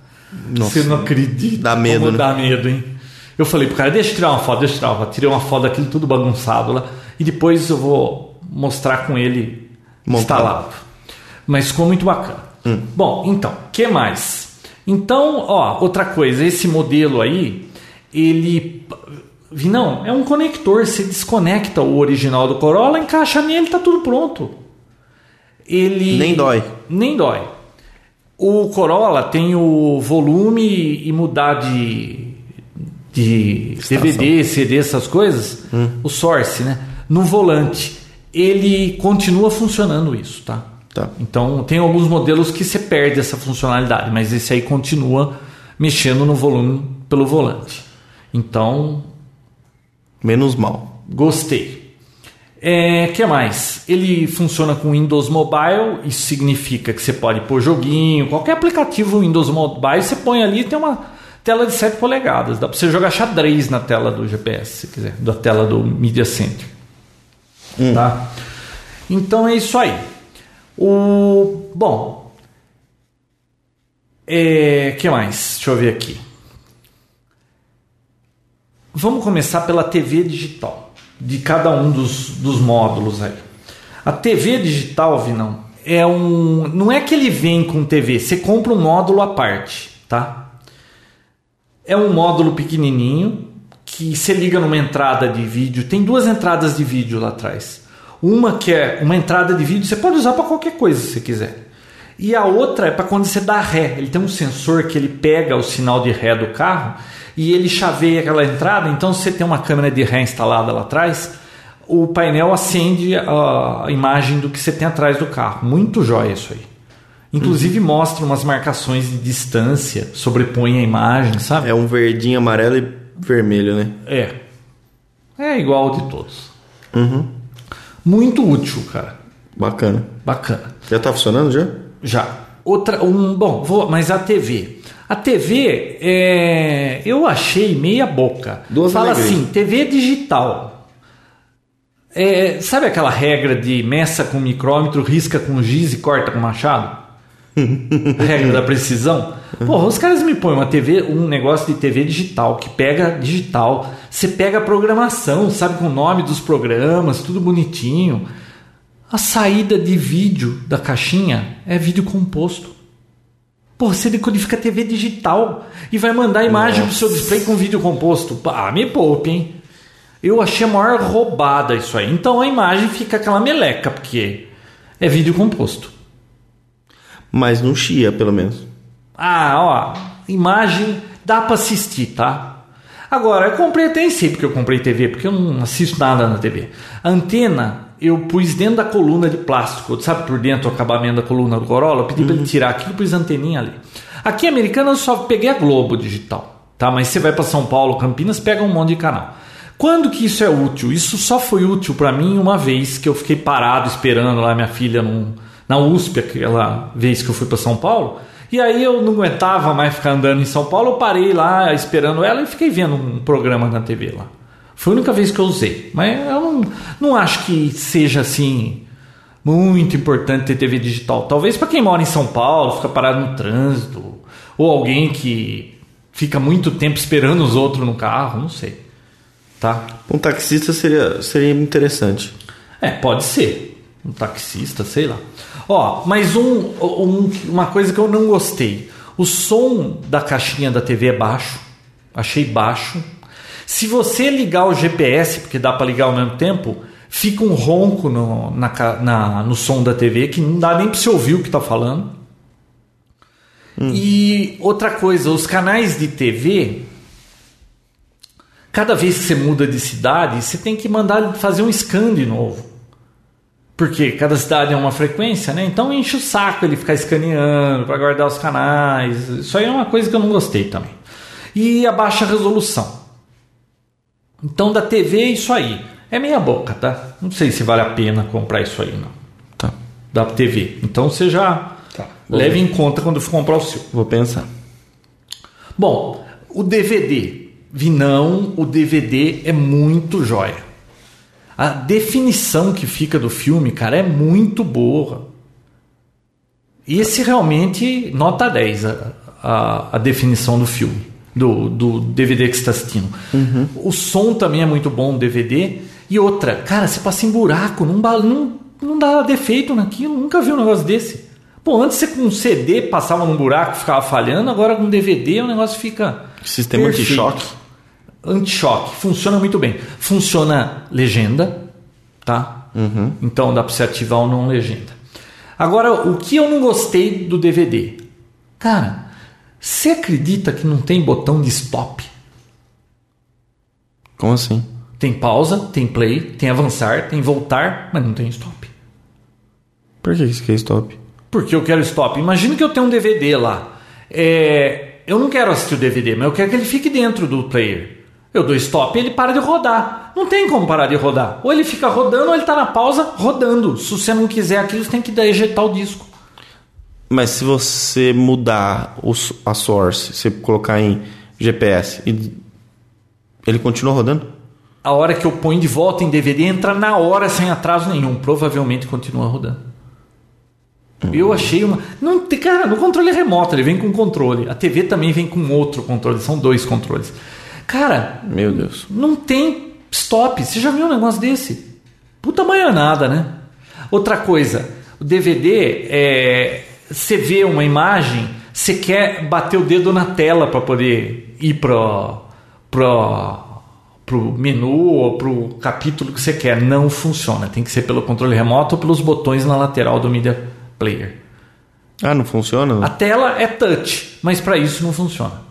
Nossa. 0.49 0.71
Você 0.71 0.83
não 0.83 0.97
acredita. 0.97 1.63
Dá 1.63 1.75
medo, 1.75 1.99
como 1.99 2.11
né? 2.11 2.17
Dá 2.17 2.33
medo, 2.33 2.69
hein? 2.69 2.83
Eu 3.37 3.45
falei 3.45 3.67
pro 3.67 3.75
cara, 3.75 3.89
deixa 3.89 4.11
eu 4.11 4.15
tirar 4.15 4.31
uma 4.31 4.39
foto, 4.39 4.59
deixa 4.59 4.75
eu 4.75 4.79
tirar 4.79 4.91
uma 4.91 4.99
foto. 4.99 5.13
Tirei 5.13 5.29
uma 5.29 5.39
foto 5.39 5.63
daquilo 5.63 5.87
tudo 5.87 6.07
bagunçado 6.07 6.73
lá. 6.73 6.85
E 7.19 7.23
depois 7.23 7.69
eu 7.69 7.77
vou 7.77 8.39
mostrar 8.49 9.07
com 9.07 9.17
ele 9.17 9.69
Montado. 10.05 10.21
instalado. 10.21 10.73
Mas 11.47 11.67
ficou 11.67 11.85
muito 11.85 12.05
bacana. 12.05 12.51
Bom, 12.95 13.23
então, 13.25 13.53
que 13.71 13.87
mais? 13.87 14.50
Então, 14.85 15.45
ó, 15.47 15.79
outra 15.81 16.05
coisa, 16.05 16.43
esse 16.43 16.67
modelo 16.67 17.21
aí, 17.21 17.67
ele. 18.13 18.85
Não, 19.51 20.05
é 20.05 20.11
um 20.11 20.23
conector, 20.23 20.85
você 20.85 21.03
desconecta 21.03 21.81
o 21.81 21.97
original 21.97 22.47
do 22.47 22.55
Corolla, 22.55 22.99
encaixa 22.99 23.41
nele, 23.41 23.67
tá 23.67 23.79
tudo 23.79 24.01
pronto. 24.01 24.51
Ele. 25.67 26.17
Nem 26.17 26.33
dói. 26.33 26.63
Nem 26.89 27.17
dói. 27.17 27.41
O 28.37 28.69
Corolla 28.69 29.23
tem 29.23 29.53
o 29.55 29.99
volume 29.99 31.05
e 31.05 31.11
mudar 31.11 31.55
de, 31.55 32.29
de 33.11 33.73
Estação. 33.73 33.97
DVD, 34.01 34.43
CD, 34.43 34.77
essas 34.77 35.05
coisas, 35.05 35.65
o 36.03 36.09
Source, 36.09 36.63
né? 36.63 36.79
No 37.07 37.21
volante. 37.21 37.99
Ele 38.33 38.93
continua 38.93 39.51
funcionando 39.51 40.15
isso, 40.15 40.41
tá? 40.43 40.70
Tá. 40.93 41.09
Então 41.19 41.63
tem 41.63 41.77
alguns 41.77 42.07
modelos 42.07 42.51
que 42.51 42.63
você 42.63 42.79
perde 42.79 43.19
essa 43.19 43.37
funcionalidade, 43.37 44.11
mas 44.11 44.33
esse 44.33 44.53
aí 44.53 44.61
continua 44.61 45.39
mexendo 45.79 46.25
no 46.25 46.35
volume 46.35 46.85
pelo 47.07 47.25
volante. 47.25 47.83
Então, 48.33 49.03
Menos 50.23 50.55
mal. 50.55 51.03
Gostei. 51.09 51.95
É, 52.61 53.07
que 53.07 53.25
mais? 53.25 53.83
Ele 53.89 54.27
funciona 54.27 54.75
com 54.75 54.91
Windows 54.91 55.29
Mobile, 55.29 56.01
isso 56.05 56.21
significa 56.21 56.93
que 56.93 57.01
você 57.01 57.11
pode 57.11 57.41
pôr 57.41 57.59
joguinho, 57.59 58.27
qualquer 58.29 58.51
aplicativo 58.51 59.21
Windows 59.21 59.49
Mobile, 59.49 60.03
você 60.03 60.15
põe 60.17 60.43
ali 60.43 60.59
e 60.59 60.63
tem 60.63 60.77
uma 60.77 61.05
tela 61.43 61.65
de 61.65 61.71
7 61.71 61.97
polegadas. 61.97 62.59
Dá 62.59 62.67
para 62.67 62.77
você 62.77 62.91
jogar 62.91 63.09
xadrez 63.09 63.67
na 63.67 63.79
tela 63.79 64.11
do 64.11 64.27
GPS, 64.27 64.81
se 64.81 64.87
quiser, 64.87 65.15
da 65.17 65.33
tela 65.33 65.65
do 65.65 65.79
Media 65.83 66.23
Center. 66.23 66.67
Tá? 67.95 68.29
Então 69.09 69.47
é 69.47 69.55
isso 69.55 69.75
aí. 69.79 69.97
O 70.77 71.71
bom, 71.75 72.21
é, 74.25 74.91
que 74.91 75.09
mais? 75.09 75.55
Deixa 75.55 75.71
eu 75.71 75.75
ver 75.75 75.93
aqui. 75.93 76.19
Vamos 78.93 79.23
começar 79.23 79.61
pela 79.61 79.83
TV 79.83 80.23
digital, 80.23 80.93
de 81.19 81.39
cada 81.39 81.69
um 81.69 81.91
dos, 81.91 82.29
dos 82.37 82.59
módulos 82.59 83.21
aí. 83.21 83.33
A 84.05 84.11
TV 84.11 84.57
digital, 84.59 85.19
Vinão, 85.19 85.65
é 85.85 86.05
um. 86.05 86.67
Não 86.67 86.91
é 86.91 87.01
que 87.01 87.13
ele 87.13 87.29
vem 87.29 87.63
com 87.63 87.83
TV, 87.83 88.19
você 88.19 88.37
compra 88.37 88.73
um 88.73 88.81
módulo 88.81 89.21
à 89.21 89.33
parte, 89.33 90.01
tá? 90.07 90.59
É 91.85 91.97
um 91.97 92.13
módulo 92.13 92.53
pequenininho 92.53 93.49
que 93.85 94.15
você 94.15 94.33
liga 94.33 94.59
numa 94.59 94.77
entrada 94.77 95.27
de 95.27 95.43
vídeo. 95.43 95.83
Tem 95.85 96.03
duas 96.03 96.25
entradas 96.25 96.77
de 96.77 96.83
vídeo 96.83 97.19
lá 97.19 97.29
atrás. 97.29 97.80
Uma 98.21 98.57
que 98.57 98.73
é 98.73 98.99
uma 99.01 99.15
entrada 99.15 99.53
de 99.53 99.63
vídeo, 99.63 99.85
você 99.85 99.95
pode 99.95 100.17
usar 100.17 100.33
para 100.33 100.43
qualquer 100.43 100.77
coisa 100.77 100.99
se 100.99 101.13
você 101.13 101.19
quiser. 101.19 101.67
E 102.19 102.35
a 102.35 102.45
outra 102.45 102.87
é 102.87 102.91
para 102.91 103.05
quando 103.05 103.25
você 103.25 103.41
dá 103.41 103.59
ré. 103.59 103.95
Ele 103.97 104.07
tem 104.07 104.21
um 104.21 104.27
sensor 104.27 104.83
que 104.83 104.97
ele 104.97 105.07
pega 105.07 105.55
o 105.55 105.63
sinal 105.63 106.03
de 106.03 106.11
ré 106.11 106.35
do 106.35 106.47
carro 106.47 106.95
e 107.35 107.51
ele 107.51 107.67
chaveia 107.67 108.19
aquela 108.19 108.43
entrada. 108.43 108.89
Então, 108.89 109.11
se 109.11 109.23
você 109.23 109.31
tem 109.31 109.45
uma 109.45 109.57
câmera 109.57 109.89
de 109.89 110.03
ré 110.03 110.21
instalada 110.21 110.71
lá 110.71 110.81
atrás, 110.81 111.31
o 111.87 112.07
painel 112.07 112.53
acende 112.53 113.15
a 113.15 113.85
imagem 113.89 114.39
do 114.39 114.49
que 114.49 114.59
você 114.59 114.71
tem 114.71 114.87
atrás 114.87 115.17
do 115.17 115.25
carro. 115.25 115.67
Muito 115.67 116.03
jóia 116.03 116.33
isso 116.33 116.53
aí. 116.53 116.61
Inclusive 117.33 117.79
mostra 117.79 118.25
umas 118.25 118.43
marcações 118.43 119.09
de 119.09 119.17
distância, 119.17 120.09
sobrepõe 120.13 120.79
a 120.79 120.83
imagem, 120.83 121.39
sabe? 121.39 121.69
É 121.69 121.73
um 121.73 121.87
verdinho, 121.87 122.37
amarelo 122.37 122.77
e 122.77 122.87
vermelho, 123.17 123.75
né? 123.75 123.89
É. 124.05 124.35
É 125.39 125.57
igual 125.57 125.91
de 125.91 126.09
todos. 126.09 126.51
Uhum. 126.93 127.30
Muito 128.03 128.47
útil, 128.47 128.83
cara. 128.91 129.15
Bacana. 129.55 130.03
Bacana. 130.25 130.75
Já 130.89 130.99
tá 130.99 131.11
funcionando 131.11 131.51
já? 131.51 131.67
Já. 132.01 132.27
Outra, 132.63 133.03
um, 133.03 133.33
bom, 133.33 133.63
vou, 133.63 133.89
mas 133.89 134.09
a 134.11 134.19
TV. 134.19 134.79
A 135.09 135.15
TV, 135.15 135.97
é, 136.01 137.01
eu 137.05 137.27
achei 137.27 137.75
meia 137.75 138.05
boca. 138.05 138.61
Duas 138.69 138.93
Fala 138.93 139.11
alegrias. 139.11 139.29
assim, 139.31 139.45
TV 139.45 139.85
digital. 139.85 140.87
É, 142.13 142.59
sabe 142.61 142.85
aquela 142.85 143.09
regra 143.09 143.55
de 143.55 143.83
meça 143.83 144.23
com 144.23 144.39
micrômetro, 144.39 145.01
risca 145.01 145.39
com 145.39 145.61
giz 145.61 145.93
e 145.93 145.97
corta 145.97 146.31
com 146.31 146.39
machado? 146.39 147.00
regra 148.17 148.51
da 148.51 148.61
precisão? 148.61 149.33
Porra, 149.65 149.85
os 149.85 149.97
caras 149.97 150.23
me 150.23 150.35
põem 150.35 150.55
uma 150.55 150.65
TV, 150.65 151.03
um 151.03 151.27
negócio 151.27 151.73
de 151.73 151.79
TV 151.79 152.03
digital 152.03 152.55
que 152.57 152.69
pega 152.69 153.17
digital. 153.19 153.93
Você 154.09 154.27
pega 154.27 154.59
a 154.59 154.61
programação, 154.61 155.49
sabe 155.51 155.77
com 155.77 155.85
o 155.85 155.93
nome 155.93 156.23
dos 156.23 156.39
programas, 156.39 157.21
tudo 157.21 157.41
bonitinho. 157.41 158.27
A 159.11 159.17
saída 159.17 159.77
de 159.77 159.97
vídeo 159.97 160.61
da 160.67 160.77
caixinha 160.77 161.57
é 161.67 161.77
vídeo 161.77 162.03
composto. 162.03 162.71
Pô, 163.77 163.93
você 163.93 164.09
decodifica 164.09 164.55
TV 164.55 164.83
digital 164.83 165.67
e 165.91 165.97
vai 165.97 166.13
mandar 166.13 166.41
a 166.41 166.45
imagem 166.45 166.85
pro 166.85 166.93
seu 166.93 167.09
display 167.09 167.41
com 167.41 167.55
vídeo 167.55 167.79
composto. 167.79 168.39
Ah, 168.45 168.71
me 168.71 168.85
poupe, 168.85 169.29
hein? 169.29 169.55
Eu 170.23 170.39
achei 170.39 170.65
a 170.65 170.69
maior 170.69 171.01
roubada 171.01 171.75
isso 171.75 171.97
aí. 171.97 172.13
Então 172.13 172.39
a 172.39 172.47
imagem 172.47 172.87
fica 172.89 173.17
aquela 173.17 173.39
meleca, 173.39 173.89
porque 173.89 174.47
é 174.99 175.09
vídeo 175.09 175.33
composto. 175.33 175.91
Mas 177.31 177.61
não 177.61 177.75
chia, 177.75 178.11
pelo 178.11 178.33
menos. 178.33 178.67
Ah, 179.15 179.53
ó, 179.57 179.93
imagem 180.27 181.01
dá 181.23 181.41
pra 181.41 181.53
assistir, 181.53 182.07
tá? 182.07 182.65
Agora, 183.09 183.47
eu 183.47 183.57
comprei 183.57 183.87
até 183.87 184.09
sei 184.09 184.29
porque 184.29 184.45
eu 184.45 184.51
comprei 184.51 184.79
TV, 184.79 185.09
porque 185.09 185.27
eu 185.27 185.31
não 185.31 185.61
assisto 185.61 185.99
nada 185.99 186.27
na 186.27 186.37
TV. 186.37 186.69
A 187.03 187.09
antena 187.09 187.91
eu 188.01 188.17
pus 188.19 188.55
dentro 188.55 188.77
da 188.77 188.83
coluna 188.83 189.29
de 189.29 189.37
plástico, 189.37 190.01
sabe 190.01 190.25
por 190.25 190.39
dentro 190.39 190.69
o 190.69 190.73
acabamento 190.73 191.21
da 191.21 191.27
coluna 191.27 191.59
do 191.59 191.67
Corolla, 191.67 192.01
eu 192.01 192.05
pedi 192.05 192.23
pra 192.23 192.33
ele 192.33 192.45
tirar 192.45 192.69
aquilo, 192.71 192.95
pus 192.95 193.13
a 193.13 193.17
anteninha 193.17 193.59
ali. 193.59 193.73
Aqui 194.23 194.47
em 194.47 194.49
Americana 194.49 194.91
eu 194.91 194.95
só 194.95 195.17
peguei 195.17 195.49
a 195.49 195.53
Globo 195.53 195.95
digital, 195.95 196.65
tá? 196.77 196.89
Mas 196.89 197.09
você 197.09 197.19
vai 197.19 197.31
para 197.31 197.43
São 197.43 197.67
Paulo, 197.67 197.97
Campinas, 197.97 198.39
pega 198.39 198.63
um 198.63 198.67
monte 198.67 198.89
de 198.89 198.95
canal. 198.95 199.35
Quando 199.77 200.09
que 200.09 200.25
isso 200.25 200.43
é 200.43 200.49
útil? 200.49 200.91
Isso 200.91 201.17
só 201.17 201.39
foi 201.39 201.63
útil 201.63 201.93
para 201.93 202.11
mim 202.11 202.37
uma 202.39 202.57
vez 202.57 202.97
que 202.97 203.09
eu 203.09 203.13
fiquei 203.13 203.35
parado 203.35 203.87
esperando 203.87 204.39
lá 204.39 204.55
minha 204.55 204.67
filha 204.67 205.01
num, 205.01 205.33
na 205.71 205.77
USP, 205.77 206.19
aquela 206.19 206.91
vez 206.93 207.23
que 207.23 207.29
eu 207.29 207.33
fui 207.33 207.47
para 207.47 207.55
São 207.55 207.77
Paulo. 207.77 208.19
E 208.51 208.59
aí 208.59 208.83
eu 208.83 209.01
não 209.01 209.13
aguentava 209.13 209.73
mais 209.73 209.95
ficar 209.95 210.11
andando 210.11 210.41
em 210.41 210.45
São 210.45 210.65
Paulo, 210.65 210.91
eu 210.91 210.95
parei 210.95 211.31
lá 211.31 211.73
esperando 211.73 212.25
ela 212.25 212.41
e 212.41 212.45
fiquei 212.45 212.69
vendo 212.69 212.95
um 212.95 213.19
programa 213.19 213.69
na 213.69 213.79
TV 213.79 214.13
lá. 214.17 214.27
Foi 214.75 214.91
a 214.91 214.95
única 214.97 215.13
vez 215.13 215.31
que 215.31 215.39
eu 215.39 215.45
usei. 215.45 215.89
Mas 215.93 216.19
eu 216.27 216.41
não, 216.41 216.61
não 216.99 217.15
acho 217.15 217.45
que 217.45 217.71
seja 217.71 218.19
assim 218.19 218.85
muito 219.45 219.95
importante 219.95 220.47
ter 220.47 220.57
TV 220.57 220.77
digital. 220.77 221.23
Talvez 221.23 221.55
para 221.55 221.69
quem 221.69 221.81
mora 221.81 222.01
em 222.01 222.05
São 222.05 222.27
Paulo, 222.27 222.75
fica 222.75 222.89
parado 222.89 223.21
no 223.21 223.35
trânsito, 223.37 224.15
ou 224.57 224.69
alguém 224.69 225.09
que 225.09 225.79
fica 226.11 226.37
muito 226.37 226.71
tempo 226.71 226.97
esperando 226.97 227.41
os 227.41 227.55
outros 227.55 227.85
no 227.85 227.95
carro, 227.95 228.41
não 228.41 228.49
sei. 228.49 228.77
Tá? 229.57 229.87
Um 230.13 230.17
taxista 230.17 230.73
seria, 230.73 231.21
seria 231.21 231.51
interessante. 231.51 232.33
É, 232.81 232.91
pode 232.91 233.23
ser. 233.23 233.69
Um 234.03 234.11
taxista, 234.11 234.83
sei 234.83 235.05
lá. 235.07 235.17
Ó, 235.71 236.03
mas 236.05 236.35
um, 236.35 236.59
um- 236.81 237.31
uma 237.47 237.67
coisa 237.67 237.93
que 237.93 237.99
eu 237.99 238.07
não 238.09 238.27
gostei. 238.27 238.89
O 239.17 239.25
som 239.25 240.01
da 240.07 240.19
caixinha 240.19 240.69
da 240.69 240.81
TV 240.81 241.07
é 241.07 241.17
baixo. 241.17 241.59
Achei 242.13 242.43
baixo. 242.43 243.01
Se 243.65 243.87
você 243.87 244.29
ligar 244.29 244.65
o 244.65 244.73
GPS, 244.73 245.39
porque 245.39 245.57
dá 245.57 245.71
para 245.71 245.85
ligar 245.85 246.05
ao 246.07 246.13
mesmo 246.13 246.35
tempo, 246.35 246.75
fica 247.07 247.41
um 247.43 247.53
ronco 247.53 248.09
no, 248.09 248.51
na, 248.51 248.69
na, 249.01 249.43
no 249.43 249.55
som 249.55 249.81
da 249.81 249.93
TV 249.93 250.27
que 250.27 250.41
não 250.41 250.59
dá 250.59 250.77
nem 250.77 250.87
para 250.89 250.97
você 250.99 251.09
ouvir 251.09 251.35
o 251.35 251.39
que 251.41 251.47
está 251.47 251.61
falando. 251.61 252.11
Hum. 253.79 253.91
E 253.93 254.57
outra 254.59 254.91
coisa, 254.91 255.29
os 255.29 255.47
canais 255.47 255.97
de 255.97 256.09
TV, 256.09 256.81
cada 258.73 258.93
vez 258.93 259.19
que 259.19 259.23
você 259.23 259.35
muda 259.35 259.65
de 259.65 259.79
cidade, 259.79 260.41
você 260.43 260.57
tem 260.57 260.75
que 260.75 260.89
mandar 260.89 261.33
fazer 261.35 261.61
um 261.61 261.71
scan 261.71 262.13
de 262.13 262.25
novo. 262.25 262.70
Porque 263.81 264.11
cada 264.11 264.35
cidade 264.35 264.75
é 264.75 264.77
uma 264.77 264.91
frequência, 264.91 265.55
né? 265.55 265.65
Então 265.65 265.91
enche 265.91 266.15
o 266.15 266.19
saco 266.19 266.63
ele 266.63 266.75
ficar 266.75 266.93
escaneando 266.93 267.83
para 267.87 267.97
guardar 267.97 268.27
os 268.27 268.37
canais. 268.37 269.27
Isso 269.27 269.57
aí 269.57 269.65
é 269.65 269.71
uma 269.71 269.85
coisa 269.85 270.07
que 270.07 270.15
eu 270.15 270.19
não 270.19 270.29
gostei 270.29 270.65
também. 270.65 270.91
E 271.55 271.87
a 271.87 271.91
baixa 271.91 272.23
resolução. 272.23 272.99
Então 274.43 274.71
da 274.71 274.83
TV 274.83 275.21
é 275.21 275.29
isso 275.29 275.51
aí. 275.51 275.83
É 276.11 276.19
meia 276.19 276.39
boca, 276.39 276.75
tá? 276.75 277.15
Não 277.19 277.31
sei 277.31 277.49
se 277.49 277.63
vale 277.63 277.81
a 277.81 277.89
pena 277.89 278.23
comprar 278.25 278.61
isso 278.61 278.79
aí, 278.83 278.95
não. 278.95 279.09
Tá. 279.57 279.73
Da 280.13 280.25
TV. 280.25 280.77
Então 280.83 281.09
você 281.09 281.27
já 281.27 281.75
tá. 281.97 282.05
leve 282.29 282.59
em 282.59 282.67
conta 282.67 283.01
quando 283.01 283.19
for 283.19 283.31
comprar 283.31 283.57
o 283.57 283.61
seu. 283.61 283.81
Vou 283.91 284.05
pensar. 284.05 284.45
Bom, 285.75 286.23
o 286.51 286.61
DVD. 286.61 287.47
Vinão, 287.73 288.53
o 288.57 288.63
DVD 288.63 289.41
é 289.43 289.51
muito 289.51 290.23
jóia. 290.23 290.70
A 291.61 291.69
definição 291.69 292.73
que 292.73 292.87
fica 292.87 293.19
do 293.19 293.29
filme, 293.29 293.69
cara, 293.69 293.95
é 293.95 294.01
muito 294.01 294.63
boa. 294.63 295.27
E 296.87 296.99
esse 296.99 297.21
realmente, 297.21 298.09
nota 298.15 298.49
10, 298.49 298.85
a, 298.85 299.13
a, 299.43 299.89
a 299.91 299.97
definição 299.99 300.57
do 300.57 300.65
filme 300.65 301.11
do, 301.35 301.69
do 301.69 301.99
DVD 301.99 302.47
que 302.47 302.55
você 302.55 302.61
está 302.61 302.71
assistindo. 302.71 303.07
Uhum. 303.31 303.67
O 303.75 303.91
som 303.91 304.33
também 304.33 304.63
é 304.63 304.65
muito 304.65 304.89
bom, 304.89 305.13
o 305.13 305.19
DVD. 305.19 305.81
E 306.09 306.17
outra, 306.17 306.55
cara, 306.55 306.87
você 306.87 306.99
passa 306.99 307.27
em 307.27 307.31
buraco, 307.31 307.85
não, 307.85 307.97
não, 307.99 308.53
não 308.81 308.97
dá 308.97 309.21
defeito 309.21 309.75
naquilo, 309.75 310.17
nunca 310.17 310.41
vi 310.41 310.51
um 310.51 310.57
negócio 310.57 310.83
desse. 310.83 311.29
Pô, 311.63 311.79
antes 311.79 311.97
você 311.97 312.07
com 312.07 312.21
um 312.21 312.31
CD 312.31 312.81
passava 312.81 313.23
num 313.23 313.37
buraco, 313.37 313.75
ficava 313.77 314.01
falhando, 314.01 314.49
agora 314.49 314.75
com 314.75 314.89
DVD 314.89 315.41
o 315.41 315.47
negócio 315.47 315.79
fica. 315.79 316.25
Sistema 316.43 316.87
anti-choque. 316.87 317.60
Anti-choque, 318.23 318.95
funciona 318.95 319.39
muito 319.39 319.57
bem. 319.57 319.79
Funciona 319.99 320.85
legenda, 320.91 321.71
tá? 322.23 322.69
Uhum. 322.75 323.13
Então 323.21 323.53
dá 323.53 323.63
para 323.63 323.73
você 323.73 323.83
ativar 323.83 324.19
ou 324.19 324.27
não 324.27 324.47
legenda. 324.47 324.93
Agora, 325.57 325.93
o 326.09 326.17
que 326.17 326.35
eu 326.35 326.49
não 326.49 326.61
gostei 326.61 327.27
do 327.27 327.37
DVD? 327.37 327.97
Cara, 328.57 329.11
você 329.59 329.91
acredita 329.91 330.51
que 330.51 330.65
não 330.65 330.77
tem 330.77 331.01
botão 331.01 331.41
de 331.41 331.49
stop? 331.49 332.03
Como 334.17 334.33
assim? 334.33 334.63
Tem 334.99 335.13
pausa, 335.13 335.69
tem 335.73 335.87
play, 335.87 336.19
tem 336.19 336.49
avançar, 336.49 337.09
tem 337.09 337.21
voltar, 337.21 337.89
mas 337.91 338.03
não 338.03 338.13
tem 338.13 338.27
stop. 338.27 338.69
Por 340.01 340.15
que 340.15 340.23
isso 340.23 340.43
quer 340.43 340.53
stop? 340.53 340.97
Porque 341.29 341.55
eu 341.55 341.63
quero 341.63 341.81
stop. 341.81 342.19
Imagina 342.19 342.55
que 342.55 342.63
eu 342.63 342.69
tenho 342.69 342.85
um 342.85 342.89
DVD 342.89 343.35
lá. 343.37 343.79
É... 344.09 345.01
Eu 345.07 345.17
não 345.17 345.29
quero 345.29 345.51
assistir 345.51 345.75
o 345.75 345.77
DVD, 345.77 346.15
mas 346.15 346.25
eu 346.25 346.31
quero 346.31 346.49
que 346.49 346.55
ele 346.55 346.65
fique 346.65 346.89
dentro 346.89 347.27
do 347.27 347.43
player. 347.43 348.00
Eu 348.33 348.45
dou 348.45 348.55
stop 348.55 348.97
e 348.97 349.01
ele 349.01 349.11
para 349.11 349.33
de 349.33 349.39
rodar. 349.39 350.13
Não 350.15 350.25
tem 350.25 350.49
como 350.49 350.65
parar 350.65 350.87
de 350.87 350.95
rodar. 350.95 351.41
Ou 351.43 351.51
ele 351.51 351.63
fica 351.63 351.89
rodando 351.89 352.27
ou 352.27 352.33
ele 352.33 352.43
está 352.43 352.55
na 352.55 352.65
pausa 352.65 353.13
rodando. 353.17 353.77
Se 353.77 353.91
você 353.91 354.13
não 354.13 354.27
quiser 354.27 354.59
aquilo, 354.59 354.83
você 354.83 354.89
tem 354.89 355.01
que 355.01 355.19
ejetar 355.19 355.65
o 355.65 355.73
disco. 355.73 356.05
Mas 357.09 357.31
se 357.31 357.43
você 357.43 358.13
mudar 358.13 358.97
o, 359.03 359.11
a 359.45 359.53
source, 359.53 360.13
você 360.13 360.31
colocar 360.31 360.79
em 360.79 361.01
GPS, 361.37 362.01
ele 362.05 363.59
continua 363.59 363.93
rodando? 363.93 364.27
A 364.81 364.93
hora 364.93 365.13
que 365.13 365.25
eu 365.25 365.31
ponho 365.33 365.59
de 365.59 365.67
volta 365.67 366.03
em 366.03 366.09
DVD 366.09 366.43
entra 366.43 366.73
na 366.73 366.97
hora 366.97 367.27
sem 367.27 367.51
atraso 367.51 367.89
nenhum. 367.89 368.15
Provavelmente 368.15 368.87
continua 368.87 369.27
rodando. 369.27 369.59
Uhum. 371.03 371.13
Eu 371.13 371.33
achei 371.33 371.63
uma. 371.63 371.79
Não, 372.01 372.27
cara, 372.41 372.65
no 372.65 372.77
controle 372.77 373.11
remoto, 373.11 373.55
ele 373.55 373.63
vem 373.63 373.77
com 373.77 373.91
controle. 373.91 374.49
A 374.49 374.55
TV 374.55 374.83
também 374.83 375.11
vem 375.11 375.27
com 375.27 375.51
outro 375.51 375.83
controle, 375.83 376.19
são 376.19 376.37
dois 376.37 376.65
controles. 376.65 377.13
Cara, 377.67 378.21
meu 378.23 378.51
Deus. 378.51 378.85
Não 378.89 379.15
tem 379.15 379.73
stop. 379.91 380.43
Você 380.43 380.59
já 380.59 380.71
viu 380.71 380.85
um 380.85 380.89
negócio 380.89 381.19
desse? 381.19 381.79
Puta 382.21 382.43
baianada, 382.43 383.07
né? 383.07 383.25
Outra 383.89 384.17
coisa, 384.17 384.69
o 384.99 385.03
DVD 385.03 385.87
é 385.89 386.65
você 386.91 387.15
vê 387.15 387.45
uma 387.45 387.63
imagem, 387.63 388.29
você 388.51 388.73
quer 388.73 389.27
bater 389.27 389.57
o 389.57 389.63
dedo 389.63 389.93
na 389.93 390.05
tela 390.05 390.47
para 390.47 390.59
poder 390.59 391.37
ir 391.39 391.53
pro, 391.53 392.21
pro, 392.69 393.39
pro 394.05 394.21
menu 394.33 394.89
ou 394.89 395.17
pro 395.17 395.55
capítulo 395.61 396.11
que 396.11 396.19
você 396.19 396.33
quer. 396.33 396.61
Não 396.61 396.89
funciona. 396.89 397.47
Tem 397.47 397.63
que 397.63 397.71
ser 397.71 397.83
pelo 397.83 398.01
controle 398.01 398.35
remoto 398.35 398.75
ou 398.75 398.81
pelos 398.81 398.99
botões 398.99 399.45
na 399.45 399.55
lateral 399.55 399.99
do 400.01 400.09
Media 400.09 400.49
Player. 400.77 401.17
Ah, 402.03 402.13
não 402.13 402.25
funciona? 402.25 402.85
A 402.85 402.89
tela 402.89 403.41
é 403.41 403.47
touch, 403.47 404.19
mas 404.21 404.41
para 404.41 404.57
isso 404.57 404.83
não 404.83 404.91
funciona. 404.91 405.50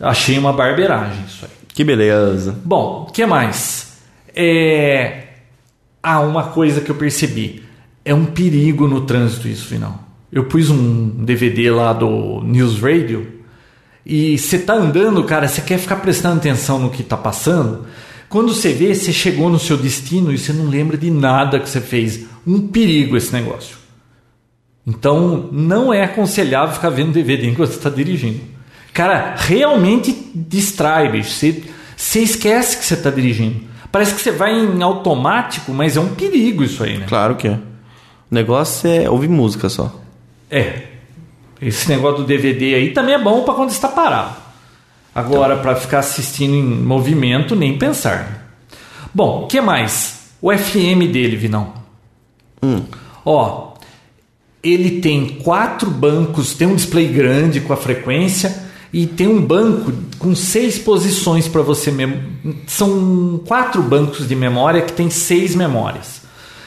Achei 0.00 0.38
uma 0.38 0.52
barbeiragem 0.52 1.24
isso 1.26 1.44
aí. 1.44 1.50
Que 1.68 1.84
beleza. 1.84 2.58
Bom, 2.64 3.06
o 3.08 3.12
que 3.12 3.24
mais? 3.26 3.98
É... 4.34 5.24
Ah, 6.02 6.20
uma 6.20 6.44
coisa 6.44 6.80
que 6.80 6.90
eu 6.90 6.94
percebi. 6.94 7.62
É 8.04 8.14
um 8.14 8.24
perigo 8.24 8.86
no 8.86 9.02
trânsito 9.02 9.48
isso, 9.48 9.66
final. 9.66 10.02
Eu 10.32 10.44
pus 10.44 10.70
um 10.70 11.08
DVD 11.24 11.70
lá 11.70 11.92
do 11.92 12.42
News 12.42 12.80
Radio 12.80 13.38
e 14.04 14.38
você 14.38 14.58
tá 14.58 14.74
andando, 14.74 15.22
cara, 15.24 15.48
você 15.48 15.60
quer 15.60 15.78
ficar 15.78 15.96
prestando 15.96 16.38
atenção 16.38 16.78
no 16.78 16.90
que 16.90 17.02
tá 17.02 17.16
passando. 17.16 17.86
Quando 18.28 18.54
você 18.54 18.72
vê, 18.72 18.94
você 18.94 19.12
chegou 19.12 19.50
no 19.50 19.58
seu 19.58 19.76
destino 19.76 20.32
e 20.32 20.38
você 20.38 20.52
não 20.52 20.66
lembra 20.66 20.96
de 20.96 21.10
nada 21.10 21.58
que 21.58 21.68
você 21.68 21.80
fez. 21.80 22.26
Um 22.46 22.68
perigo 22.68 23.16
esse 23.16 23.32
negócio. 23.32 23.76
Então, 24.86 25.48
não 25.52 25.92
é 25.92 26.04
aconselhável 26.04 26.74
ficar 26.74 26.90
vendo 26.90 27.12
DVD 27.12 27.48
enquanto 27.48 27.70
você 27.70 27.76
está 27.76 27.90
dirigindo. 27.90 28.40
Cara, 28.98 29.36
realmente 29.38 30.12
distrai, 30.34 31.08
bicho. 31.08 31.30
Você, 31.30 31.62
você 31.96 32.18
esquece 32.18 32.78
que 32.78 32.84
você 32.84 32.94
está 32.94 33.10
dirigindo. 33.10 33.60
Parece 33.92 34.12
que 34.12 34.20
você 34.20 34.32
vai 34.32 34.52
em 34.52 34.82
automático, 34.82 35.72
mas 35.72 35.96
é 35.96 36.00
um 36.00 36.16
perigo 36.16 36.64
isso 36.64 36.82
aí, 36.82 36.98
né? 36.98 37.06
Claro 37.08 37.36
que 37.36 37.46
é. 37.46 37.52
O 37.52 38.34
negócio 38.34 38.90
é 38.90 39.08
ouvir 39.08 39.28
música 39.28 39.68
só. 39.68 39.94
É. 40.50 40.82
Esse 41.62 41.88
negócio 41.88 42.22
do 42.22 42.26
DVD 42.26 42.74
aí 42.74 42.90
também 42.90 43.14
é 43.14 43.22
bom 43.22 43.44
para 43.44 43.54
quando 43.54 43.70
está 43.70 43.86
parado. 43.86 44.34
Agora, 45.14 45.58
para 45.58 45.76
ficar 45.76 46.00
assistindo 46.00 46.56
em 46.56 46.64
movimento, 46.64 47.54
nem 47.54 47.78
pensar. 47.78 48.48
Bom, 49.14 49.44
o 49.44 49.46
que 49.46 49.60
mais? 49.60 50.32
O 50.42 50.50
FM 50.52 51.06
dele, 51.12 51.36
Vinão. 51.36 51.72
Hum. 52.60 52.82
Ó, 53.24 53.74
ele 54.60 55.00
tem 55.00 55.38
quatro 55.44 55.88
bancos, 55.88 56.54
tem 56.54 56.66
um 56.66 56.74
display 56.74 57.06
grande 57.06 57.60
com 57.60 57.72
a 57.72 57.76
frequência 57.76 58.66
e 58.92 59.06
tem 59.06 59.28
um 59.28 59.40
banco 59.44 59.92
com 60.18 60.34
seis 60.34 60.78
posições 60.78 61.46
para 61.46 61.62
você. 61.62 61.92
São 62.66 63.40
quatro 63.46 63.82
bancos 63.82 64.26
de 64.26 64.34
memória 64.34 64.82
que 64.82 64.92
tem 64.92 65.10
seis 65.10 65.54
memórias. 65.54 66.22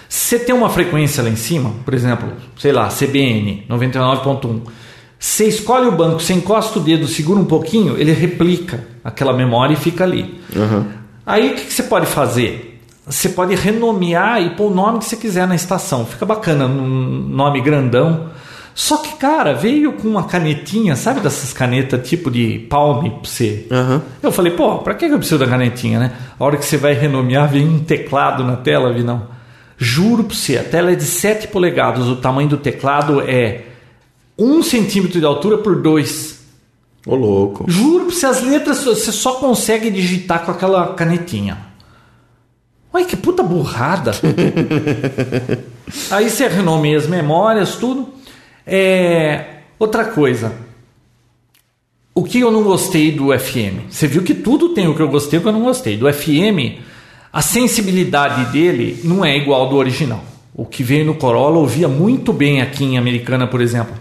Você 0.08 0.38
tem 0.38 0.54
uma 0.54 0.70
frequência 0.70 1.24
lá 1.24 1.30
em 1.30 1.36
cima, 1.36 1.74
por 1.86 1.94
exemplo, 1.94 2.34
sei 2.58 2.72
lá, 2.72 2.90
CBN 2.90 3.66
99.1. 3.70 4.62
Você 5.18 5.46
escolhe 5.46 5.88
o 5.88 5.92
banco, 5.92 6.20
você 6.20 6.34
encosta 6.34 6.80
o 6.80 6.82
dedo, 6.82 7.08
segura 7.08 7.40
um 7.40 7.46
pouquinho, 7.46 7.98
ele 7.98 8.12
replica 8.12 8.84
aquela 9.04 9.34
memória 9.34 9.74
e 9.74 9.78
fica 9.78 10.04
ali. 10.04 10.42
Uhum. 10.56 10.86
Aí 11.26 11.52
o 11.52 11.56
que, 11.56 11.72
você 11.72 11.84
pode 11.84 12.08
fazer? 12.08 12.82
Você 13.06 13.30
pode 13.30 13.56
renomear 13.56 14.42
e 14.42 14.50
pôr 14.52 14.72
o 14.72 14.76
nome 14.76 15.00
que 15.00 15.06
você 15.06 15.16
quiser 15.16 15.48
na 15.48 15.56
estação. 15.56 16.06
Fica 16.06 16.26
bacana, 16.26 16.66
um 16.66 17.28
nome 17.30 17.62
grandão. 17.62 18.32
Só 18.82 18.98
que, 18.98 19.16
cara, 19.16 19.54
veio 19.54 19.94
com 19.94 20.08
uma 20.08 20.24
canetinha, 20.24 20.96
sabe 20.96 21.20
dessas 21.20 21.54
canetas 21.54 22.10
tipo 22.10 22.32
de 22.32 22.58
palme 22.68 23.12
pra 23.12 23.30
você? 23.30 23.68
Uhum. 23.70 24.02
Eu 24.24 24.32
falei, 24.32 24.54
pô, 24.54 24.80
pra 24.80 24.96
que 24.96 25.06
eu 25.06 25.20
preciso 25.20 25.38
da 25.38 25.46
canetinha, 25.46 26.00
né? 26.00 26.14
A 26.40 26.44
hora 26.44 26.58
que 26.58 26.66
você 26.66 26.78
vai 26.78 26.94
renomear, 26.94 27.48
vem 27.48 27.64
um 27.64 27.78
teclado 27.78 28.44
na 28.44 28.56
tela, 28.56 28.92
vi 28.92 29.04
não. 29.04 29.28
Juro 29.78 30.24
para 30.24 30.36
você, 30.36 30.58
a 30.58 30.64
tela 30.64 30.92
é 30.92 30.96
de 30.96 31.04
7 31.04 31.50
polegadas, 31.50 32.08
o 32.08 32.16
tamanho 32.16 32.50
do 32.50 32.58
teclado 32.58 33.22
é 33.22 33.66
1 34.36 34.64
centímetro 34.64 35.20
de 35.20 35.26
altura 35.28 35.60
por 35.60 35.80
2. 35.80 36.40
Ô 37.06 37.14
louco. 37.14 37.66
Juro 37.68 38.06
para 38.06 38.16
você, 38.16 38.26
as 38.26 38.42
letras 38.42 38.84
você 38.84 39.12
só 39.12 39.34
consegue 39.34 39.92
digitar 39.92 40.44
com 40.44 40.50
aquela 40.50 40.96
canetinha. 40.96 41.56
Olha 42.92 43.06
que 43.06 43.16
puta 43.16 43.44
burrada. 43.44 44.12
Aí 46.10 46.32
você 46.32 46.48
renomeia 46.48 46.98
as 46.98 47.06
memórias, 47.06 47.76
tudo. 47.76 48.21
É... 48.66 49.46
Outra 49.80 50.06
coisa. 50.06 50.54
O 52.14 52.24
que 52.24 52.40
eu 52.40 52.52
não 52.52 52.64
gostei 52.64 53.12
do 53.12 53.38
FM? 53.38 53.90
Você 53.90 54.06
viu 54.06 54.22
que 54.22 54.34
tudo 54.34 54.70
tem 54.70 54.88
o 54.88 54.96
que 54.96 55.02
eu 55.02 55.08
gostei 55.08 55.38
e 55.38 55.40
o 55.40 55.42
que 55.42 55.48
eu 55.48 55.54
não 55.54 55.64
gostei. 55.64 55.98
Do 55.98 56.12
FM, 56.12 56.80
a 57.32 57.42
sensibilidade 57.42 58.52
dele 58.52 59.00
não 59.04 59.24
é 59.24 59.38
igual 59.38 59.70
do 59.70 59.78
original. 59.78 60.24
O 60.54 60.66
que 60.66 60.84
veio 60.84 61.06
no 61.06 61.16
Corolla 61.16 61.58
ouvia 61.58 61.88
muito 61.88 62.34
bem 62.34 62.62
aqui 62.62 62.84
em 62.84 62.98
Americana, 62.98 63.48
por 63.48 63.62
exemplo. 63.62 63.94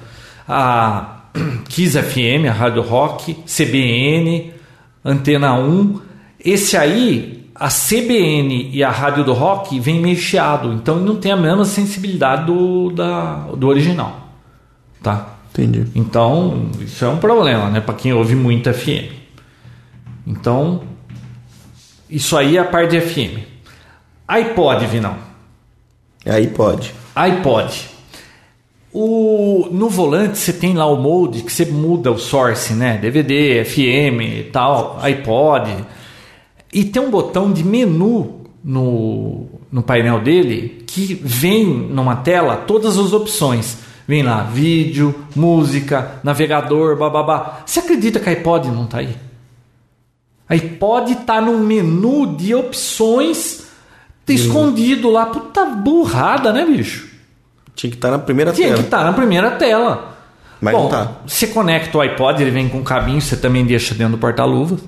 A 0.48 1.20
Kiss 1.68 1.96
FM, 1.96 2.48
a 2.48 2.52
Rádio 2.52 2.82
Rock, 2.82 3.36
CBN, 3.46 4.52
Antena 5.04 5.54
1. 5.54 6.00
Esse 6.44 6.76
aí, 6.76 7.46
a 7.54 7.68
CBN 7.68 8.70
e 8.72 8.82
a 8.82 8.90
Rádio 8.90 9.22
do 9.24 9.32
Rock 9.32 9.78
vem 9.78 10.00
meio 10.00 10.16
chiado, 10.16 10.72
então 10.72 10.96
não 10.98 11.16
tem 11.16 11.30
a 11.30 11.36
mesma 11.36 11.64
sensibilidade 11.64 12.46
do, 12.46 12.90
da, 12.90 13.34
do 13.56 13.68
original. 13.68 14.19
Tá? 15.02 15.36
Entendi. 15.52 15.86
Então, 15.94 16.70
isso 16.80 17.04
é 17.04 17.08
um 17.08 17.18
problema, 17.18 17.70
né? 17.70 17.80
Para 17.80 17.94
quem 17.94 18.12
ouve 18.12 18.34
muito 18.34 18.72
FM. 18.72 19.12
Então, 20.26 20.82
isso 22.08 22.36
aí 22.36 22.56
é 22.56 22.60
a 22.60 22.64
parte 22.64 22.90
de 22.90 23.00
FM. 23.00 23.38
iPod, 24.28 24.86
Vinão. 24.86 25.16
Aí 26.24 26.46
pode. 26.48 26.92
iPod. 27.14 27.88
O, 28.92 29.68
no 29.70 29.88
volante 29.88 30.38
você 30.38 30.52
tem 30.52 30.74
lá 30.74 30.86
o 30.86 30.96
mode 30.96 31.42
que 31.42 31.52
você 31.52 31.64
muda 31.64 32.10
o 32.10 32.18
source, 32.18 32.72
né? 32.72 32.98
DVD, 32.98 33.64
FM 33.64 34.20
e 34.20 34.50
tal, 34.52 34.98
iPod. 35.00 35.84
E 36.72 36.84
tem 36.84 37.00
um 37.00 37.10
botão 37.10 37.52
de 37.52 37.64
menu 37.64 38.40
no, 38.62 39.46
no 39.70 39.82
painel 39.82 40.20
dele 40.20 40.84
que 40.86 41.14
vem 41.14 41.64
numa 41.66 42.16
tela 42.16 42.56
todas 42.56 42.98
as 42.98 43.12
opções. 43.12 43.78
Vem 44.10 44.24
lá, 44.24 44.42
vídeo, 44.42 45.14
música, 45.36 46.18
navegador, 46.24 46.96
bababá. 46.96 47.60
Você 47.64 47.78
acredita 47.78 48.18
que 48.18 48.28
a 48.28 48.32
iPod 48.32 48.66
não 48.66 48.84
tá 48.84 48.98
aí? 48.98 49.16
A 50.48 50.54
iPod 50.54 51.14
tá 51.24 51.40
no 51.40 51.60
menu 51.60 52.34
de 52.34 52.52
opções 52.52 53.68
escondido 54.26 55.08
lá. 55.10 55.26
Puta 55.26 55.64
burrada, 55.64 56.52
né, 56.52 56.66
bicho? 56.66 57.08
Tinha 57.76 57.88
que 57.88 57.98
estar 57.98 58.10
na 58.10 58.18
primeira 58.18 58.52
Tinha 58.52 58.70
tela. 58.70 58.78
que 58.80 58.84
estar 58.84 59.04
na 59.04 59.12
primeira 59.12 59.52
tela. 59.52 60.16
Mas 60.60 60.74
Bom, 60.74 60.82
não 60.82 60.90
tá. 60.90 61.12
Você 61.24 61.46
conecta 61.46 61.96
o 61.96 62.00
iPod, 62.00 62.42
ele 62.42 62.50
vem 62.50 62.68
com 62.68 62.78
um 62.78 62.82
cabinho, 62.82 63.20
você 63.20 63.36
também 63.36 63.64
deixa 63.64 63.94
dentro 63.94 64.16
do 64.16 64.18
porta-luvas. 64.18 64.80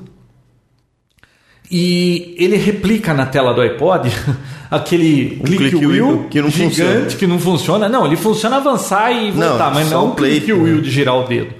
E 1.75 2.35
ele 2.39 2.59
replica 2.59 3.15
na 3.15 3.25
tela 3.25 3.55
do 3.55 3.63
iPod 3.63 4.13
aquele 4.71 5.39
Um 5.41 5.45
click, 5.45 5.57
click 5.71 5.77
wheel 5.87 6.07
wheel 6.07 6.27
que 6.29 6.43
não 6.43 6.51
gigante 6.51 6.75
funciona. 6.75 7.07
que 7.07 7.27
não 7.27 7.39
funciona. 7.39 7.89
Não, 7.89 8.05
ele 8.05 8.17
funciona 8.17 8.57
avançar 8.57 9.11
e 9.11 9.33
Não, 9.33 9.49
voltar, 9.49 9.73
mas 9.73 9.89
só 9.89 9.95
não 9.95 10.09
o 10.09 10.11
o 10.11 10.15
click 10.15 10.45
play, 10.45 10.61
wheel 10.61 10.83
de 10.83 10.91
girar 10.91 11.17
o 11.17 11.23
dedo. 11.27 11.55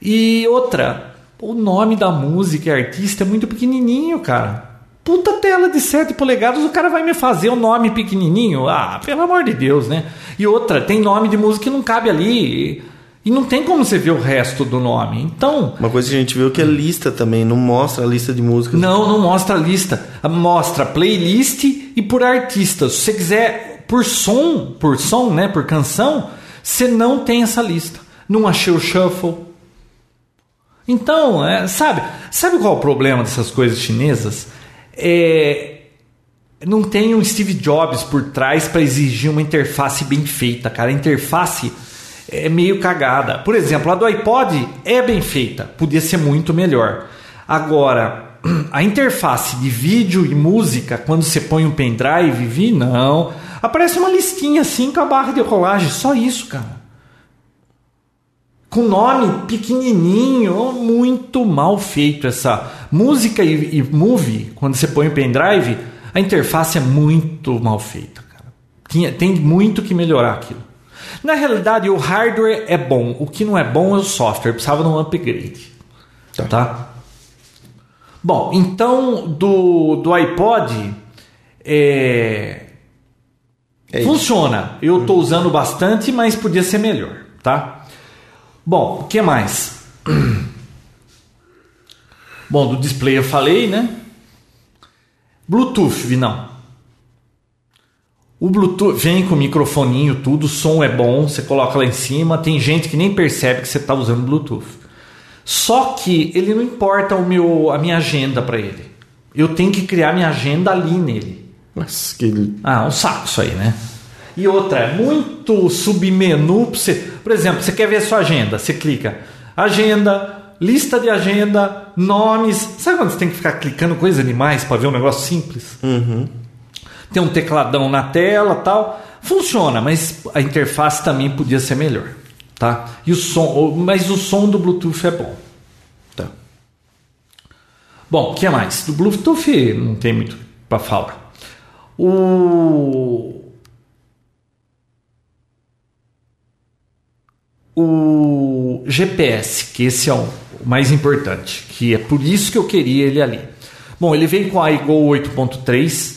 E 0.00 0.48
outra, 0.48 1.14
o 1.38 1.52
nome 1.52 1.96
da 1.96 2.10
música 2.10 2.70
e 2.70 2.72
artista 2.72 3.24
é 3.24 3.26
muito 3.26 3.46
pequenininho, 3.46 4.20
cara. 4.20 4.70
Puta 5.04 5.34
tela 5.34 5.68
de 5.68 5.80
7 5.80 6.14
polegadas, 6.14 6.64
o 6.64 6.70
cara 6.70 6.88
vai 6.88 7.02
me 7.02 7.12
fazer 7.12 7.50
um 7.50 7.56
nome 7.56 7.90
pequenininho? 7.90 8.66
Ah, 8.68 9.00
pelo 9.04 9.20
amor 9.20 9.44
de 9.44 9.52
Deus, 9.52 9.86
né? 9.86 10.06
E 10.38 10.46
outra, 10.46 10.80
tem 10.80 10.98
nome 11.00 11.28
de 11.28 11.36
música 11.36 11.64
que 11.64 11.70
não 11.70 11.82
cabe 11.82 12.08
ali. 12.08 12.82
E 13.26 13.30
não 13.30 13.44
tem 13.44 13.64
como 13.64 13.84
você 13.84 13.98
ver 13.98 14.12
o 14.12 14.20
resto 14.20 14.64
do 14.64 14.78
nome. 14.78 15.20
Então, 15.20 15.74
Uma 15.80 15.90
coisa 15.90 16.08
que 16.08 16.14
a 16.14 16.18
gente 16.20 16.38
viu 16.38 16.48
que 16.48 16.62
é 16.62 16.64
lista 16.64 17.10
também, 17.10 17.44
não 17.44 17.56
mostra 17.56 18.04
a 18.04 18.06
lista 18.06 18.32
de 18.32 18.40
músicas. 18.40 18.80
não, 18.80 19.08
não 19.08 19.18
mostra 19.18 19.56
a 19.56 19.58
lista. 19.58 20.08
Mostra 20.30 20.86
playlist 20.86 21.64
e 21.64 22.00
por 22.02 22.22
artista. 22.22 22.88
Se 22.88 22.98
você 22.98 23.12
quiser 23.12 23.84
por 23.88 24.04
som, 24.04 24.76
por 24.78 24.96
som, 24.96 25.30
né, 25.30 25.48
por 25.48 25.66
canção, 25.66 26.30
você 26.62 26.86
não 26.86 27.24
tem 27.24 27.42
essa 27.42 27.60
lista. 27.60 27.98
Não 28.28 28.46
achei 28.46 28.72
o 28.72 28.78
shuffle. 28.78 29.34
Então, 30.86 31.44
é, 31.44 31.66
sabe, 31.66 32.02
sabe 32.30 32.58
qual 32.58 32.74
é 32.74 32.76
o 32.76 32.80
problema 32.80 33.24
dessas 33.24 33.50
coisas 33.50 33.78
chinesas? 33.80 34.46
É, 34.96 35.80
não 36.64 36.84
tem 36.84 37.12
um 37.12 37.24
Steve 37.24 37.54
Jobs 37.54 38.04
por 38.04 38.26
trás 38.30 38.68
para 38.68 38.80
exigir 38.80 39.32
uma 39.32 39.42
interface 39.42 40.04
bem 40.04 40.24
feita, 40.24 40.70
cara. 40.70 40.90
A 40.90 40.92
interface 40.92 41.72
é 42.30 42.48
meio 42.48 42.80
cagada. 42.80 43.38
Por 43.38 43.54
exemplo, 43.54 43.90
a 43.90 43.94
do 43.94 44.04
iPod 44.04 44.68
é 44.84 45.02
bem 45.02 45.20
feita, 45.20 45.64
podia 45.64 46.00
ser 46.00 46.16
muito 46.16 46.52
melhor. 46.52 47.06
Agora, 47.46 48.38
a 48.72 48.82
interface 48.82 49.56
de 49.56 49.68
vídeo 49.68 50.26
e 50.26 50.34
música, 50.34 50.98
quando 50.98 51.22
você 51.22 51.40
põe 51.40 51.64
um 51.64 51.70
pendrive, 51.70 52.46
vi, 52.46 52.72
não. 52.72 53.32
Aparece 53.62 53.98
uma 53.98 54.10
listinha 54.10 54.62
assim 54.62 54.92
com 54.92 55.00
a 55.00 55.04
barra 55.04 55.32
de 55.32 55.40
rolagem, 55.40 55.88
só 55.88 56.14
isso, 56.14 56.46
cara. 56.46 56.76
Com 58.68 58.82
nome 58.82 59.46
pequenininho, 59.46 60.72
muito 60.72 61.44
mal 61.44 61.78
feito 61.78 62.26
essa 62.26 62.70
música 62.90 63.42
e, 63.42 63.78
e 63.78 63.82
movie, 63.82 64.52
quando 64.54 64.74
você 64.74 64.88
põe 64.88 65.08
o 65.08 65.12
pendrive, 65.12 65.78
a 66.12 66.20
interface 66.20 66.76
é 66.76 66.80
muito 66.80 67.58
mal 67.60 67.78
feita, 67.78 68.22
cara. 68.22 69.12
Tem 69.12 69.34
muito 69.34 69.82
que 69.82 69.94
melhorar 69.94 70.34
aquilo. 70.34 70.65
Na 71.22 71.34
realidade, 71.34 71.88
o 71.88 71.96
hardware 71.96 72.64
é 72.68 72.76
bom, 72.76 73.16
o 73.18 73.26
que 73.26 73.44
não 73.44 73.56
é 73.56 73.64
bom 73.64 73.94
é 73.94 73.98
o 73.98 74.02
software, 74.02 74.52
precisava 74.52 74.82
de 74.82 74.88
um 74.88 74.98
upgrade. 74.98 75.72
Tá. 76.36 76.44
Tá? 76.44 76.90
Bom, 78.22 78.50
então 78.52 79.28
do, 79.28 79.96
do 79.96 80.12
iPod 80.12 80.94
é, 81.64 82.66
É 83.92 84.02
funciona. 84.02 84.78
Eu 84.82 85.02
estou 85.02 85.18
usando 85.18 85.48
bastante, 85.48 86.10
mas 86.10 86.34
podia 86.34 86.62
ser 86.62 86.78
melhor, 86.78 87.24
tá? 87.42 87.86
Bom, 88.64 89.02
o 89.02 89.04
que 89.04 89.22
mais? 89.22 89.84
Bom, 92.50 92.68
do 92.68 92.80
display 92.80 93.18
eu 93.18 93.24
falei, 93.24 93.68
né? 93.68 93.88
Bluetooth, 95.48 95.94
Vinão. 96.06 96.55
O 98.46 98.48
Bluetooth 98.48 98.96
vem 98.96 99.26
com 99.26 99.34
microfoninho, 99.34 100.14
tudo, 100.22 100.46
o 100.46 100.48
som 100.48 100.80
é 100.80 100.88
bom, 100.88 101.26
você 101.26 101.42
coloca 101.42 101.76
lá 101.76 101.84
em 101.84 101.90
cima, 101.90 102.38
tem 102.38 102.60
gente 102.60 102.88
que 102.88 102.96
nem 102.96 103.12
percebe 103.12 103.62
que 103.62 103.66
você 103.66 103.78
está 103.78 103.92
usando 103.92 104.24
Bluetooth. 104.24 104.64
Só 105.44 105.96
que 105.98 106.30
ele 106.32 106.54
não 106.54 106.62
importa 106.62 107.16
o 107.16 107.26
meu, 107.26 107.72
a 107.72 107.78
minha 107.78 107.96
agenda 107.96 108.40
para 108.40 108.56
ele. 108.56 108.84
Eu 109.34 109.48
tenho 109.48 109.72
que 109.72 109.82
criar 109.82 110.12
minha 110.12 110.28
agenda 110.28 110.70
ali 110.70 110.92
nele. 110.92 111.44
Mas 111.74 112.12
que 112.12 112.54
Ah, 112.62 112.86
um 112.86 112.90
saco 112.92 113.26
isso 113.26 113.40
aí, 113.40 113.50
né? 113.50 113.74
E 114.36 114.46
outra, 114.46 114.78
é 114.78 114.94
muito 114.94 115.68
submenu 115.68 116.66
pra 116.66 116.78
você. 116.78 116.94
Por 117.24 117.32
exemplo, 117.32 117.60
você 117.60 117.72
quer 117.72 117.88
ver 117.88 117.96
a 117.96 118.00
sua 118.00 118.18
agenda, 118.18 118.60
você 118.60 118.74
clica 118.74 119.22
agenda, 119.56 120.54
lista 120.60 121.00
de 121.00 121.10
agenda, 121.10 121.88
nomes. 121.96 122.58
Sabe 122.78 122.98
quando 122.98 123.10
você 123.10 123.18
tem 123.18 123.28
que 123.28 123.34
ficar 123.34 123.54
clicando 123.54 123.96
coisas 123.96 124.20
animais 124.20 124.62
para 124.62 124.76
ver 124.76 124.86
um 124.86 124.92
negócio 124.92 125.26
simples? 125.26 125.78
Tem 127.16 127.22
um 127.22 127.28
tecladão 127.28 127.88
na 127.88 128.02
tela 128.02 128.56
tal. 128.56 129.02
Funciona, 129.22 129.80
mas 129.80 130.20
a 130.34 130.40
interface 130.42 131.02
também 131.02 131.30
podia 131.30 131.58
ser 131.58 131.74
melhor. 131.74 132.10
Tá? 132.54 132.90
E 133.06 133.12
o 133.12 133.16
som, 133.16 133.74
mas 133.74 134.10
o 134.10 134.18
som 134.18 134.46
do 134.46 134.58
Bluetooth 134.58 135.06
é 135.06 135.10
bom. 135.10 135.34
tá. 136.14 136.26
Bom, 138.10 138.32
o 138.32 138.34
que 138.34 138.46
mais? 138.50 138.84
Do 138.84 138.92
Bluetooth 138.92 139.72
não 139.72 139.94
tem 139.94 140.12
muito 140.12 140.36
para 140.68 140.78
falar. 140.78 141.32
O 141.96 143.42
o 147.74 148.84
GPS, 148.86 149.72
que 149.72 149.84
esse 149.84 150.10
é 150.10 150.12
o 150.12 150.28
mais 150.66 150.92
importante, 150.92 151.64
que 151.70 151.94
é 151.94 151.98
por 151.98 152.22
isso 152.22 152.52
que 152.52 152.58
eu 152.58 152.64
queria 152.64 153.06
ele 153.06 153.22
ali. 153.22 153.40
Bom, 153.98 154.14
ele 154.14 154.26
vem 154.26 154.50
com 154.50 154.62
a 154.62 154.70
iGo 154.70 154.92
8.3, 155.08 156.15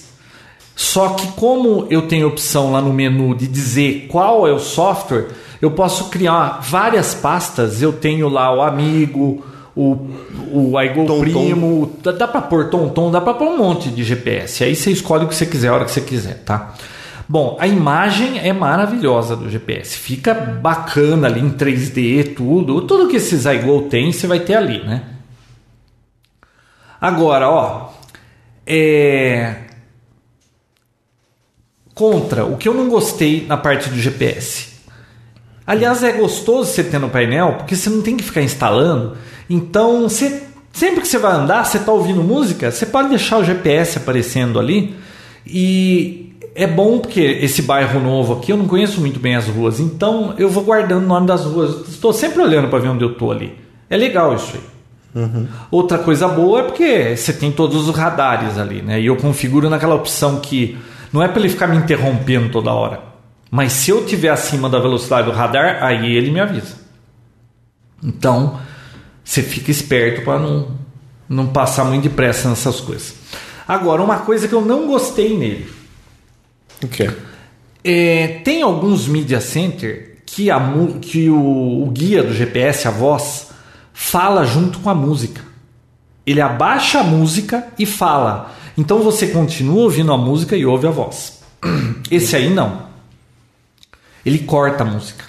só 0.79 1.09
que 1.09 1.27
como 1.33 1.87
eu 1.89 2.03
tenho 2.03 2.25
opção 2.25 2.71
lá 2.71 2.81
no 2.81 2.93
menu 2.93 3.35
de 3.35 3.49
dizer 3.49 4.07
qual 4.07 4.47
é 4.47 4.53
o 4.53 4.59
software, 4.59 5.27
eu 5.61 5.71
posso 5.71 6.09
criar 6.09 6.61
várias 6.61 7.13
pastas. 7.13 7.81
Eu 7.81 7.91
tenho 7.91 8.29
lá 8.29 8.55
o 8.55 8.61
amigo, 8.61 9.43
o, 9.75 10.07
o 10.53 10.81
iGo 10.81 11.05
Tom, 11.05 11.19
Primo, 11.19 11.91
dá, 12.01 12.13
dá 12.13 12.27
para 12.29 12.43
pôr 12.43 12.69
tom 12.69 12.87
tom, 12.87 13.11
dá 13.11 13.19
para 13.19 13.33
pôr 13.33 13.49
um 13.49 13.57
monte 13.57 13.89
de 13.89 14.05
GPS. 14.05 14.63
Aí 14.63 14.73
você 14.73 14.89
escolhe 14.89 15.25
o 15.25 15.27
que 15.27 15.35
você 15.35 15.45
quiser, 15.45 15.67
a 15.67 15.73
hora 15.73 15.83
que 15.83 15.91
você 15.91 15.99
quiser, 15.99 16.43
tá? 16.45 16.73
Bom, 17.27 17.57
a 17.59 17.67
imagem 17.67 18.39
é 18.39 18.53
maravilhosa 18.53 19.35
do 19.35 19.49
GPS. 19.49 19.97
Fica 19.97 20.33
bacana 20.33 21.27
ali 21.27 21.41
em 21.41 21.49
3D, 21.49 22.35
tudo. 22.37 22.83
Tudo 22.83 23.09
que 23.09 23.17
esses 23.17 23.45
iGo 23.45 23.81
tem, 23.89 24.13
você 24.13 24.25
vai 24.27 24.39
ter 24.39 24.55
ali, 24.55 24.81
né? 24.85 25.03
Agora, 27.01 27.49
ó, 27.49 27.89
é 28.65 29.67
contra 31.99 32.45
o 32.45 32.55
que 32.55 32.69
eu 32.69 32.73
não 32.73 32.87
gostei 32.87 33.45
na 33.45 33.57
parte 33.57 33.89
do 33.89 33.99
GPS. 33.99 34.69
Aliás, 35.67 36.01
é 36.01 36.13
gostoso 36.13 36.71
você 36.71 36.81
ter 36.81 36.97
no 36.97 37.09
painel, 37.09 37.55
porque 37.57 37.75
você 37.75 37.89
não 37.89 38.01
tem 38.01 38.15
que 38.15 38.23
ficar 38.23 38.41
instalando. 38.41 39.17
Então, 39.49 40.03
você, 40.03 40.43
sempre 40.71 41.01
que 41.01 41.09
você 41.09 41.17
vai 41.17 41.33
andar, 41.33 41.65
você 41.65 41.75
está 41.75 41.91
ouvindo 41.91 42.23
música, 42.23 42.71
você 42.71 42.85
pode 42.85 43.09
deixar 43.09 43.37
o 43.37 43.43
GPS 43.43 43.97
aparecendo 43.97 44.57
ali. 44.57 44.95
E 45.45 46.37
é 46.55 46.65
bom 46.65 46.99
porque 46.99 47.19
esse 47.19 47.63
bairro 47.63 47.99
novo 47.99 48.35
aqui, 48.35 48.53
eu 48.53 48.57
não 48.57 48.65
conheço 48.65 49.01
muito 49.01 49.19
bem 49.19 49.35
as 49.35 49.47
ruas, 49.47 49.81
então 49.81 50.33
eu 50.37 50.49
vou 50.49 50.63
guardando 50.63 51.03
o 51.03 51.07
nome 51.07 51.27
das 51.27 51.43
ruas. 51.43 51.85
Estou 51.89 52.13
sempre 52.13 52.41
olhando 52.41 52.69
para 52.69 52.79
ver 52.79 52.87
onde 52.87 53.03
eu 53.03 53.11
estou 53.11 53.29
ali. 53.29 53.57
É 53.89 53.97
legal 53.97 54.33
isso 54.35 54.53
aí. 54.55 55.25
Outra 55.69 55.97
coisa 55.97 56.29
boa 56.29 56.61
é 56.61 56.63
porque 56.63 57.17
você 57.17 57.33
tem 57.33 57.51
todos 57.51 57.89
os 57.89 57.93
radares 57.93 58.57
ali, 58.57 58.81
né? 58.81 59.01
E 59.01 59.07
eu 59.07 59.17
configuro 59.17 59.69
naquela 59.69 59.95
opção 59.95 60.39
que 60.39 60.77
não 61.11 61.23
é 61.23 61.27
para 61.27 61.39
ele 61.39 61.49
ficar 61.49 61.67
me 61.67 61.77
interrompendo 61.77 62.49
toda 62.49 62.73
hora. 62.73 63.01
Mas 63.51 63.73
se 63.73 63.89
eu 63.89 64.05
tiver 64.05 64.29
acima 64.29 64.69
da 64.69 64.79
velocidade 64.79 65.29
do 65.29 65.35
radar, 65.35 65.83
aí 65.83 66.15
ele 66.15 66.31
me 66.31 66.39
avisa. 66.39 66.77
Então, 68.03 68.59
você 69.23 69.41
fica 69.41 69.71
esperto 69.71 70.21
para 70.23 70.39
não 70.39 70.79
não 71.29 71.45
passar 71.45 71.85
muito 71.85 72.03
depressa 72.03 72.49
nessas 72.49 72.79
coisas. 72.79 73.13
Agora, 73.67 74.01
uma 74.01 74.17
coisa 74.17 74.47
que 74.47 74.53
eu 74.53 74.65
não 74.65 74.87
gostei 74.87 75.37
nele. 75.37 75.69
O 76.83 76.87
quê? 76.87 77.11
É, 77.83 78.39
tem 78.43 78.63
alguns 78.63 79.07
media 79.07 79.39
center 79.39 80.23
que, 80.25 80.49
a, 80.49 80.59
que 80.99 81.29
o, 81.29 81.83
o 81.83 81.91
guia 81.91 82.23
do 82.23 82.33
GPS, 82.33 82.87
a 82.87 82.91
voz, 82.91 83.51
fala 83.93 84.43
junto 84.43 84.79
com 84.79 84.89
a 84.89 84.95
música. 84.95 85.41
Ele 86.25 86.41
abaixa 86.41 87.01
a 87.01 87.03
música 87.03 87.67
e 87.77 87.85
fala. 87.85 88.55
Então 88.79 88.99
você 88.99 89.27
continua 89.27 89.81
ouvindo 89.81 90.13
a 90.13 90.17
música 90.17 90.55
e 90.55 90.65
ouve 90.65 90.87
a 90.87 90.89
voz. 90.89 91.41
Esse 92.09 92.37
aí 92.37 92.49
não. 92.49 92.83
Ele 94.25 94.39
corta 94.39 94.83
a 94.83 94.87
música. 94.87 95.25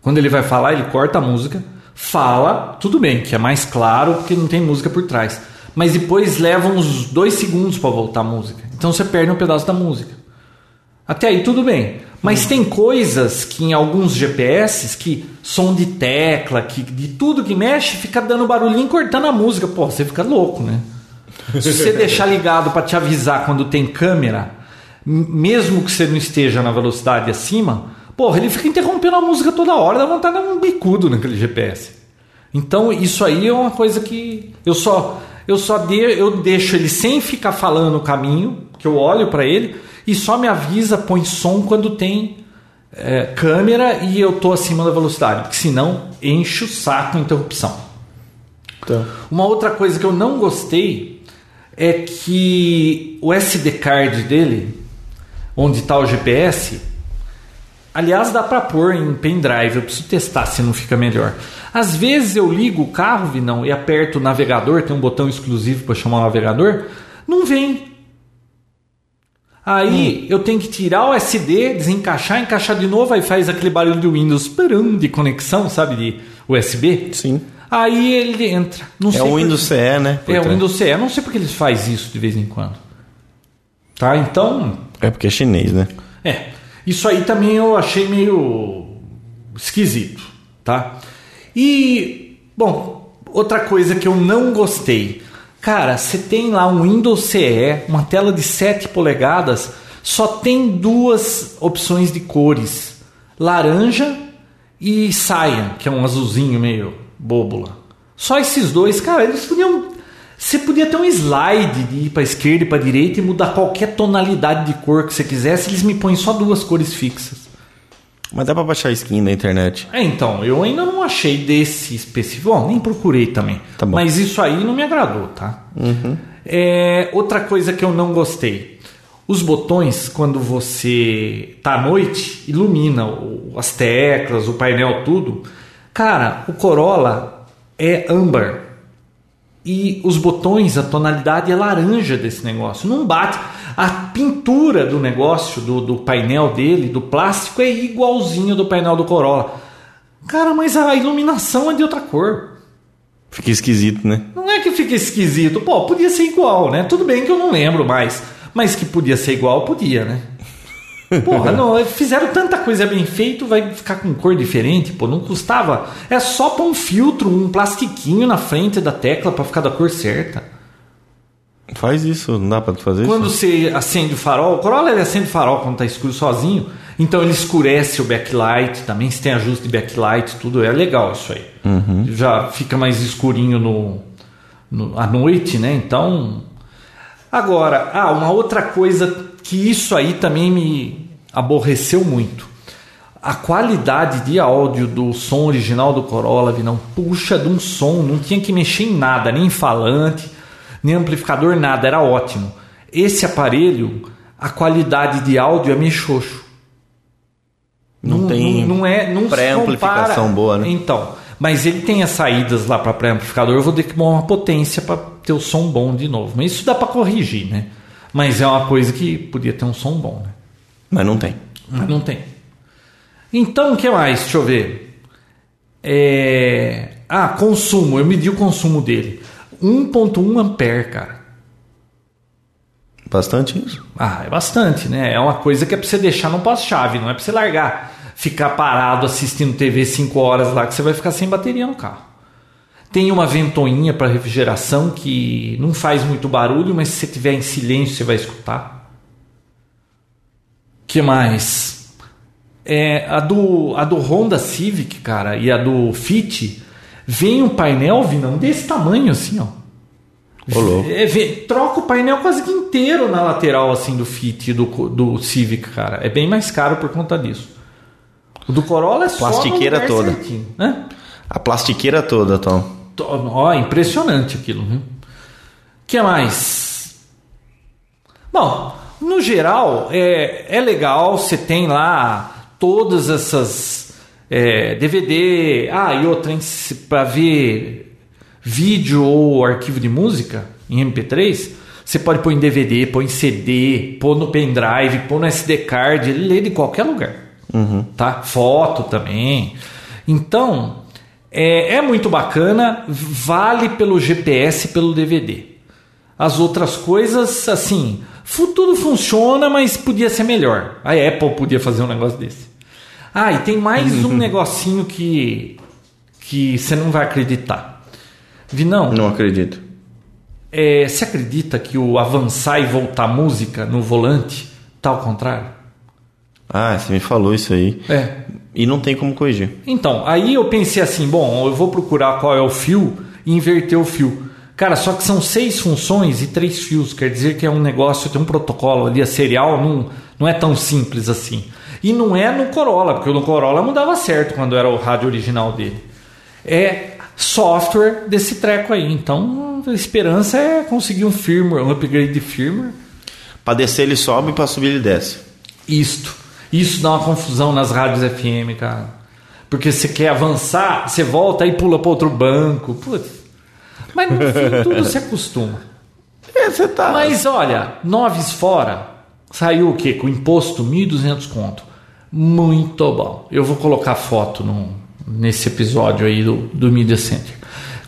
Quando 0.00 0.16
ele 0.16 0.30
vai 0.30 0.42
falar, 0.42 0.72
ele 0.72 0.84
corta 0.84 1.18
a 1.18 1.20
música, 1.20 1.62
fala, 1.94 2.78
tudo 2.80 2.98
bem, 2.98 3.22
que 3.22 3.34
é 3.34 3.38
mais 3.38 3.66
claro 3.66 4.14
porque 4.14 4.34
não 4.34 4.46
tem 4.46 4.62
música 4.62 4.88
por 4.88 5.02
trás. 5.02 5.38
Mas 5.74 5.92
depois 5.92 6.38
leva 6.38 6.66
uns 6.66 7.10
dois 7.10 7.34
segundos 7.34 7.76
para 7.76 7.90
voltar 7.90 8.20
a 8.20 8.24
música. 8.24 8.62
Então 8.74 8.90
você 8.90 9.04
perde 9.04 9.30
um 9.30 9.36
pedaço 9.36 9.66
da 9.66 9.74
música. 9.74 10.14
Até 11.06 11.28
aí 11.28 11.42
tudo 11.42 11.62
bem. 11.62 12.00
Mas 12.22 12.46
tem 12.46 12.64
coisas 12.64 13.44
que 13.44 13.66
em 13.66 13.74
alguns 13.74 14.14
GPS 14.14 14.96
que 14.96 15.28
som 15.42 15.74
de 15.74 15.84
tecla, 15.84 16.62
que 16.62 16.82
de 16.82 17.08
tudo 17.08 17.44
que 17.44 17.54
mexe, 17.54 17.98
fica 17.98 18.22
dando 18.22 18.46
barulhinho 18.46 18.88
cortando 18.88 19.26
a 19.26 19.32
música. 19.32 19.68
Pô, 19.68 19.90
você 19.90 20.06
fica 20.06 20.22
louco, 20.22 20.62
né? 20.62 20.80
Se 21.60 21.72
você 21.72 21.92
deixar 21.92 22.26
ligado 22.26 22.70
para 22.70 22.82
te 22.82 22.94
avisar 22.94 23.46
quando 23.46 23.66
tem 23.66 23.86
câmera, 23.86 24.52
mesmo 25.04 25.82
que 25.82 25.90
você 25.90 26.06
não 26.06 26.16
esteja 26.16 26.62
na 26.62 26.70
velocidade 26.70 27.30
acima, 27.30 27.86
porra, 28.16 28.38
ele 28.38 28.50
fica 28.50 28.68
interrompendo 28.68 29.16
a 29.16 29.20
música 29.20 29.52
toda 29.52 29.74
hora, 29.74 29.98
dá 29.98 30.06
vontade 30.06 30.36
de 30.36 30.42
dar 30.44 30.50
um 30.50 30.60
bicudo 30.60 31.08
naquele 31.08 31.36
GPS. 31.36 31.92
Então 32.52 32.92
isso 32.92 33.24
aí 33.24 33.46
é 33.46 33.52
uma 33.52 33.70
coisa 33.70 34.00
que 34.00 34.54
eu 34.64 34.74
só 34.74 35.20
eu 35.46 35.56
só 35.56 35.78
de, 35.78 35.96
eu 35.96 36.42
deixo 36.42 36.76
ele 36.76 36.90
sem 36.90 37.22
ficar 37.22 37.52
falando 37.52 37.96
o 37.96 38.00
caminho, 38.00 38.64
que 38.78 38.86
eu 38.86 38.96
olho 38.96 39.28
para 39.28 39.46
ele 39.46 39.76
e 40.06 40.14
só 40.14 40.36
me 40.36 40.46
avisa, 40.46 40.98
põe 40.98 41.24
som 41.24 41.62
quando 41.62 41.96
tem 41.96 42.36
é, 42.92 43.24
câmera 43.24 44.04
e 44.04 44.20
eu 44.20 44.32
tô 44.32 44.52
acima 44.52 44.84
da 44.84 44.90
velocidade, 44.90 45.42
porque 45.42 45.56
senão 45.56 46.08
enche 46.22 46.64
o 46.64 46.68
saco 46.68 47.16
a 47.16 47.20
interrupção. 47.20 47.74
Então. 48.82 49.06
Uma 49.30 49.46
outra 49.46 49.70
coisa 49.70 49.98
que 49.98 50.04
eu 50.04 50.12
não 50.12 50.38
gostei 50.38 51.17
é 51.78 51.92
que 51.92 53.18
o 53.22 53.32
SD 53.32 53.72
card 53.72 54.22
dele, 54.24 54.74
onde 55.56 55.78
está 55.78 55.96
o 55.96 56.06
GPS, 56.06 56.80
aliás 57.94 58.32
dá 58.32 58.42
para 58.42 58.60
pôr 58.60 58.94
em 58.94 59.14
pendrive, 59.14 59.76
eu 59.76 59.82
preciso 59.82 60.08
testar 60.08 60.46
se 60.46 60.60
não 60.62 60.72
fica 60.72 60.96
melhor. 60.96 61.34
Às 61.72 61.94
vezes 61.94 62.34
eu 62.34 62.52
ligo 62.52 62.82
o 62.82 62.88
carro, 62.88 63.28
Vinão, 63.28 63.64
e 63.64 63.70
aperto 63.70 64.18
o 64.18 64.20
navegador, 64.20 64.82
tem 64.82 64.96
um 64.96 65.00
botão 65.00 65.28
exclusivo 65.28 65.84
para 65.84 65.94
chamar 65.94 66.18
o 66.18 66.22
navegador, 66.22 66.84
não 67.26 67.46
vem. 67.46 67.92
Aí 69.64 70.24
hum. 70.24 70.26
eu 70.30 70.38
tenho 70.40 70.58
que 70.58 70.68
tirar 70.68 71.10
o 71.10 71.14
SD, 71.14 71.74
desencaixar, 71.74 72.40
encaixar 72.40 72.76
de 72.76 72.86
novo, 72.86 73.14
aí 73.14 73.22
faz 73.22 73.48
aquele 73.48 73.70
barulho 73.70 74.00
do 74.00 74.12
Windows 74.12 74.50
de 74.98 75.08
conexão, 75.08 75.68
sabe, 75.68 75.94
de 75.94 76.20
USB. 76.48 77.10
Sim. 77.12 77.40
Aí 77.70 78.14
ele 78.14 78.46
entra. 78.46 78.86
Não 78.98 79.12
é 79.12 79.22
o 79.22 79.36
Windows 79.36 79.62
CE, 79.62 79.98
né? 80.00 80.20
É 80.26 80.40
o 80.40 80.48
Windows 80.48 80.72
CE. 80.76 80.96
Não 80.96 81.08
sei 81.08 81.22
porque 81.22 81.38
eles 81.38 81.52
faz 81.52 81.88
isso 81.88 82.10
de 82.10 82.18
vez 82.18 82.36
em 82.36 82.46
quando. 82.46 82.76
Tá? 83.96 84.16
Então. 84.16 84.78
É 85.00 85.10
porque 85.10 85.26
é 85.26 85.30
chinês, 85.30 85.72
né? 85.72 85.88
É. 86.24 86.50
Isso 86.86 87.06
aí 87.08 87.24
também 87.24 87.56
eu 87.56 87.76
achei 87.76 88.08
meio 88.08 88.86
esquisito, 89.56 90.22
tá? 90.64 90.98
E 91.54 92.38
bom, 92.56 93.12
outra 93.30 93.60
coisa 93.60 93.94
que 93.94 94.08
eu 94.08 94.16
não 94.16 94.52
gostei 94.52 95.22
Cara, 95.60 95.98
você 95.98 96.18
tem 96.18 96.50
lá 96.50 96.66
um 96.68 96.82
Windows 96.82 97.24
CE, 97.24 97.82
uma 97.88 98.04
tela 98.04 98.32
de 98.32 98.42
7 98.42 98.88
polegadas, 98.88 99.72
só 100.02 100.26
tem 100.26 100.78
duas 100.78 101.56
opções 101.60 102.12
de 102.12 102.20
cores: 102.20 103.02
laranja 103.38 104.16
e 104.80 105.12
saia, 105.12 105.74
que 105.78 105.88
é 105.88 105.92
um 105.92 106.04
azulzinho 106.04 106.60
meio 106.60 106.94
bobo 107.18 107.60
lá. 107.60 107.76
Só 108.16 108.38
esses 108.38 108.72
dois, 108.72 109.00
cara, 109.00 109.24
eles 109.24 109.44
podiam. 109.46 109.88
Você 110.36 110.58
podia 110.58 110.86
ter 110.86 110.96
um 110.96 111.04
slide 111.04 111.82
de 111.84 112.06
ir 112.06 112.10
para 112.10 112.22
esquerda 112.22 112.64
e 112.64 112.66
para 112.66 112.78
direita 112.78 113.18
e 113.18 113.22
mudar 113.22 113.54
qualquer 113.54 113.96
tonalidade 113.96 114.72
de 114.72 114.78
cor 114.80 115.06
que 115.06 115.14
você 115.14 115.24
quisesse. 115.24 115.70
Eles 115.70 115.82
me 115.82 115.94
põem 115.94 116.14
só 116.14 116.32
duas 116.32 116.62
cores 116.62 116.94
fixas. 116.94 117.48
Mas 118.32 118.46
dá 118.46 118.54
pra 118.54 118.62
baixar 118.62 118.92
skin 118.92 119.20
na 119.20 119.32
internet. 119.32 119.88
É, 119.92 120.02
então, 120.02 120.44
eu 120.44 120.62
ainda 120.62 120.84
não 120.84 121.02
achei 121.02 121.38
desse 121.38 121.94
específico. 121.94 122.50
Bom, 122.50 122.68
nem 122.68 122.78
procurei 122.78 123.26
também. 123.28 123.60
Tá 123.76 123.86
bom. 123.86 123.96
Mas 123.96 124.16
isso 124.18 124.40
aí 124.40 124.62
não 124.62 124.74
me 124.74 124.82
agradou, 124.82 125.28
tá? 125.28 125.64
Uhum. 125.74 126.16
É, 126.44 127.10
outra 127.12 127.40
coisa 127.40 127.72
que 127.72 127.84
eu 127.84 127.92
não 127.92 128.12
gostei. 128.12 128.78
Os 129.26 129.42
botões, 129.42 130.08
quando 130.08 130.38
você 130.38 131.56
tá 131.62 131.74
à 131.74 131.82
noite, 131.82 132.44
ilumina 132.48 133.06
as 133.56 133.72
teclas, 133.72 134.48
o 134.48 134.54
painel, 134.54 135.04
tudo. 135.04 135.42
Cara, 135.92 136.44
o 136.48 136.52
Corolla 136.52 137.46
é 137.78 138.06
âmbar. 138.08 138.60
E 139.64 140.00
os 140.04 140.16
botões, 140.16 140.78
a 140.78 140.82
tonalidade 140.82 141.52
é 141.52 141.56
laranja 141.56 142.16
desse 142.16 142.44
negócio. 142.44 142.88
Não 142.88 143.06
bate. 143.06 143.38
A 143.76 143.88
pintura 144.12 144.86
do 144.86 144.98
negócio, 144.98 145.60
do, 145.60 145.80
do 145.80 145.96
painel 145.98 146.52
dele, 146.52 146.88
do 146.88 147.00
plástico, 147.00 147.60
é 147.60 147.70
igualzinho 147.70 148.56
do 148.56 148.66
painel 148.66 148.96
do 148.96 149.04
Corolla. 149.04 149.54
Cara, 150.26 150.54
mas 150.54 150.76
a 150.76 150.94
iluminação 150.94 151.70
é 151.70 151.74
de 151.74 151.82
outra 151.82 152.00
cor. 152.00 152.58
Fica 153.30 153.50
esquisito, 153.50 154.06
né? 154.06 154.22
Não 154.34 154.50
é 154.50 154.60
que 154.60 154.70
fica 154.72 154.94
esquisito. 154.94 155.60
Pô, 155.60 155.86
podia 155.86 156.10
ser 156.10 156.24
igual, 156.24 156.70
né? 156.70 156.84
Tudo 156.84 157.04
bem 157.04 157.24
que 157.24 157.30
eu 157.30 157.38
não 157.38 157.52
lembro 157.52 157.84
mais. 157.84 158.22
Mas 158.54 158.74
que 158.74 158.84
podia 158.84 159.16
ser 159.16 159.34
igual, 159.34 159.64
podia, 159.64 160.04
né? 160.04 160.22
Porra, 161.24 161.52
não, 161.52 161.82
fizeram 161.86 162.28
tanta 162.28 162.58
coisa 162.58 162.84
bem 162.84 163.06
feito, 163.06 163.46
vai 163.46 163.72
ficar 163.72 163.96
com 163.96 164.12
cor 164.12 164.36
diferente, 164.36 164.92
pô, 164.92 165.06
não 165.06 165.20
custava. 165.20 165.88
É 166.10 166.20
só 166.20 166.50
pôr 166.50 166.64
um 166.64 166.74
filtro, 166.74 167.30
um 167.30 167.48
plastiquinho 167.48 168.26
na 168.26 168.36
frente 168.36 168.78
da 168.80 168.92
tecla 168.92 169.32
para 169.32 169.44
ficar 169.44 169.62
da 169.62 169.70
cor 169.70 169.88
certa. 169.88 170.42
Faz 171.74 172.04
isso, 172.04 172.38
não 172.38 172.48
dá 172.48 172.60
pra 172.60 172.74
fazer 172.74 173.06
quando 173.06 173.26
isso? 173.26 173.40
Quando 173.40 173.68
você 173.68 173.72
acende 173.74 174.14
o 174.14 174.16
farol, 174.16 174.56
o 174.56 174.58
Corolla 174.58 174.90
ele 174.90 175.00
acende 175.00 175.26
o 175.26 175.30
farol 175.30 175.60
quando 175.60 175.76
tá 175.76 175.84
escuro 175.84 176.12
sozinho, 176.12 176.66
então 176.98 177.22
ele 177.22 177.30
escurece 177.30 178.00
o 178.02 178.04
backlight 178.04 178.82
também, 178.82 179.10
se 179.10 179.20
tem 179.20 179.32
ajuste 179.32 179.68
de 179.68 179.78
backlight, 179.78 180.36
tudo, 180.36 180.64
é 180.64 180.72
legal 180.72 181.12
isso 181.12 181.32
aí. 181.32 181.44
Uhum. 181.64 182.06
Já 182.08 182.48
fica 182.48 182.76
mais 182.76 183.02
escurinho 183.02 183.58
no, 183.58 184.02
no, 184.70 184.98
à 184.98 185.06
noite, 185.06 185.58
né? 185.58 185.74
Então. 185.74 186.42
Agora, 187.30 187.90
ah, 187.92 188.10
uma 188.12 188.30
outra 188.30 188.62
coisa 188.62 189.27
que 189.48 189.56
isso 189.70 189.96
aí 189.96 190.14
também 190.14 190.50
me 190.50 191.10
aborreceu 191.32 192.04
muito. 192.04 192.46
A 193.20 193.34
qualidade 193.34 194.24
de 194.24 194.38
áudio 194.38 194.86
do 194.86 195.12
som 195.12 195.46
original 195.46 195.92
do 195.92 196.02
Corolla, 196.02 196.52
não 196.62 196.76
puxa 196.94 197.38
de 197.38 197.48
um 197.48 197.58
som, 197.58 198.02
não 198.02 198.18
tinha 198.18 198.40
que 198.40 198.52
mexer 198.52 198.84
em 198.84 198.96
nada, 198.96 199.32
nem 199.32 199.46
em 199.46 199.50
falante 199.50 200.38
nem 200.82 200.94
amplificador, 200.94 201.56
nada, 201.56 201.86
era 201.86 202.00
ótimo. 202.00 202.52
Esse 202.92 203.26
aparelho, 203.26 204.10
a 204.38 204.48
qualidade 204.48 205.20
de 205.20 205.38
áudio 205.38 205.72
é 205.72 205.76
meio 205.76 205.90
xoxo. 205.90 206.44
Não, 208.02 208.18
não 208.18 208.28
tem 208.28 208.64
não, 208.64 208.76
não 208.76 208.86
é 208.86 209.12
não 209.12 209.28
pré-amplificação 209.28 210.32
boa, 210.32 210.56
né? 210.56 210.68
Então, 210.68 211.14
mas 211.38 211.66
ele 211.66 211.82
tem 211.82 212.02
as 212.02 212.10
saídas 212.10 212.66
lá 212.66 212.78
para 212.78 212.92
pré-amplificador, 212.92 213.54
eu 213.54 213.62
vou 213.62 213.72
ter 213.72 213.82
que 213.82 213.94
pôr 213.94 214.08
uma 214.08 214.22
potência 214.22 214.80
para 214.80 214.96
ter 215.22 215.32
o 215.32 215.40
som 215.40 215.68
bom 215.68 215.94
de 215.94 216.08
novo. 216.08 216.34
Mas 216.36 216.52
isso 216.52 216.64
dá 216.64 216.74
para 216.74 216.88
corrigir, 216.88 217.48
né? 217.48 217.66
Mas 218.12 218.40
é 218.40 218.46
uma 218.46 218.66
coisa 218.66 218.92
que 218.92 219.18
podia 219.18 219.52
ter 219.52 219.64
um 219.64 219.74
som 219.74 219.92
bom, 219.98 220.22
né? 220.24 220.32
Mas 220.90 221.06
não 221.06 221.18
tem. 221.18 221.36
Mas 221.68 221.88
não 221.88 222.00
tem. 222.00 222.20
Então, 223.32 223.74
o 223.74 223.76
que 223.76 223.90
mais? 223.90 224.20
Deixa 224.20 224.38
eu 224.38 224.44
ver. 224.44 225.02
É... 225.82 226.96
Ah, 227.08 227.28
consumo. 227.28 227.98
Eu 227.98 228.06
medi 228.06 228.30
o 228.30 228.36
consumo 228.36 228.80
dele. 228.80 229.22
1.1 229.62 230.40
ampere, 230.40 230.84
cara. 230.84 231.18
Bastante 233.10 233.58
isso? 233.58 233.84
Ah, 233.98 234.22
é 234.26 234.30
bastante, 234.30 234.88
né? 234.88 235.14
É 235.14 235.18
uma 235.18 235.34
coisa 235.34 235.64
que 235.64 235.74
é 235.74 235.78
pra 235.78 235.86
você 235.86 235.96
deixar 235.96 236.28
no 236.28 236.40
pós-chave, 236.40 236.98
não 236.98 237.08
é 237.08 237.14
pra 237.14 237.22
você 237.22 237.32
largar, 237.32 238.12
ficar 238.14 238.50
parado 238.50 239.06
assistindo 239.06 239.56
TV 239.56 239.86
5 239.86 240.18
horas 240.18 240.52
lá 240.52 240.66
que 240.66 240.74
você 240.74 240.82
vai 240.82 240.92
ficar 240.92 241.10
sem 241.10 241.26
bateria 241.26 241.66
no 241.66 241.74
carro. 241.74 242.02
Tem 242.90 243.12
uma 243.12 243.26
ventoinha 243.26 243.92
para 243.92 244.08
refrigeração 244.08 244.90
que 244.90 245.56
não 245.60 245.74
faz 245.74 246.04
muito 246.04 246.28
barulho, 246.28 246.74
mas 246.74 246.88
se 246.88 246.96
você 246.96 247.06
tiver 247.06 247.34
em 247.34 247.42
silêncio 247.42 247.96
você 247.96 248.04
vai 248.04 248.16
escutar. 248.16 248.90
Que 250.86 251.02
mais? 251.02 251.94
É, 252.64 253.06
a 253.08 253.20
do 253.20 253.74
a 253.76 253.84
do 253.84 253.96
Honda 253.96 254.38
Civic, 254.38 255.00
cara, 255.00 255.36
e 255.36 255.50
a 255.50 255.58
do 255.58 255.92
Fit 255.92 256.62
Vem 257.10 257.42
um 257.42 257.48
painel, 257.48 258.04
Vinão, 258.04 258.36
desse 258.36 258.66
tamanho 258.66 259.10
assim, 259.12 259.40
ó. 259.40 259.46
É, 260.90 261.06
vê, 261.06 261.46
troca 261.48 261.80
o 261.80 261.82
painel 261.84 262.18
quase 262.18 262.42
que 262.42 262.50
inteiro 262.50 263.08
na 263.10 263.22
lateral 263.22 263.72
assim 263.72 263.96
do 263.96 264.04
Fit 264.04 264.52
do, 264.52 264.66
do 264.90 265.16
Civic, 265.16 265.70
cara. 265.70 266.00
É 266.02 266.10
bem 266.10 266.28
mais 266.28 266.50
caro 266.50 266.76
por 266.76 266.90
conta 266.90 267.18
disso. 267.18 267.48
O 268.46 268.52
do 268.52 268.62
Corolla 268.62 269.06
é 269.06 269.08
só 269.08 269.30
plastiqueira 269.30 269.86
toda. 269.86 270.14
Né? 270.58 270.84
A 271.30 271.38
plastiqueira 271.38 272.02
toda, 272.02 272.38
Tom. 272.38 272.76
Ó, 273.00 273.52
impressionante 273.52 274.36
aquilo, 274.36 274.64
viu? 274.64 274.80
que 275.88 276.00
mais? 276.02 276.96
Bom, 278.30 278.76
no 279.00 279.20
geral, 279.22 279.88
é, 279.90 280.46
é 280.48 280.60
legal, 280.60 281.16
você 281.16 281.36
tem 281.36 281.66
lá 281.66 282.52
todas 282.58 283.08
essas 283.08 283.94
é, 284.30 284.74
DVD, 284.74 285.70
ah, 285.72 285.94
e 285.94 286.06
outra 286.06 286.36
para 286.88 287.04
ver 287.04 287.96
vídeo 288.42 289.02
ou 289.02 289.44
arquivo 289.44 289.80
de 289.80 289.88
música 289.88 290.44
em 290.68 290.84
MP3, 290.84 291.52
você 291.82 291.98
pode 291.98 292.18
pôr 292.18 292.32
em 292.32 292.38
DVD, 292.38 292.86
pôr 292.86 293.02
em 293.02 293.08
CD, 293.08 293.96
pôr 293.98 294.14
no 294.14 294.28
pendrive, 294.28 295.06
pôr 295.08 295.18
no 295.18 295.26
SD 295.26 295.58
card, 295.58 296.10
ele 296.10 296.28
lê 296.28 296.40
de 296.42 296.50
qualquer 296.50 296.82
lugar. 296.82 297.14
Uhum. 297.52 297.82
Tá? 297.96 298.20
Foto 298.22 298.82
também. 298.84 299.54
Então, 300.06 300.82
é, 301.30 301.74
é 301.74 301.82
muito 301.82 302.08
bacana, 302.08 302.84
vale 302.88 303.70
pelo 303.70 304.00
GPS, 304.00 304.68
pelo 304.68 304.94
DVD. 304.94 305.44
As 306.18 306.40
outras 306.40 306.76
coisas, 306.76 307.48
assim, 307.48 308.02
tudo 308.54 308.74
funciona, 308.76 309.48
mas 309.48 309.76
podia 309.76 310.10
ser 310.10 310.24
melhor. 310.24 310.80
A 310.84 310.92
Apple 310.92 311.34
podia 311.36 311.60
fazer 311.60 311.82
um 311.82 311.86
negócio 311.86 312.18
desse. 312.18 312.48
Ah, 313.14 313.32
e 313.32 313.38
tem 313.38 313.56
mais 313.56 314.04
um 314.04 314.14
negocinho 314.16 314.84
que 314.84 315.58
que 316.20 316.58
você 316.58 316.76
não 316.76 316.90
vai 316.90 317.04
acreditar. 317.04 317.82
Vinão? 318.48 318.92
Não 318.92 319.08
acredito. 319.08 319.60
É, 320.52 320.86
você 320.86 321.04
acredita 321.04 321.58
que 321.58 321.78
o 321.78 321.98
avançar 321.98 322.60
e 322.60 322.66
voltar 322.66 323.08
música 323.08 323.64
no 323.64 323.80
volante 323.80 324.50
tá 324.80 324.90
ao 324.90 325.00
contrário? 325.00 325.46
Ah, 326.48 326.78
você 326.78 326.92
me 326.92 327.00
falou 327.00 327.34
isso 327.34 327.54
aí. 327.54 327.80
É. 327.88 328.24
E 328.58 328.66
não 328.66 328.80
tem 328.80 328.96
como 328.96 329.14
corrigir. 329.14 329.50
Então, 329.64 330.02
aí 330.04 330.34
eu 330.34 330.46
pensei 330.46 330.82
assim, 330.82 331.06
bom, 331.06 331.46
eu 331.46 331.54
vou 331.54 331.68
procurar 331.68 332.18
qual 332.18 332.36
é 332.36 332.40
o 332.40 332.50
fio 332.50 332.98
e 333.24 333.32
inverter 333.32 333.78
o 333.78 333.84
fio. 333.84 334.24
Cara, 334.56 334.74
só 334.74 334.94
que 334.94 335.04
são 335.04 335.22
seis 335.22 335.60
funções 335.60 336.22
e 336.22 336.26
três 336.26 336.58
fios, 336.64 336.92
quer 336.92 337.08
dizer 337.08 337.36
que 337.36 337.46
é 337.46 337.50
um 337.50 337.60
negócio, 337.60 338.10
tem 338.10 338.20
um 338.20 338.24
protocolo 338.24 338.88
ali, 338.88 339.00
a 339.00 339.06
serial 339.06 339.62
não, 339.62 339.90
não 340.18 340.26
é 340.26 340.32
tão 340.32 340.56
simples 340.56 341.08
assim. 341.08 341.44
E 341.80 341.92
não 341.92 342.16
é 342.16 342.36
no 342.36 342.46
Corolla, 342.46 342.94
porque 342.94 343.12
no 343.12 343.22
Corolla 343.22 343.62
mudava 343.62 343.94
certo 343.94 344.34
quando 344.34 344.56
era 344.56 344.68
o 344.68 344.74
rádio 344.74 345.06
original 345.06 345.52
dele. 345.52 345.80
É 346.44 346.96
software 347.14 348.08
desse 348.08 348.36
treco 348.40 348.72
aí. 348.72 348.92
Então, 348.92 349.62
a 349.64 349.70
esperança 349.70 350.36
é 350.36 350.64
conseguir 350.64 351.04
um 351.04 351.12
firmware, 351.12 351.64
um 351.64 351.70
upgrade 351.70 352.12
de 352.12 352.20
firmware. 352.20 352.72
Para 353.44 353.54
descer 353.54 353.82
ele 353.82 353.94
sobe, 353.94 354.32
para 354.32 354.48
subir 354.48 354.66
ele 354.66 354.80
desce. 354.80 355.18
Isto. 355.68 356.26
Isso 356.52 356.82
dá 356.82 356.90
uma 356.90 357.04
confusão 357.04 357.52
nas 357.52 357.70
rádios 357.70 358.10
FM, 358.12 358.58
cara. 358.58 358.98
Porque 359.50 359.72
você 359.72 359.88
quer 359.88 360.08
avançar, 360.08 360.88
você 360.88 361.02
volta 361.02 361.46
e 361.46 361.52
pula 361.52 361.78
para 361.78 361.90
outro 361.90 362.10
banco. 362.10 362.74
Putz. 362.74 363.24
Mas 363.94 364.10
no 364.10 364.18
fim 364.18 364.62
tudo 364.64 364.84
se 364.84 364.98
acostuma. 364.98 365.60
É, 366.34 366.50
você 366.50 366.68
tá. 366.68 366.92
Mas 366.92 367.24
olha, 367.26 367.74
noves 367.82 368.32
fora, 368.32 368.88
saiu 369.30 369.70
o 369.70 369.76
quê? 369.76 369.94
Com 369.94 370.08
imposto 370.08 370.62
1.200 370.62 371.28
conto. 371.28 371.62
Muito 372.12 372.92
bom. 372.92 373.26
Eu 373.30 373.44
vou 373.44 373.56
colocar 373.56 373.94
foto 373.94 374.42
no, 374.44 374.74
nesse 375.06 375.48
episódio 375.48 376.06
aí 376.06 376.22
do, 376.22 376.48
do 376.52 376.70
Media 376.70 376.96
Center. 376.96 377.36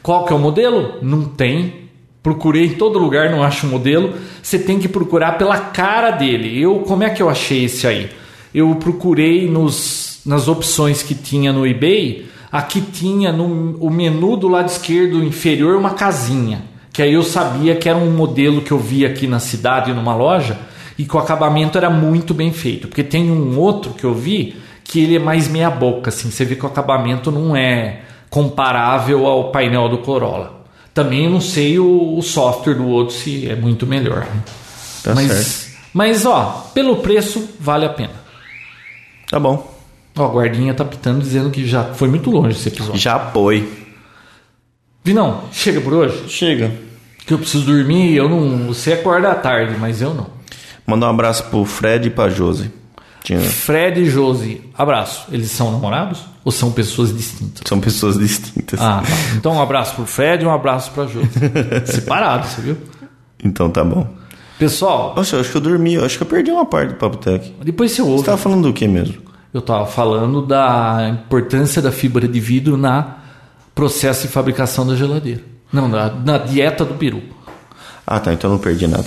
Qual 0.03 0.25
que 0.25 0.33
é 0.33 0.37
o 0.37 0.39
modelo? 0.39 0.99
Não 1.03 1.25
tem. 1.25 1.89
Procurei 2.23 2.67
em 2.67 2.75
todo 2.75 2.99
lugar, 2.99 3.31
não 3.31 3.43
acho 3.43 3.67
o 3.67 3.71
modelo. 3.71 4.15
Você 4.43 4.59
tem 4.59 4.79
que 4.79 4.89
procurar 4.89 5.39
pela 5.39 5.59
cara 5.59 6.11
dele. 6.11 6.61
Eu, 6.61 6.81
como 6.81 7.03
é 7.03 7.11
que 7.11 7.23
eu 7.23 7.31
achei 7.31 7.65
esse 7.65 7.87
aí? 7.87 8.11
Eu 8.55 8.75
procurei 8.77 9.49
nos, 9.49 10.21
nas 10.25 10.49
opções 10.49 11.03
que 11.03 11.15
tinha 11.15 11.53
no 11.53 11.67
eBay. 11.67 12.27
Aqui 12.51 12.81
tinha 12.81 13.33
no 13.33 13.77
o 13.79 13.91
menu 13.91 14.37
do 14.37 14.49
lado 14.49 14.69
esquerdo 14.69 15.23
inferior 15.23 15.77
uma 15.77 15.91
casinha. 15.91 16.65
Que 16.93 17.03
aí 17.03 17.15
eu 17.15 17.23
sabia 17.23 17.77
que 17.77 17.89
era 17.89 17.97
um 17.97 18.11
modelo 18.11 18.61
que 18.61 18.73
eu 18.73 18.79
vi 18.79 19.07
aqui 19.07 19.27
na 19.27 19.39
cidade, 19.39 19.93
numa 19.93 20.15
loja, 20.15 20.59
e 20.99 21.05
que 21.05 21.17
o 21.17 21.19
acabamento 21.19 21.79
era 21.79 21.89
muito 21.89 22.35
bem 22.35 22.53
feito. 22.53 22.89
Porque 22.89 23.05
tem 23.05 23.31
um 23.31 23.57
outro 23.59 23.93
que 23.93 24.05
eu 24.05 24.13
vi 24.13 24.57
que 24.83 25.01
ele 25.01 25.17
é 25.17 25.21
mais 25.21 25.47
meia 25.47 25.71
boca, 25.71 26.09
assim. 26.09 26.31
Você 26.31 26.45
vê 26.45 26.57
que 26.57 26.65
o 26.65 26.69
acabamento 26.69 27.31
não 27.31 27.55
é 27.55 28.01
comparável 28.29 29.27
ao 29.27 29.53
painel 29.53 29.89
do 29.89 29.99
Corolla. 29.99 30.65
Também 30.93 31.25
eu 31.25 31.31
não 31.31 31.41
sei 31.41 31.79
o, 31.79 32.19
o 32.19 32.23
software 32.23 32.75
do 32.75 32.89
outro 32.89 33.15
se 33.15 33.49
é 33.49 33.55
muito 33.55 33.87
melhor. 33.87 34.21
né? 34.21 34.43
Tá 35.03 35.15
mas, 35.15 35.31
certo. 35.31 35.79
mas 35.95 36.27
ó, 36.27 36.71
pelo 36.75 36.97
preço 36.97 37.49
vale 37.59 37.87
a 37.87 37.89
pena. 37.89 38.20
Tá 39.31 39.39
bom. 39.39 39.73
Ó, 40.17 40.25
a 40.25 40.29
guardinha 40.29 40.75
tá 40.75 40.85
pitando 40.85 41.21
dizendo 41.23 41.51
que 41.51 41.67
já 41.67 41.85
foi 41.95 42.09
muito 42.09 42.31
longe 42.31 42.57
esse 42.59 42.69
episódio. 42.69 43.01
Já 43.01 43.15
apoio. 43.15 43.69
Vinão, 45.05 45.45
chega 45.53 45.81
por 45.81 45.93
hoje. 45.95 46.25
Chega. 46.29 46.73
Que 47.27 47.33
eu 47.35 47.39
preciso 47.39 47.65
dormir, 47.65 48.15
eu 48.17 48.29
não. 48.29 48.67
Você 48.69 48.93
acorda 48.93 49.31
à 49.31 49.35
tarde, 49.35 49.77
mas 49.79 50.03
eu 50.03 50.13
não. 50.13 50.27
Mandar 50.87 51.07
um 51.07 51.11
abraço 51.11 51.45
pro 51.45 51.65
Fred 51.65 52.09
e 52.09 52.11
pra 52.11 52.29
Josi. 52.29 52.71
Tinha- 53.23 53.39
Fred 53.41 54.01
e 54.01 54.07
Josi, 54.11 54.61
abraço. 54.77 55.27
Eles 55.31 55.51
são 55.51 55.71
namorados 55.71 56.21
ou 56.45 56.51
são 56.51 56.73
pessoas 56.73 57.15
distintas? 57.17 57.63
São 57.67 57.79
pessoas 57.79 58.19
distintas. 58.19 58.81
Ah, 58.81 59.03
tá. 59.07 59.13
Então 59.37 59.53
um 59.53 59.63
abraço 59.63 59.95
pro 59.95 60.07
Fred 60.07 60.43
e 60.43 60.47
um 60.47 60.53
abraço 60.53 60.91
pra 60.91 61.07
Josi. 61.07 61.29
Separado, 61.87 62.47
você 62.49 62.61
viu? 62.63 62.77
Então 63.45 63.71
tá 63.71 63.85
bom. 63.85 64.09
Pessoal, 64.61 65.15
Nossa, 65.17 65.35
eu 65.37 65.41
acho 65.41 65.51
que 65.51 65.57
eu 65.57 65.61
dormi. 65.61 65.95
Eu 65.95 66.05
acho 66.05 66.17
que 66.19 66.23
eu 66.23 66.27
perdi 66.29 66.51
uma 66.51 66.67
parte 66.67 66.91
do 66.91 66.95
Papo 66.97 67.17
Tech. 67.17 67.53
depois 67.65 67.91
você 67.93 68.03
Você 68.03 68.09
ouve. 68.09 68.25
tava 68.25 68.37
falando 68.37 68.63
do 68.69 68.73
que 68.73 68.87
mesmo? 68.87 69.17
Eu 69.53 69.59
estava 69.61 69.87
falando 69.87 70.47
da 70.47 71.09
importância 71.11 71.81
da 71.83 71.91
fibra 71.91 72.29
de 72.29 72.39
vidro 72.39 72.77
na 72.77 73.17
processo 73.75 74.27
de 74.27 74.33
fabricação 74.33 74.87
da 74.87 74.95
geladeira. 74.95 75.41
Não, 75.73 75.89
na, 75.89 76.11
na 76.11 76.39
dieta 76.39 76.85
do 76.85 76.95
peru. 76.95 77.23
Ah, 78.07 78.21
tá. 78.21 78.33
Então 78.33 78.51
eu 78.51 78.55
não 78.55 78.61
perdi 78.63 78.87
nada. 78.87 79.07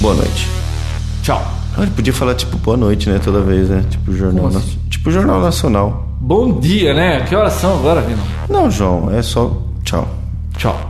Boa 0.00 0.14
noite. 0.14 0.48
Tchau. 1.22 1.40
Ah, 1.76 1.82
ele 1.82 1.90
podia 1.92 2.12
falar 2.12 2.34
tipo 2.34 2.56
boa 2.58 2.76
noite, 2.76 3.08
né? 3.10 3.20
Toda 3.22 3.40
vez, 3.42 3.68
né? 3.68 3.84
Tipo 3.90 4.12
jornal, 4.12 4.50
na- 4.50 4.58
assim? 4.58 4.78
tipo 4.88 5.10
jornal 5.10 5.40
nacional. 5.40 6.08
Bom 6.20 6.58
dia, 6.58 6.92
né? 6.94 7.20
Que 7.26 7.36
horas 7.36 7.52
são 7.52 7.74
agora, 7.78 8.00
Vino? 8.00 8.22
Não, 8.48 8.70
João, 8.70 9.10
é 9.12 9.22
só 9.22 9.52
tchau. 9.84 10.08
Tchau. 10.56 10.89